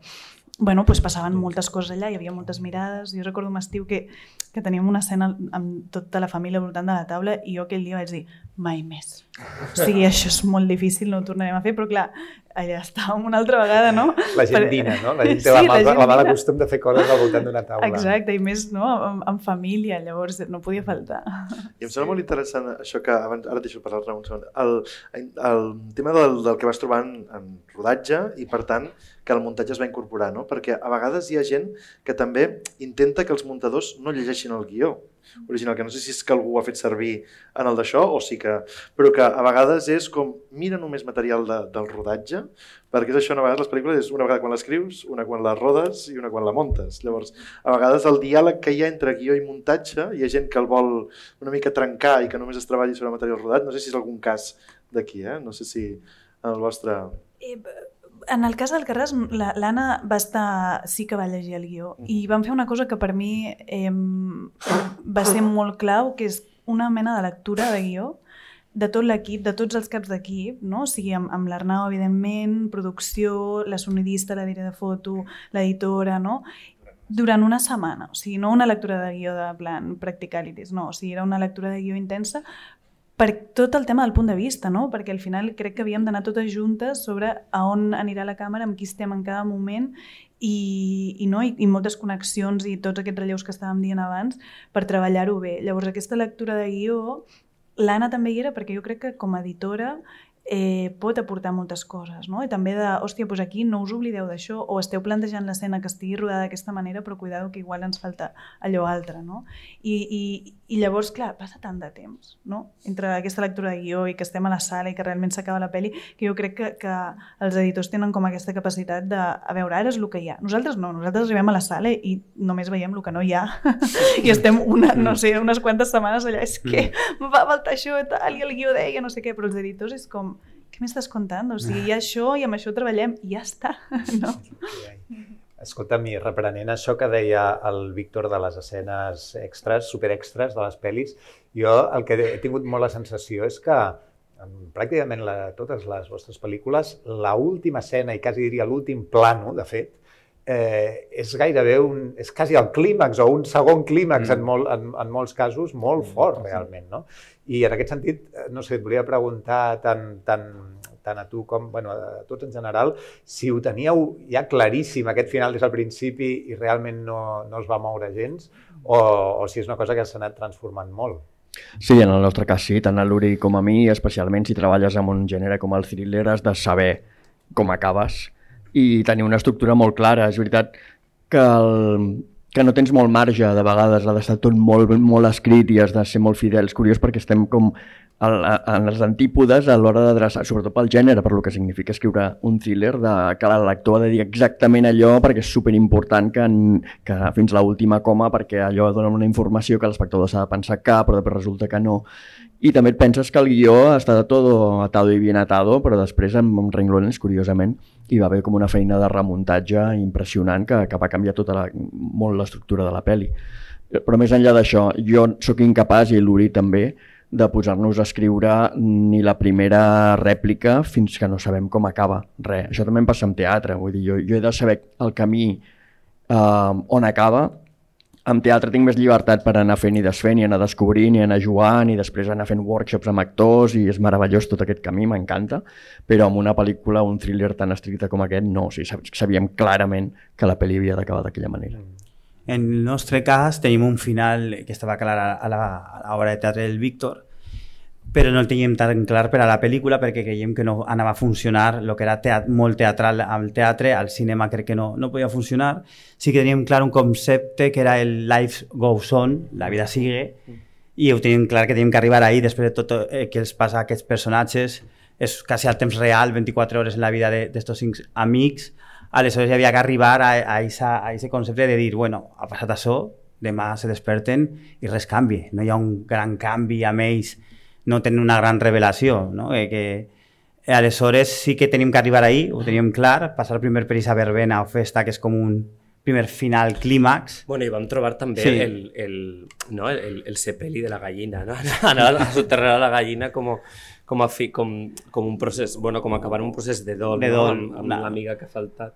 bueno, 0.59 0.86
pues 0.86 1.01
passaven 1.01 1.34
moltes 1.34 1.69
coses 1.74 1.95
allà, 1.95 2.11
hi 2.11 2.17
havia 2.19 2.32
moltes 2.32 2.59
mirades. 2.61 3.13
Jo 3.15 3.24
recordo 3.26 3.49
un 3.49 3.57
estiu 3.57 3.88
que, 3.89 4.07
que 4.53 4.61
teníem 4.61 4.88
una 4.88 5.01
escena 5.01 5.32
amb 5.51 5.89
tota 5.91 6.21
la 6.21 6.30
família 6.30 6.61
al 6.61 6.67
voltant 6.67 6.89
de 6.89 6.93
la 6.93 7.07
taula 7.09 7.39
i 7.43 7.57
jo 7.57 7.65
aquell 7.65 7.86
dia 7.86 7.97
vaig 7.97 8.13
dir, 8.13 8.26
mai 8.55 8.84
més. 8.86 9.24
O 9.41 9.73
sigui, 9.79 10.03
això 10.09 10.29
és 10.29 10.39
molt 10.45 10.69
difícil, 10.69 11.09
no 11.09 11.21
ho 11.21 11.25
tornarem 11.25 11.55
a 11.57 11.61
fer, 11.63 11.73
però 11.77 11.88
clar, 11.89 12.05
allà 12.53 12.79
estàvem 12.84 13.23
una 13.25 13.39
altra 13.41 13.61
vegada, 13.63 13.91
no? 13.95 14.05
La 14.38 14.45
gent 14.49 14.67
dina, 14.69 14.93
no? 15.01 15.15
La 15.17 15.25
gent 15.25 15.39
té 15.41 15.47
sí, 15.47 15.53
la, 15.55 15.63
mal, 15.65 15.86
la, 15.88 15.95
la 15.97 16.07
mala 16.11 16.25
costum 16.27 16.59
de 16.59 16.67
fer 16.69 16.77
coses 16.84 17.09
al 17.09 17.21
voltant 17.23 17.47
d'una 17.47 17.63
taula. 17.65 17.89
Exacte, 17.89 18.36
i 18.36 18.41
més 18.43 18.67
no, 18.75 18.89
en, 19.07 19.23
en 19.31 19.39
família, 19.41 19.97
llavors 20.05 20.38
no 20.53 20.61
podia 20.63 20.84
faltar. 20.86 21.23
I 21.81 21.88
em 21.88 21.89
sembla 21.89 22.11
molt 22.11 22.21
interessant 22.21 22.69
això 22.75 23.01
que, 23.05 23.15
abans, 23.15 23.47
ara 23.49 23.63
deixo 23.63 23.81
parlar 23.86 24.13
un 24.13 24.21
segon, 24.27 24.45
el, 24.65 24.75
el 25.17 25.65
tema 25.97 26.13
del, 26.17 26.38
del 26.45 26.59
que 26.61 26.69
vas 26.69 26.81
trobar 26.81 27.01
en, 27.07 27.15
en 27.34 27.49
rodatge 27.73 28.21
i, 28.38 28.45
per 28.49 28.61
tant, 28.69 28.91
que 29.23 29.34
el 29.34 29.41
muntatge 29.41 29.73
es 29.73 29.81
va 29.81 29.89
incorporar, 29.89 30.29
no? 30.36 30.45
Perquè 30.49 30.77
a 30.77 30.93
vegades 30.93 31.31
hi 31.31 31.39
ha 31.39 31.47
gent 31.47 31.71
que 32.05 32.13
també 32.17 32.45
intenta 32.84 33.25
que 33.25 33.34
els 33.34 33.47
muntadors 33.49 33.95
no 34.03 34.13
llegeixin 34.13 34.53
el 34.53 34.67
guió 34.69 34.97
original, 35.47 35.76
que 35.76 35.86
no 35.86 35.93
sé 35.93 36.01
si 36.03 36.11
és 36.13 36.21
que 36.24 36.34
algú 36.36 36.55
ho 36.55 36.59
ha 36.61 36.65
fet 36.65 36.80
servir 36.80 37.13
en 37.59 37.69
el 37.69 37.78
d'això 37.80 38.03
o 38.15 38.19
sí 38.24 38.38
que... 38.41 38.59
Però 38.97 39.11
que 39.15 39.26
a 39.26 39.45
vegades 39.45 39.89
és 39.93 40.09
com, 40.13 40.34
mira 40.51 40.80
només 40.82 41.05
material 41.07 41.45
de, 41.49 41.59
del 41.74 41.89
rodatge, 41.91 42.43
perquè 42.93 43.13
és 43.13 43.19
això, 43.21 43.38
a 43.38 43.41
vegades 43.41 43.63
les 43.63 43.71
pel·lícules 43.71 44.01
és 44.03 44.11
una 44.13 44.28
vegada 44.28 44.43
quan 44.43 44.53
l'escrius, 44.53 45.03
una 45.09 45.26
quan 45.30 45.45
la 45.45 45.55
rodes 45.59 46.05
i 46.13 46.17
una 46.21 46.32
quan 46.34 46.45
la 46.45 46.53
montes. 46.55 47.01
Llavors, 47.05 47.34
a 47.63 47.78
vegades 47.78 48.05
el 48.09 48.19
diàleg 48.24 48.61
que 48.63 48.76
hi 48.76 48.84
ha 48.84 48.91
entre 48.91 49.15
guió 49.19 49.38
i 49.38 49.45
muntatge, 49.45 50.11
hi 50.13 50.26
ha 50.26 50.32
gent 50.32 50.49
que 50.51 50.61
el 50.61 50.69
vol 50.69 50.93
una 51.41 51.53
mica 51.53 51.74
trencar 51.74 52.19
i 52.24 52.30
que 52.32 52.41
només 52.41 52.59
es 52.59 52.69
treballi 52.69 52.97
sobre 52.97 53.15
material 53.15 53.41
rodat, 53.41 53.65
no 53.65 53.74
sé 53.74 53.82
si 53.82 53.93
és 53.93 53.97
algun 53.97 54.21
cas 54.24 54.53
d'aquí, 54.93 55.26
eh? 55.26 55.39
no 55.41 55.55
sé 55.55 55.65
si 55.65 55.88
en 56.43 56.51
el 56.51 56.61
vostre... 56.61 56.99
Eh, 57.41 57.57
en 58.28 58.43
el 58.45 58.55
cas 58.55 58.71
del 58.74 58.86
Carràs, 58.88 59.13
l'Anna 59.32 60.01
va 60.09 60.17
estar, 60.17 60.88
sí 60.88 61.05
que 61.07 61.19
va 61.19 61.28
llegir 61.28 61.55
el 61.57 61.67
guió 61.67 61.93
i 62.07 62.26
vam 62.28 62.43
fer 62.45 62.53
una 62.53 62.65
cosa 62.69 62.88
que 62.88 62.97
per 62.97 63.13
mi 63.13 63.53
eh, 63.67 63.91
va 63.91 65.26
ser 65.28 65.43
molt 65.45 65.80
clau, 65.82 66.13
que 66.17 66.28
és 66.30 66.43
una 66.65 66.89
mena 66.89 67.15
de 67.17 67.24
lectura 67.28 67.71
de 67.71 67.82
guió 67.84 68.09
de 68.74 68.89
tot 68.89 69.05
l'equip, 69.05 69.43
de 69.45 69.53
tots 69.53 69.78
els 69.78 69.89
caps 69.89 70.09
d'equip, 70.09 70.61
no? 70.65 70.84
o 70.84 70.89
sigui, 70.89 71.13
amb, 71.13 71.30
amb 71.34 71.49
l'Arnau, 71.49 71.86
evidentment, 71.91 72.71
producció, 72.74 73.63
la 73.69 73.78
sonidista, 73.78 74.36
la 74.36 74.47
directora 74.47 74.71
de 74.71 74.78
foto, 74.78 75.17
l'editora, 75.53 76.17
no? 76.19 76.41
durant 77.13 77.43
una 77.45 77.59
setmana, 77.61 78.07
o 78.09 78.17
sigui, 78.17 78.39
no 78.41 78.49
una 78.51 78.65
lectura 78.65 78.97
de 79.03 79.11
guió 79.13 79.36
de 79.38 79.51
plan 79.59 79.93
practicalities, 80.01 80.71
no, 80.74 80.88
o 80.89 80.93
sigui, 80.97 81.13
era 81.13 81.24
una 81.24 81.38
lectura 81.38 81.69
de 81.69 81.82
guió 81.84 81.95
intensa 81.99 82.41
per 83.18 83.30
tot 83.53 83.76
el 83.78 83.86
tema 83.86 84.03
del 84.03 84.14
punt 84.14 84.28
de 84.28 84.36
vista, 84.36 84.72
no? 84.74 84.88
perquè 84.89 85.14
al 85.14 85.22
final 85.22 85.53
crec 85.55 85.76
que 85.78 85.84
havíem 85.86 86.05
d'anar 86.05 86.24
totes 86.26 86.49
juntes 86.53 87.03
sobre 87.05 87.30
a 87.51 87.64
on 87.70 87.93
anirà 87.93 88.26
la 88.26 88.38
càmera, 88.39 88.66
amb 88.66 88.78
qui 88.78 88.88
estem 88.89 89.14
en 89.14 89.22
cada 89.24 89.43
moment 89.45 89.91
i, 90.39 91.16
i, 91.20 91.28
no? 91.30 91.43
I, 91.45 91.53
i 91.61 91.70
moltes 91.70 91.95
connexions 92.01 92.66
i 92.68 92.76
tots 92.82 92.99
aquests 92.99 93.22
relleus 93.22 93.45
que 93.45 93.53
estàvem 93.53 93.84
dient 93.86 94.01
abans 94.01 94.41
per 94.74 94.88
treballar-ho 94.89 95.38
bé. 95.39 95.59
Llavors 95.64 95.93
aquesta 95.93 96.18
lectura 96.20 96.57
de 96.57 96.68
guió, 96.74 96.99
l'Anna 97.78 98.09
també 98.09 98.34
hi 98.34 98.41
era 98.43 98.53
perquè 98.53 98.76
jo 98.76 98.84
crec 98.86 99.01
que 99.05 99.16
com 99.18 99.38
a 99.38 99.43
editora 99.45 99.95
eh, 100.45 100.95
pot 100.99 101.17
aportar 101.17 101.53
moltes 101.53 101.85
coses, 101.85 102.27
no? 102.27 102.43
I 102.43 102.49
també 102.51 102.73
de, 102.75 102.87
hòstia, 103.05 103.25
doncs 103.29 103.41
aquí 103.43 103.63
no 103.63 103.79
us 103.83 103.93
oblideu 103.95 104.27
d'això, 104.27 104.59
o 104.59 104.79
esteu 104.81 105.01
plantejant 105.03 105.47
l'escena 105.47 105.79
que 105.81 105.87
estigui 105.87 106.17
rodada 106.19 106.43
d'aquesta 106.43 106.75
manera, 106.75 107.03
però 107.03 107.17
cuidado 107.17 107.51
que 107.51 107.61
igual 107.63 107.83
ens 107.87 108.01
falta 108.01 108.33
allò 108.59 108.85
altre, 108.85 109.21
no? 109.23 109.45
I, 109.81 109.95
i, 110.03 110.21
i 110.67 110.81
llavors, 110.81 111.13
clar, 111.15 111.33
passa 111.39 111.61
tant 111.63 111.79
de 111.79 111.89
temps, 111.95 112.37
no? 112.43 112.73
Entre 112.83 113.07
aquesta 113.15 113.43
lectura 113.45 113.71
de 113.71 113.79
guió 113.85 114.03
i 114.07 114.17
que 114.19 114.27
estem 114.27 114.45
a 114.45 114.51
la 114.51 114.59
sala 114.59 114.91
i 114.91 114.97
que 114.97 115.05
realment 115.05 115.31
s'acaba 115.31 115.61
la 115.63 115.71
pel·li, 115.71 115.93
que 116.19 116.27
jo 116.27 116.35
crec 116.35 116.57
que, 116.59 116.71
que 116.81 116.97
els 117.39 117.55
editors 117.55 117.91
tenen 117.93 118.11
com 118.11 118.27
aquesta 118.27 118.55
capacitat 118.55 119.07
de, 119.07 119.21
a 119.21 119.55
veure, 119.55 119.79
ara 119.79 119.93
és 119.93 119.99
el 120.01 120.09
que 120.11 120.19
hi 120.19 120.29
ha. 120.33 120.37
Nosaltres 120.43 120.75
no, 120.75 120.91
nosaltres 120.97 121.29
arribem 121.29 121.53
a 121.53 121.55
la 121.55 121.63
sala 121.63 121.91
i 121.93 122.17
només 122.35 122.71
veiem 122.73 122.93
el 122.93 123.03
que 123.05 123.15
no 123.15 123.23
hi 123.23 123.31
ha 123.37 123.45
i 124.25 124.33
estem 124.33 124.59
una, 124.59 124.91
no 124.99 125.15
sé, 125.15 125.37
unes 125.39 125.63
quantes 125.63 125.93
setmanes 125.95 126.27
allà, 126.27 126.43
és 126.43 126.59
que 126.59 126.89
mm. 126.89 127.31
va 127.33 127.45
faltar 127.47 127.77
això 127.77 127.95
i 128.01 128.07
tal, 128.11 128.35
i 128.35 128.43
el 128.43 128.55
guió 128.57 128.75
deia 128.75 129.01
no 129.01 129.11
sé 129.13 129.23
què, 129.23 129.37
però 129.37 129.47
els 129.47 129.59
editors 129.59 129.95
és 129.95 130.07
com, 130.11 130.32
què 130.74 130.82
m'estàs 130.82 131.07
contant? 131.11 131.53
O 131.53 131.59
sigui, 131.61 131.84
hi 131.88 131.93
ha 131.93 132.01
això 132.01 132.34
i 132.39 132.45
amb 132.47 132.57
això 132.57 132.74
treballem 132.76 133.15
i 133.21 133.36
ja 133.36 133.43
està. 133.45 133.76
No? 134.19 134.34
Escolta, 135.63 135.99
mi, 136.01 136.17
reprenent 136.19 136.74
això 136.74 136.97
que 136.99 137.07
deia 137.07 137.45
el 137.69 137.93
Víctor 137.95 138.28
de 138.32 138.39
les 138.43 138.57
escenes 138.59 139.30
extras, 139.39 139.88
superextras 139.93 140.57
de 140.57 140.63
les 140.65 140.76
pel·lis, 140.82 141.13
jo 141.55 141.76
el 141.95 142.03
que 142.07 142.17
he 142.19 142.39
tingut 142.43 142.65
molt 142.67 142.84
la 142.84 142.91
sensació 142.91 143.47
és 143.47 143.61
que 143.63 143.78
en 144.43 144.55
pràcticament 144.76 145.24
la, 145.24 145.36
totes 145.55 145.86
les 145.88 146.09
vostres 146.11 146.41
pel·lícules, 146.41 146.97
la 147.05 147.38
última 147.39 147.80
escena, 147.80 148.15
i 148.15 148.19
quasi 148.19 148.43
diria 148.43 148.67
l'últim 148.67 149.05
plano, 149.13 149.53
de 149.55 149.63
fet, 149.69 149.93
eh, 150.45 151.07
és 151.24 151.32
gairebé 151.39 151.78
un, 151.80 152.09
és 152.19 152.32
quasi 152.36 152.57
el 152.59 152.69
clímax 152.76 153.21
o 153.24 153.30
un 153.32 153.45
segon 153.47 153.86
clímax 153.88 154.28
mm. 154.28 154.36
en, 154.36 154.43
molt, 154.49 154.67
en, 154.74 154.89
en 154.99 155.13
molts 155.13 155.36
casos 155.38 155.71
molt 155.74 156.03
mm. 156.03 156.15
fort 156.17 156.43
realment, 156.43 156.89
no? 156.91 157.05
I 157.51 157.65
en 157.67 157.75
aquest 157.75 157.91
sentit, 157.95 158.27
eh, 158.31 158.47
no 158.51 158.63
sé, 158.63 158.77
et 158.77 158.85
volia 158.85 159.03
preguntar 159.07 159.81
tant, 159.83 160.05
tant, 160.23 160.47
tant 161.03 161.19
a 161.19 161.25
tu 161.27 161.43
com 161.45 161.69
bueno, 161.71 161.91
a 161.91 162.23
tots 162.29 162.47
en 162.47 162.53
general, 162.53 162.93
si 163.25 163.51
ho 163.51 163.59
teníeu 163.61 164.05
ja 164.31 164.45
claríssim 164.47 165.09
aquest 165.11 165.29
final 165.33 165.53
des 165.53 165.63
del 165.63 165.73
principi 165.73 166.31
i 166.49 166.55
realment 166.55 167.03
no, 167.07 167.19
no 167.49 167.59
es 167.59 167.69
va 167.69 167.81
moure 167.83 168.13
gens, 168.15 168.49
o, 168.83 168.97
o 168.97 169.47
si 169.51 169.59
és 169.59 169.69
una 169.69 169.77
cosa 169.79 169.95
que 169.95 170.07
s'ha 170.07 170.19
anat 170.21 170.37
transformant 170.39 170.91
molt. 170.91 171.21
Sí, 171.79 171.99
en 172.01 172.09
el 172.09 172.21
nostre 172.21 172.47
cas 172.49 172.63
sí, 172.65 172.79
tant 172.81 172.97
a 172.97 173.05
l'Uri 173.05 173.35
com 173.37 173.59
a 173.59 173.61
mi, 173.61 173.83
especialment 173.91 174.47
si 174.47 174.55
treballes 174.57 174.95
amb 174.97 175.11
un 175.13 175.27
gènere 175.29 175.59
com 175.61 175.75
el 175.77 175.85
thriller, 175.85 176.25
has 176.31 176.41
de 176.45 176.55
saber 176.57 176.93
com 177.53 177.69
acabes 177.69 178.29
i 178.73 179.03
tenir 179.05 179.27
una 179.27 179.37
estructura 179.37 179.75
molt 179.77 179.93
clara. 179.99 180.25
És 180.31 180.39
veritat 180.41 180.73
que 181.29 181.43
el, 181.43 182.23
que 182.54 182.64
no 182.64 182.74
tens 182.78 182.93
molt 182.93 183.10
marge, 183.10 183.47
de 183.58 183.66
vegades 183.66 184.06
ha 184.06 184.14
d'estar 184.14 184.38
tot 184.41 184.54
molt, 184.54 184.91
molt 185.01 185.26
escrit 185.26 185.72
i 185.74 185.80
has 185.82 185.93
de 185.95 186.06
ser 186.06 186.22
molt 186.22 186.38
fidels. 186.38 186.76
Curiós 186.78 187.01
perquè 187.01 187.22
estem 187.22 187.47
com 187.49 187.72
en 188.24 188.86
les 188.86 189.01
antípodes 189.04 189.68
a 189.68 189.76
l'hora 189.76 190.04
d'adreçar, 190.06 190.45
sobretot 190.47 190.72
pel 190.76 190.88
gènere, 190.91 191.24
per 191.26 191.34
lo 191.34 191.41
que 191.43 191.51
significa 191.51 191.91
escriure 191.91 192.28
un 192.47 192.60
thriller, 192.60 192.93
de, 193.01 193.16
que 193.39 193.49
el 193.49 193.66
lector 193.68 193.97
ha 193.97 194.06
de 194.06 194.12
dir 194.14 194.22
exactament 194.24 194.88
allò 194.88 195.18
perquè 195.24 195.43
és 195.43 195.49
superimportant 195.51 196.30
que, 196.32 196.45
en, 196.45 196.78
que 197.04 197.18
fins 197.36 197.51
a 197.51 197.64
l'última 197.66 197.99
coma 198.06 198.30
perquè 198.32 198.62
allò 198.64 198.91
dona 198.95 199.12
una 199.12 199.28
informació 199.28 199.80
que 199.80 199.91
l'espectador 199.91 200.30
s'ha 200.32 200.45
de 200.45 200.54
pensar 200.54 200.80
que, 200.80 201.01
però 201.04 201.20
després 201.20 201.41
resulta 201.41 201.68
que 201.68 201.82
no. 201.84 202.04
I 202.64 202.72
també 202.72 202.93
et 202.93 202.99
penses 202.99 203.28
que 203.28 203.41
el 203.41 203.49
guió 203.51 203.74
està 203.91 204.16
de 204.16 204.24
tot 204.30 204.45
atado 204.86 205.11
i 205.11 205.20
bien 205.20 205.36
atado, 205.36 205.82
però 205.84 205.97
després 205.99 206.38
amb, 206.39 206.72
Renglones, 206.72 207.20
curiosament, 207.20 207.74
hi 208.07 208.22
va 208.22 208.30
haver 208.30 208.39
com 208.45 208.55
una 208.55 208.70
feina 208.72 208.99
de 209.01 209.09
remuntatge 209.11 209.89
impressionant 209.99 210.64
que, 210.70 210.86
que 210.88 210.99
va 210.99 211.09
canviar 211.11 211.36
tota 211.36 211.57
la, 211.57 211.66
molt 211.74 212.39
l'estructura 212.39 212.86
de 212.88 212.93
la 212.95 213.03
pel·li. 213.03 213.28
Però 213.93 214.18
més 214.18 214.32
enllà 214.32 214.53
d'això, 214.55 214.88
jo 215.05 215.26
sóc 215.43 215.59
incapaç, 215.66 216.16
i 216.16 216.24
l'Uri 216.24 216.47
també, 216.55 216.86
de 217.34 217.47
posar-nos 217.49 217.97
a 217.97 218.05
escriure 218.05 218.53
ni 218.78 219.24
la 219.26 219.34
primera 219.39 220.16
rèplica 220.20 220.84
fins 220.86 221.18
que 221.18 221.28
no 221.28 221.39
sabem 221.41 221.66
com 221.68 221.88
acaba. 221.89 222.20
Res. 222.38 222.68
Això 222.70 222.86
també 222.86 223.01
em 223.01 223.07
passa 223.09 223.26
amb 223.26 223.36
teatre. 223.38 223.76
Vull 223.80 223.95
dir, 223.95 224.03
jo, 224.05 224.20
jo 224.22 224.38
he 224.38 224.41
de 224.43 224.51
saber 224.53 224.78
el 225.01 225.16
camí 225.18 225.47
eh, 225.57 226.74
on 226.93 227.07
acaba. 227.09 227.47
Amb 228.24 228.39
teatre 228.39 228.71
tinc 228.71 228.88
més 228.88 228.95
llibertat 228.95 229.41
per 229.43 229.51
anar 229.59 229.76
fent 229.76 229.97
i 229.99 230.03
desfent 230.03 230.39
i 230.39 230.45
anar 230.47 230.61
descobrint 230.61 231.17
i 231.17 231.24
anar 231.26 231.41
jugant 231.43 231.89
i 231.91 231.97
després 231.99 232.30
anar 232.32 232.45
fent 232.47 232.61
workshops 232.63 233.09
amb 233.11 233.19
actors 233.19 233.76
i 233.76 233.82
és 233.91 233.99
meravellós 233.99 234.47
tot 234.47 234.63
aquest 234.63 234.80
camí, 234.86 235.03
m'encanta, 235.11 235.59
però 236.07 236.30
amb 236.30 236.39
una 236.39 236.53
pel·lícula, 236.55 237.03
un 237.03 237.19
thriller 237.19 237.51
tan 237.59 237.76
estricte 237.76 238.07
com 238.07 238.24
aquest, 238.24 238.47
no, 238.47 238.69
o 238.69 238.71
sigui, 238.71 239.11
sabíem 239.11 239.51
clarament 239.59 240.13
que 240.39 240.47
la 240.47 240.55
pel·li 240.55 240.80
havia 240.80 240.95
d'acabar 240.95 241.26
d'aquella 241.28 241.51
manera. 241.51 241.84
En 242.47 242.63
el 242.63 242.88
nostre 242.88 243.24
cas 243.28 243.59
tenim 243.63 243.84
un 243.84 243.99
final 243.99 244.49
que 244.63 244.71
estava 244.71 244.95
clar 244.99 245.17
a 245.36 245.51
l'obra 245.51 246.32
de 246.32 246.39
teatre 246.39 246.63
del 246.63 246.80
Víctor, 246.80 247.26
però 248.14 248.32
no 248.32 248.41
el 248.41 248.47
teníem 248.47 248.76
tan 248.78 249.06
clar 249.10 249.30
per 249.34 249.39
a 249.41 249.47
la 249.49 249.60
pel·lícula 249.62 249.97
perquè 250.01 250.22
creiem 250.26 250.51
que 250.54 250.66
no 250.66 250.84
anava 250.86 251.14
a 251.14 251.18
funcionar 251.18 251.80
el 251.82 251.93
que 251.97 252.06
era 252.06 252.20
teat 252.22 252.49
molt 252.49 252.78
teatral 252.78 253.24
al 253.24 253.47
teatre, 253.54 253.93
al 253.97 254.12
cinema 254.14 254.49
crec 254.51 254.68
que 254.68 254.76
no, 254.78 254.93
no 254.97 255.10
podia 255.12 255.30
funcionar. 255.30 255.84
Sí 256.18 256.32
que 256.32 256.43
teníem 256.43 256.66
clar 256.66 256.84
un 256.84 256.91
concepte 256.91 257.72
que 257.72 257.82
era 257.82 257.99
el 258.01 258.28
life 258.30 258.68
goes 258.70 259.14
on, 259.14 259.47
la 259.58 259.70
vida 259.74 259.88
sigue, 259.88 260.36
i 260.95 261.10
ho 261.12 261.22
teníem 261.22 261.47
clar 261.49 261.66
que 261.66 261.74
teníem 261.74 261.89
que 261.91 261.97
arribar 261.97 262.22
ahir 262.22 262.43
després 262.45 262.70
de 262.70 262.76
tot 262.78 262.93
eh, 263.10 263.30
que 263.34 263.41
els 263.41 263.56
passa 263.58 263.80
a 263.82 263.88
aquests 263.88 264.06
personatges, 264.06 264.84
és 265.18 265.39
quasi 265.47 265.70
al 265.70 265.80
temps 265.82 265.97
real, 265.97 266.34
24 266.34 266.80
hores 266.80 266.97
en 266.97 267.01
la 267.01 267.12
vida 267.14 267.32
d'estos 267.32 267.82
cinc 267.82 268.04
amics, 268.14 268.72
aleshores 269.10 269.49
hi 269.49 269.58
havia 269.58 269.72
que 269.72 269.82
arribar 269.82 270.20
a, 270.22 270.32
a, 270.45 270.62
esa, 270.62 270.99
a 271.06 271.14
ese 271.14 271.30
concepte 271.30 271.68
de 271.68 271.78
dir, 271.78 271.95
bueno, 271.95 272.28
ha 272.38 272.49
passat 272.49 272.74
això, 272.76 272.97
demà 273.43 273.74
se 273.78 273.89
desperten 273.89 274.45
i 274.82 274.89
res 274.89 275.08
canvi, 275.10 275.47
no 275.51 275.66
hi 275.66 275.70
ha 275.70 275.80
un 275.80 276.06
gran 276.08 276.38
canvi 276.41 276.84
amb 276.88 277.04
ells, 277.06 277.36
no 277.86 278.01
tenen 278.01 278.19
una 278.19 278.38
gran 278.39 278.59
revelació, 278.59 279.29
no? 279.34 279.53
Eh, 279.55 279.67
que, 279.69 279.84
aleshores 280.67 281.27
sí 281.27 281.55
que 281.55 281.67
tenim 281.67 281.91
que 281.91 281.97
arribar 281.97 282.23
ahí, 282.23 282.49
ho 282.51 282.63
teníem 282.63 282.91
clar, 282.95 283.36
passar 283.36 283.59
primer 283.59 283.86
per 283.88 283.97
aquesta 283.97 284.15
verbena 284.15 284.61
o 284.63 284.67
festa, 284.71 285.03
que 285.03 285.11
és 285.11 285.19
com 285.19 285.36
un 285.36 285.57
primer 286.03 286.27
final 286.27 286.75
clímax. 286.79 287.43
Bueno, 287.47 287.65
i 287.67 287.71
vam 287.71 287.88
trobar 287.91 288.15
també 288.19 288.43
sí. 288.43 288.53
el, 288.59 288.91
el, 288.95 289.17
no? 289.71 289.89
el, 289.89 289.99
el, 289.99 290.17
el 290.27 290.38
sepeli 290.38 290.84
de 290.84 290.91
la 290.91 290.99
gallina, 290.99 291.43
no? 291.47 291.55
anar 291.89 292.11
a 292.15 292.31
soterrar 292.31 292.77
la 292.79 292.91
gallina 292.91 293.31
com, 293.31 293.53
com, 294.05 294.23
a 294.23 294.29
fi, 294.31 294.49
com, 294.51 294.73
com 295.11 295.27
un 295.27 295.38
procés, 295.39 295.77
bueno, 295.79 296.03
com 296.03 296.15
acabar 296.15 296.41
un 296.43 296.51
procés 296.55 296.84
de 296.86 296.95
dol, 296.99 297.19
de 297.23 297.31
dol 297.31 297.55
no? 297.59 297.79
amb, 297.79 297.95
amb 297.95 298.07
l'amiga 298.07 298.38
que 298.39 298.47
ha 298.47 298.51
faltat. 298.51 298.95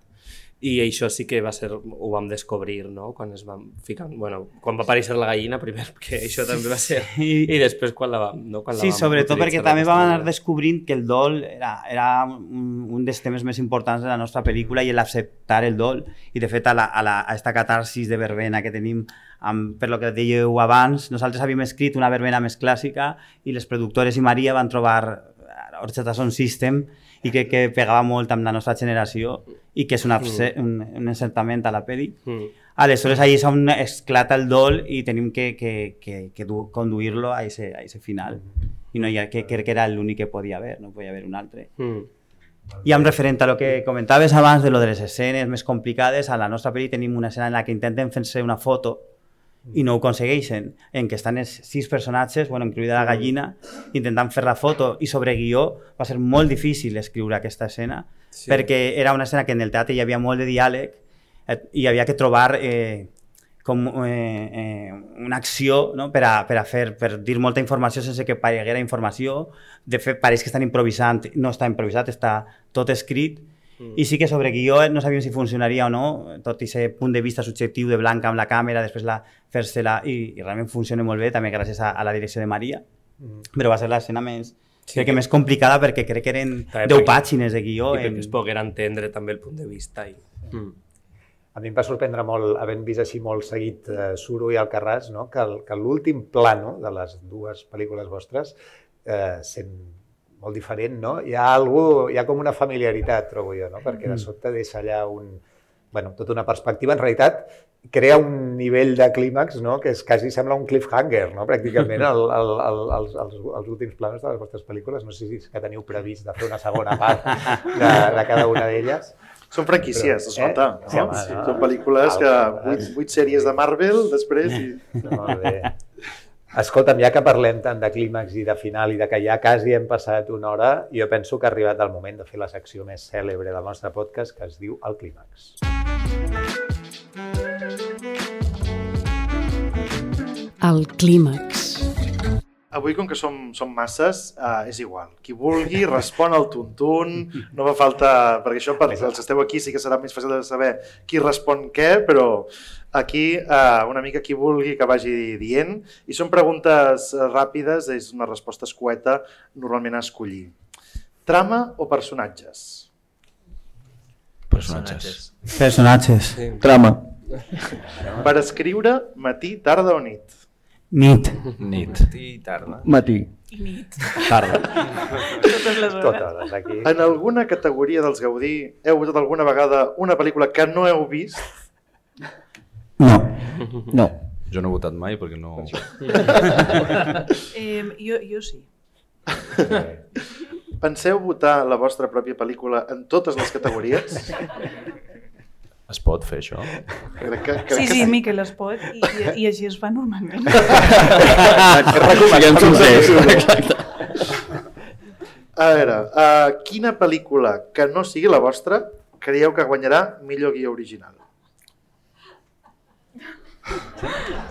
I 0.58 0.80
això 0.82 1.06
sí 1.14 1.28
que 1.30 1.38
va 1.46 1.52
ser, 1.54 1.68
ho 1.70 2.08
vam 2.10 2.26
descobrir, 2.32 2.88
no? 2.90 3.12
Quan 3.14 3.30
es 3.36 3.44
vam 3.46 3.68
ficar, 3.86 4.08
bueno, 4.10 4.48
quan 4.64 4.80
va 4.80 4.88
aparèixer 4.88 5.14
la 5.14 5.28
gallina 5.30 5.60
primer, 5.62 5.86
perquè 5.94 6.24
això 6.26 6.48
també 6.50 6.72
va 6.72 6.80
ser, 6.82 7.04
i, 7.22 7.46
i 7.46 7.60
després 7.62 7.94
quan 7.98 8.10
la 8.10 8.22
vam, 8.24 8.42
no? 8.50 8.64
Quan 8.66 8.80
sí, 8.80 8.88
la 8.88 8.96
vam 8.96 9.00
sobretot 9.04 9.38
perquè 9.38 9.62
també 9.62 9.86
vam 9.86 10.02
anar 10.08 10.26
descobrint 10.26 10.82
que 10.88 10.98
el 10.98 11.06
dol 11.06 11.44
era, 11.46 11.76
era 11.92 12.10
un, 12.26 12.88
un 12.90 13.06
dels 13.06 13.22
temes 13.22 13.46
més 13.46 13.62
importants 13.62 14.02
de 14.02 14.10
la 14.10 14.18
nostra 14.18 14.42
pel·lícula 14.42 14.82
i 14.82 14.96
l'acceptar 14.96 15.62
el 15.68 15.78
dol. 15.78 16.02
I 16.34 16.42
de 16.42 16.50
fet, 16.50 16.66
a, 16.66 16.74
la, 16.74 16.90
a, 16.90 17.06
la, 17.06 17.20
a 17.22 17.38
esta 17.38 17.54
catarsis 17.54 18.10
de 18.10 18.18
verbena 18.18 18.66
que 18.66 18.74
tenim 18.74 19.06
amb, 19.40 19.76
per 19.78 19.94
lo 19.94 20.02
que 20.02 20.10
dèieu 20.10 20.58
abans, 20.64 21.12
nosaltres 21.14 21.44
havíem 21.46 21.62
escrit 21.68 22.02
una 22.02 22.10
verbena 22.10 22.42
més 22.42 22.58
clàssica 22.58 23.14
i 23.46 23.54
les 23.54 23.70
productores 23.70 24.18
i 24.18 24.26
Maria 24.26 24.58
van 24.58 24.74
trobar 24.74 25.04
Orchestra 25.82 26.16
Sound 26.18 26.34
System 26.34 26.88
i 27.24 27.32
que, 27.32 27.48
que 27.50 27.68
pegava 27.74 28.04
molt 28.06 28.32
amb 28.32 28.46
la 28.46 28.54
nostra 28.56 28.76
generació 28.78 29.40
i 29.74 29.86
que 29.88 29.98
és 29.98 30.06
una, 30.06 30.20
mm. 30.20 30.62
un, 30.62 30.82
un 31.02 31.12
encertament 31.14 31.66
a 31.66 31.74
la 31.74 31.84
pel·li. 31.86 32.10
Mm. 32.26 32.50
Aleshores, 32.84 33.20
ahí 33.20 33.34
és 33.38 33.46
on 33.48 33.64
esclata 33.74 34.38
el 34.38 34.46
dol 34.50 34.84
i 34.86 35.02
tenim 35.06 35.32
que, 35.34 35.56
que, 35.58 35.98
que, 36.02 36.18
que 36.36 36.46
conduir-lo 36.74 37.34
a 37.34 37.44
ese, 37.44 37.74
a 37.74 37.82
ese 37.82 38.00
final. 38.00 38.42
I 38.94 39.02
no 39.02 39.10
ha, 39.10 39.26
que 39.32 39.46
crec 39.50 39.66
que 39.66 39.74
era 39.74 39.88
l'únic 39.90 40.22
que 40.22 40.30
podia 40.30 40.58
haver, 40.58 40.78
no 40.82 40.92
podia 40.92 41.10
haver 41.10 41.26
un 41.26 41.36
altre. 41.36 41.70
Mm. 41.78 42.06
I 42.86 42.94
amb 42.94 43.08
referent 43.08 43.42
a 43.42 43.48
lo 43.48 43.56
que 43.58 43.82
comentaves 43.86 44.34
abans 44.34 44.64
de 44.64 44.70
lo 44.70 44.80
de 44.80 44.92
les 44.92 45.02
escenes 45.02 45.48
més 45.48 45.64
complicades, 45.64 46.30
a 46.30 46.38
la 46.38 46.50
nostra 46.52 46.74
pel·li 46.76 46.90
tenim 46.92 47.16
una 47.18 47.32
escena 47.32 47.48
en 47.48 47.56
la 47.56 47.64
que 47.66 47.72
intenten 47.72 48.12
fer-se 48.12 48.44
una 48.44 48.58
foto 48.58 48.98
i 49.74 49.84
no 49.84 49.96
ho 49.96 50.00
aconsegueixen, 50.00 50.70
en 50.94 51.10
què 51.10 51.18
estan 51.18 51.38
els 51.42 51.52
sis 51.68 51.90
personatges, 51.92 52.48
bueno, 52.50 52.68
incluïda 52.70 52.96
la 52.96 53.08
gallina, 53.10 53.50
intentant 53.98 54.32
fer 54.32 54.46
la 54.48 54.56
foto 54.56 54.96
i 55.04 55.10
sobre 55.12 55.36
guió 55.40 55.66
va 56.00 56.08
ser 56.08 56.20
molt 56.20 56.50
difícil 56.52 56.96
escriure 56.98 57.36
aquesta 57.38 57.68
escena 57.68 58.06
sí. 58.30 58.48
perquè 58.52 59.00
era 59.02 59.14
una 59.14 59.28
escena 59.28 59.46
que 59.46 59.56
en 59.58 59.62
el 59.62 59.74
teatre 59.74 59.96
hi 59.96 60.02
havia 60.04 60.20
molt 60.24 60.40
de 60.40 60.48
diàleg 60.48 60.96
eh, 61.48 61.60
i 61.74 61.88
havia 61.88 62.06
que 62.08 62.16
trobar 62.18 62.58
eh, 62.62 63.08
com 63.68 63.84
eh, 64.06 64.08
eh, 64.08 64.92
una 65.26 65.42
acció 65.42 65.92
no? 65.96 66.08
per, 66.14 66.24
a, 66.24 66.34
per 66.48 66.62
a 66.62 66.64
fer, 66.64 66.94
per 66.96 67.18
dir 67.20 67.36
molta 67.44 67.60
informació 67.60 68.00
sense 68.06 68.24
que 68.24 68.38
pareguera 68.40 68.80
informació. 68.80 69.50
De 69.84 70.00
fet, 70.00 70.22
pareix 70.22 70.46
que 70.46 70.48
estan 70.48 70.64
improvisant, 70.64 71.26
no 71.36 71.52
està 71.52 71.68
improvisat, 71.68 72.08
està 72.14 72.38
tot 72.72 72.94
escrit 72.94 73.42
Mm. 73.80 73.94
I 73.96 74.06
sí 74.10 74.18
que 74.18 74.28
sobre 74.28 74.52
guió 74.52 74.80
no 74.90 75.02
sabíem 75.02 75.22
si 75.22 75.32
funcionaria 75.32 75.86
o 75.86 75.90
no, 75.94 76.06
tot 76.44 76.62
aquest 76.66 76.98
punt 76.98 77.14
de 77.14 77.22
vista 77.22 77.46
subjectiu 77.46 77.90
de 77.92 78.00
Blanca 78.02 78.32
amb 78.32 78.40
la 78.40 78.48
càmera, 78.50 78.82
després 78.82 79.06
la 79.06 79.20
fer-se-la, 79.54 80.00
i, 80.06 80.18
i 80.38 80.42
realment 80.42 80.70
funciona 80.72 81.06
molt 81.06 81.22
bé, 81.22 81.30
també 81.36 81.52
gràcies 81.54 81.80
a, 81.82 81.92
a 81.94 82.08
la 82.08 82.16
direcció 82.16 82.42
de 82.42 82.50
Maria, 82.50 82.82
mm. 82.82 83.54
però 83.58 83.74
va 83.74 83.78
ser 83.78 83.92
l'escena 83.92 84.24
més, 84.26 84.56
sí, 84.82 84.96
crec 84.96 85.12
que 85.12 85.16
més 85.20 85.30
complicada 85.30 85.78
perquè 85.84 86.08
crec 86.10 86.26
que 86.26 86.34
eren 86.34 86.58
10 86.74 87.06
pàgines 87.06 87.54
de 87.54 87.62
guió. 87.62 87.94
I 87.94 88.02
perquè 88.02 88.14
en... 88.16 88.20
es 88.26 88.32
poguera 88.34 88.66
entendre 88.66 89.12
també 89.14 89.38
el 89.38 89.42
punt 89.44 89.62
de 89.62 89.70
vista. 89.70 90.08
I... 90.10 90.18
Mm. 90.50 90.74
A 91.58 91.62
mi 91.62 91.72
em 91.72 91.78
va 91.78 91.82
sorprendre 91.82 92.22
molt, 92.22 92.52
havent 92.62 92.84
vist 92.86 93.02
així 93.02 93.18
molt 93.18 93.42
seguit 93.46 93.88
eh, 93.90 94.12
Suro 94.22 94.52
i 94.54 94.60
Alcarràs, 94.62 95.08
no? 95.10 95.24
que 95.34 95.78
l'últim 95.78 96.28
plano 96.30 96.76
de 96.84 96.92
les 96.94 97.16
dues 97.26 97.64
pel·lícules 97.72 98.10
vostres, 98.12 98.52
eh, 99.10 99.40
sent 99.42 99.72
molt 100.42 100.58
diferent, 100.58 100.98
no? 101.02 101.18
Hi 101.26 101.36
ha, 101.36 101.52
algú, 101.56 102.08
hi 102.12 102.18
ha 102.20 102.26
com 102.28 102.42
una 102.44 102.54
familiaritat, 102.56 103.30
trobo 103.32 103.56
jo, 103.58 103.70
no? 103.74 103.82
perquè 103.84 104.06
de 104.08 104.16
mm. 104.16 104.24
sobte 104.24 104.52
deixa 104.54 104.82
allà 104.82 105.04
un, 105.10 105.38
bueno, 105.92 106.14
tota 106.18 106.36
una 106.36 106.46
perspectiva. 106.46 106.94
En 106.94 107.02
realitat, 107.02 107.46
crea 107.92 108.18
un 108.18 108.58
nivell 108.58 108.96
de 108.98 109.08
clímax 109.16 109.62
no? 109.64 109.78
que 109.80 109.94
és 109.96 110.04
quasi 110.04 110.30
sembla 110.34 110.58
un 110.60 110.66
cliffhanger, 110.70 111.32
no? 111.36 111.46
pràcticament, 111.50 112.04
el, 112.12 112.22
el, 112.40 112.52
el, 112.68 112.84
els, 113.00 113.16
els, 113.24 113.40
els 113.62 113.72
últims 113.74 113.96
planos 114.00 114.22
de 114.22 114.30
les 114.34 114.42
vostres 114.42 114.66
pel·lícules. 114.68 115.06
No 115.08 115.16
sé 115.16 115.30
si 115.30 115.42
és 115.42 115.50
que 115.50 115.64
teniu 115.64 115.86
previst 115.88 116.28
de 116.28 116.36
fer 116.38 116.50
una 116.50 116.62
segona 116.62 116.98
part 117.00 117.26
de, 117.26 117.96
de 118.20 118.28
cada 118.30 118.46
una 118.52 118.68
d'elles. 118.70 119.14
Són 119.54 119.66
franquícies, 119.66 120.28
es 120.28 120.40
nota. 120.42 120.74
Eh? 120.84 120.92
Sí, 120.92 121.00
sí, 121.00 121.26
sí. 121.30 121.36
Són 121.48 121.60
pel·lícules 121.62 122.18
que... 122.20 122.32
Vuit, 122.66 122.88
vuit 122.98 123.14
sèries 123.14 123.48
de 123.48 123.54
Marvel, 123.56 124.02
després... 124.12 124.52
I... 124.52 124.74
Molt 125.08 125.40
bé. 125.46 125.54
Escolta'm, 126.56 127.02
ja 127.04 127.10
que 127.12 127.20
parlem 127.20 127.58
tant 127.60 127.82
de 127.82 127.90
clímax 127.92 128.38
i 128.40 128.46
de 128.48 128.56
final 128.56 128.94
i 128.94 128.98
de 129.02 129.08
que 129.12 129.20
ja 129.20 129.36
quasi 129.44 129.76
hem 129.76 129.84
passat 129.90 130.30
una 130.32 130.54
hora, 130.54 130.70
jo 130.96 131.10
penso 131.12 131.38
que 131.38 131.46
ha 131.46 131.52
arribat 131.52 131.84
el 131.84 131.92
moment 131.92 132.24
de 132.24 132.26
fer 132.30 132.40
la 132.40 132.48
secció 132.48 132.88
més 132.88 133.04
cèlebre 133.12 133.52
del 133.52 133.68
nostre 133.68 133.92
podcast, 133.92 134.32
que 134.38 134.48
es 134.48 134.56
diu 134.58 134.80
El 134.88 134.96
Clímax. 134.96 135.58
El 140.72 140.88
Clímax. 140.96 141.67
Avui, 142.70 142.92
com 142.98 143.08
que 143.08 143.16
som, 143.16 143.54
som 143.56 143.70
masses, 143.72 144.34
uh, 144.36 144.68
és 144.68 144.82
igual. 144.84 145.08
Qui 145.24 145.32
vulgui 145.32 145.86
respon 145.88 146.34
al 146.36 146.50
tuntun, 146.52 147.14
no 147.56 147.68
fa 147.70 147.74
falta... 147.80 148.10
Perquè 148.44 148.60
això, 148.60 148.74
per 148.76 148.90
els 148.92 149.00
que 149.00 149.24
esteu 149.24 149.40
aquí, 149.40 149.62
sí 149.64 149.72
que 149.72 149.80
serà 149.80 149.96
més 150.02 150.12
fàcil 150.12 150.34
de 150.36 150.42
saber 150.44 150.74
qui 151.08 151.22
respon 151.24 151.70
què, 151.72 152.02
però 152.04 152.26
aquí 152.92 153.38
uh, 153.40 153.88
una 153.88 154.04
mica 154.04 154.20
qui 154.26 154.36
vulgui 154.36 154.76
que 154.76 154.88
vagi 154.90 155.38
dient. 155.40 155.78
I 156.12 156.18
són 156.18 156.28
preguntes 156.34 157.14
ràpides, 157.32 157.88
és 157.96 158.12
una 158.12 158.28
resposta 158.28 158.68
escueta, 158.68 159.22
normalment 159.56 159.96
a 159.96 160.04
escollir. 160.04 160.50
Trama 161.28 161.62
o 161.80 161.88
personatges? 161.88 162.66
Personatges. 164.52 165.32
Personatges. 165.56 166.34
Sí. 166.36 166.50
Trama. 166.60 166.98
Per 168.28 168.36
escriure, 168.44 168.98
matí, 169.16 169.56
tarda 169.64 169.96
o 169.96 170.04
nit? 170.04 170.47
Nit. 170.90 171.32
Nit. 171.60 172.00
I 172.16 172.40
tarda. 172.40 172.82
Matí. 172.86 173.28
I 173.52 173.58
nit. 173.60 173.96
Tarda. 174.30 174.60
Totes 175.42 175.80
les 175.82 175.94
hores. 175.94 176.22
Totes, 176.22 176.54
aquí. 176.54 176.80
En 176.86 177.02
alguna 177.02 177.46
categoria 177.48 178.02
dels 178.02 178.22
Gaudí 178.24 178.54
heu 178.88 178.96
votat 179.02 179.20
alguna 179.20 179.44
vegada 179.44 179.94
una 179.98 180.16
pel·lícula 180.16 180.52
que 180.56 180.68
no 180.68 180.88
heu 180.88 181.04
vist? 181.12 181.40
No. 183.00 183.20
No. 183.92 184.08
Jo 184.48 184.64
no 184.64 184.70
he 184.70 184.76
votat 184.78 184.96
mai 184.96 185.20
perquè 185.20 185.36
no... 185.36 185.60
Eh, 187.60 187.84
jo, 188.00 188.22
jo 188.24 188.42
sí. 188.42 188.64
Penseu 190.80 191.20
votar 191.20 191.66
la 191.68 191.76
vostra 191.76 192.08
pròpia 192.08 192.38
pel·lícula 192.40 192.86
en 192.94 193.04
totes 193.12 193.36
les 193.36 193.52
categories? 193.52 194.22
Es 195.88 196.02
pot 196.04 196.26
fer 196.28 196.42
això? 196.42 196.60
Crec 197.16 197.44
que, 197.46 197.54
crec 197.54 197.70
Sí, 197.72 197.86
que 197.88 197.94
sí, 197.94 198.06
Miquel 198.12 198.42
es 198.44 198.50
pot, 198.52 198.82
i, 198.92 199.00
i, 199.00 199.28
i 199.44 199.46
així 199.48 199.70
es 199.70 199.78
fa 199.80 199.88
normalment. 199.94 200.44
Siguem 202.34 202.60
sincers. 202.60 203.12
Exacte. 203.38 203.78
A 205.58 205.70
veure, 205.74 205.96
uh, 206.12 206.50
quina 206.68 206.92
pel·lícula 207.00 207.54
que 207.74 207.88
no 207.90 208.04
sigui 208.06 208.28
la 208.30 208.42
vostra 208.44 208.82
creieu 209.24 209.56
que 209.56 209.64
guanyarà 209.66 210.02
millor 210.28 210.54
guia 210.54 210.70
original? 210.70 211.16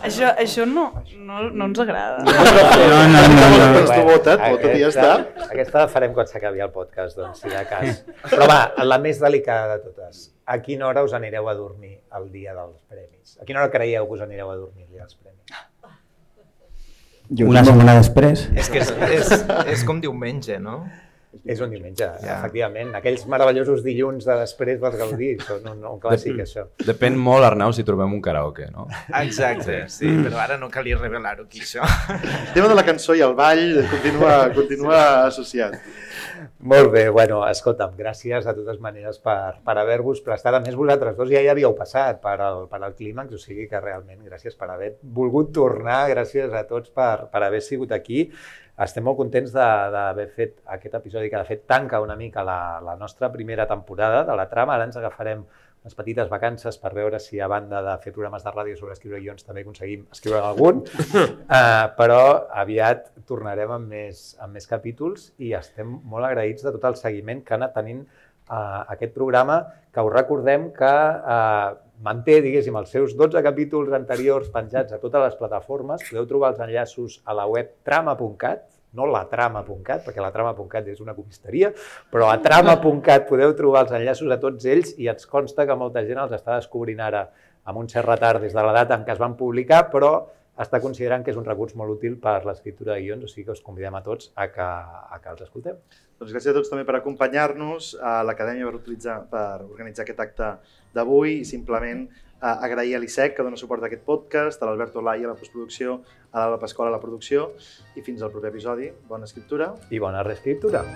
Això 0.06 0.30
això 0.36 0.66
no, 0.68 0.86
no, 1.16 1.42
no 1.50 1.68
ens 1.70 1.80
agrada. 1.82 2.22
No, 2.26 2.32
no, 2.32 3.22
no. 3.32 3.46
no. 3.56 3.68
Doncs 3.76 3.92
tu 3.92 4.02
vota't, 4.08 4.42
vota't 4.44 4.76
i 4.76 4.82
ja 4.82 4.90
està. 4.92 5.12
Aquesta 5.48 5.84
la 5.84 5.88
farem 5.92 6.14
quan 6.16 6.28
s'acabi 6.30 6.64
el 6.64 6.72
podcast, 6.74 7.18
doncs, 7.18 7.42
si 7.42 7.52
de 7.52 7.62
cas. 7.70 8.02
Però 8.30 8.48
va, 8.50 8.60
la 8.84 8.98
més 9.02 9.20
delicada 9.22 9.76
de 9.76 9.88
totes. 9.88 10.28
A 10.46 10.60
quina 10.62 10.86
hora 10.90 11.02
us 11.06 11.14
anireu 11.16 11.48
a 11.50 11.56
dormir 11.58 11.96
el 12.18 12.28
dia 12.34 12.54
dels 12.54 12.76
premis? 12.90 13.38
A 13.40 13.48
quina 13.48 13.62
hora 13.62 13.72
creieu 13.72 14.06
que 14.06 14.18
us 14.18 14.22
anireu 14.26 14.52
a 14.52 14.58
dormir 14.58 14.84
el 14.86 14.92
dia 14.92 15.06
dels 15.06 15.16
premis? 15.16 15.34
Una 17.42 17.64
setmana 17.66 17.96
després. 17.98 18.46
És 18.54 18.70
que 18.70 18.84
és, 18.84 18.92
és, 19.10 19.32
és 19.72 19.82
com 19.86 19.98
diumenge, 20.02 20.60
no? 20.62 20.84
És 21.44 21.60
un 21.60 21.70
diumenge, 21.70 22.06
Ja. 22.22 22.38
efectivament. 22.38 22.94
Aquells 22.96 23.26
meravellosos 23.26 23.82
dilluns 23.84 24.24
de 24.24 24.36
després 24.40 24.80
dels 24.80 24.96
Gaudí, 25.02 25.36
són 25.46 25.66
un, 25.72 25.84
un 25.84 26.00
clàssic, 26.00 26.38
això. 26.44 26.66
Depèn 26.86 27.16
molt, 27.18 27.44
Arnau, 27.44 27.72
si 27.76 27.84
trobem 27.84 28.12
un 28.16 28.22
karaoke, 28.22 28.70
no? 28.72 28.86
Exacte, 29.20 29.84
sí, 29.92 30.06
però 30.24 30.38
ara 30.44 30.56
no 30.58 30.70
calia 30.70 30.98
revelar-ho 30.98 31.44
aquí, 31.44 31.60
això. 31.60 31.84
El 32.14 32.52
tema 32.54 32.68
de 32.68 32.74
la 32.78 32.84
cançó 32.86 33.14
i 33.14 33.20
el 33.26 33.34
ball 33.34 33.82
continua, 33.90 34.34
continua 34.54 35.00
associat. 35.26 35.76
Molt 36.66 36.90
bé, 36.92 37.08
bueno, 37.12 37.42
escolta'm, 37.48 37.92
gràcies 37.98 38.44
de 38.46 38.52
totes 38.56 38.78
maneres 38.82 39.18
per, 39.22 39.58
per 39.64 39.74
haver-vos 39.78 40.20
prestat. 40.24 40.54
A 40.56 40.60
més, 40.64 40.74
vosaltres 40.78 41.16
dos 41.16 41.28
ja 41.30 41.40
hi 41.44 41.48
havíeu 41.52 41.74
passat 41.76 42.18
per 42.22 42.36
al, 42.40 42.62
per 42.70 42.80
al 42.82 42.94
clímax, 42.96 43.34
o 43.36 43.38
sigui 43.40 43.66
que 43.70 43.80
realment 43.80 44.22
gràcies 44.24 44.56
per 44.58 44.70
haver 44.72 44.94
volgut 45.02 45.52
tornar, 45.54 46.06
gràcies 46.10 46.52
a 46.56 46.64
tots 46.68 46.90
per, 46.96 47.26
per 47.32 47.42
haver 47.46 47.60
sigut 47.64 47.92
aquí. 47.92 48.26
Estem 48.84 49.06
molt 49.08 49.16
contents 49.16 49.54
d'haver 49.54 50.26
fet 50.36 50.58
aquest 50.74 50.98
episodi 50.98 51.30
que 51.32 51.38
de 51.38 51.48
fet 51.48 51.62
tanca 51.70 52.02
una 52.04 52.16
mica 52.16 52.42
la, 52.44 52.76
la 52.84 52.96
nostra 53.00 53.30
primera 53.32 53.64
temporada 53.66 54.24
de 54.28 54.36
la 54.36 54.44
trama. 54.50 54.74
Ara 54.74 54.84
ens 54.84 54.98
agafarem 55.00 55.46
unes 55.86 55.94
petites 55.96 56.28
vacances 56.28 56.76
per 56.82 56.90
veure 56.92 57.20
si 57.22 57.40
a 57.40 57.48
banda 57.48 57.80
de 57.86 57.94
fer 58.02 58.12
programes 58.12 58.44
de 58.44 58.52
ràdio 58.52 58.76
sobre 58.76 58.96
escriure 58.96 59.20
guions 59.22 59.46
també 59.46 59.62
aconseguim 59.62 60.02
escriure 60.12 60.42
algun, 60.42 60.82
uh, 60.82 61.86
però 62.00 62.20
aviat 62.64 63.08
tornarem 63.30 63.72
amb 63.78 63.94
més, 63.94 64.26
amb 64.42 64.58
més 64.58 64.66
capítols 64.68 65.30
i 65.38 65.54
estem 65.56 65.96
molt 66.04 66.28
agraïts 66.28 66.66
de 66.66 66.74
tot 66.74 66.84
el 66.90 66.98
seguiment 67.00 67.40
que 67.46 67.54
ha 67.54 67.60
anat 67.62 67.76
tenint 67.78 68.02
uh, 68.02 68.82
aquest 68.92 69.14
programa, 69.14 69.62
que 69.94 70.04
us 70.04 70.16
recordem 70.18 70.68
que 70.76 70.92
uh, 70.92 71.85
manté, 72.04 72.40
diguéssim, 72.44 72.76
els 72.76 72.92
seus 72.92 73.14
12 73.16 73.42
capítols 73.44 73.92
anteriors 73.96 74.50
penjats 74.52 74.92
a 74.92 75.00
totes 75.02 75.22
les 75.22 75.36
plataformes. 75.38 76.04
Podeu 76.08 76.26
trobar 76.28 76.52
els 76.54 76.62
enllaços 76.66 77.20
a 77.24 77.36
la 77.36 77.46
web 77.50 77.72
trama.cat, 77.86 78.66
no 78.96 79.08
la 79.10 79.24
trama.cat, 79.28 80.04
perquè 80.06 80.22
la 80.24 80.32
trama.cat 80.32 80.86
és 80.92 81.02
una 81.04 81.14
comisteria, 81.16 81.72
però 82.12 82.30
a 82.32 82.38
trama.cat 82.42 83.26
podeu 83.28 83.52
trobar 83.56 83.86
els 83.86 83.96
enllaços 83.98 84.30
a 84.32 84.40
tots 84.40 84.64
ells 84.64 84.94
i 84.96 85.10
ens 85.12 85.28
consta 85.28 85.66
que 85.68 85.76
molta 85.76 86.04
gent 86.06 86.22
els 86.22 86.32
està 86.36 86.56
descobrint 86.56 87.02
ara 87.04 87.26
amb 87.66 87.82
un 87.82 87.90
cert 87.90 88.08
retard 88.08 88.40
des 88.40 88.54
de 88.54 88.62
la 88.62 88.72
data 88.72 88.96
en 88.96 89.04
què 89.04 89.12
es 89.16 89.20
van 89.20 89.36
publicar, 89.36 89.86
però 89.92 90.12
està 90.56 90.80
considerant 90.80 91.24
que 91.24 91.32
és 91.32 91.38
un 91.38 91.44
recurs 91.44 91.76
molt 91.76 91.98
útil 91.98 92.16
per 92.20 92.38
l'escriptura 92.48 92.94
de 92.94 93.04
guions, 93.04 93.24
o 93.24 93.30
sigui 93.30 93.46
que 93.46 93.56
us 93.56 93.62
convidem 93.64 93.94
a 93.94 94.02
tots 94.04 94.30
a 94.34 94.48
que, 94.52 94.66
a 94.66 95.20
que 95.22 95.32
els 95.32 95.46
escolteu. 95.46 95.80
Doncs 96.16 96.32
gràcies 96.32 96.52
a 96.52 96.56
tots 96.56 96.70
també 96.72 96.86
per 96.88 96.96
acompanyar-nos 96.96 97.94
a 98.00 98.22
l'Acadèmia 98.24 98.68
per, 98.68 98.78
utilitzar, 98.80 99.18
per 99.32 99.66
organitzar 99.66 100.06
aquest 100.06 100.22
acte 100.24 100.52
d'avui 100.96 101.42
i 101.42 101.48
simplement 101.48 102.06
eh, 102.08 102.54
agrair 102.54 102.96
a 102.96 103.02
l'ISEC 103.02 103.36
que 103.36 103.44
dona 103.44 103.60
suport 103.60 103.84
a 103.84 103.90
aquest 103.90 104.06
podcast, 104.08 104.62
a 104.62 104.70
l'Alberto 104.70 105.04
Lai 105.04 105.24
a 105.24 105.32
la 105.32 105.36
postproducció, 105.36 106.00
a 106.32 106.40
l'Alba 106.40 106.62
Pasqual 106.64 106.88
a 106.88 106.96
la 106.96 107.02
producció 107.02 107.50
i 107.94 108.04
fins 108.06 108.24
al 108.24 108.32
proper 108.32 108.54
episodi. 108.54 108.88
Bona 109.08 109.28
escriptura. 109.28 109.74
I 109.90 110.00
bona 110.00 110.24
reescriptura. 110.24 110.86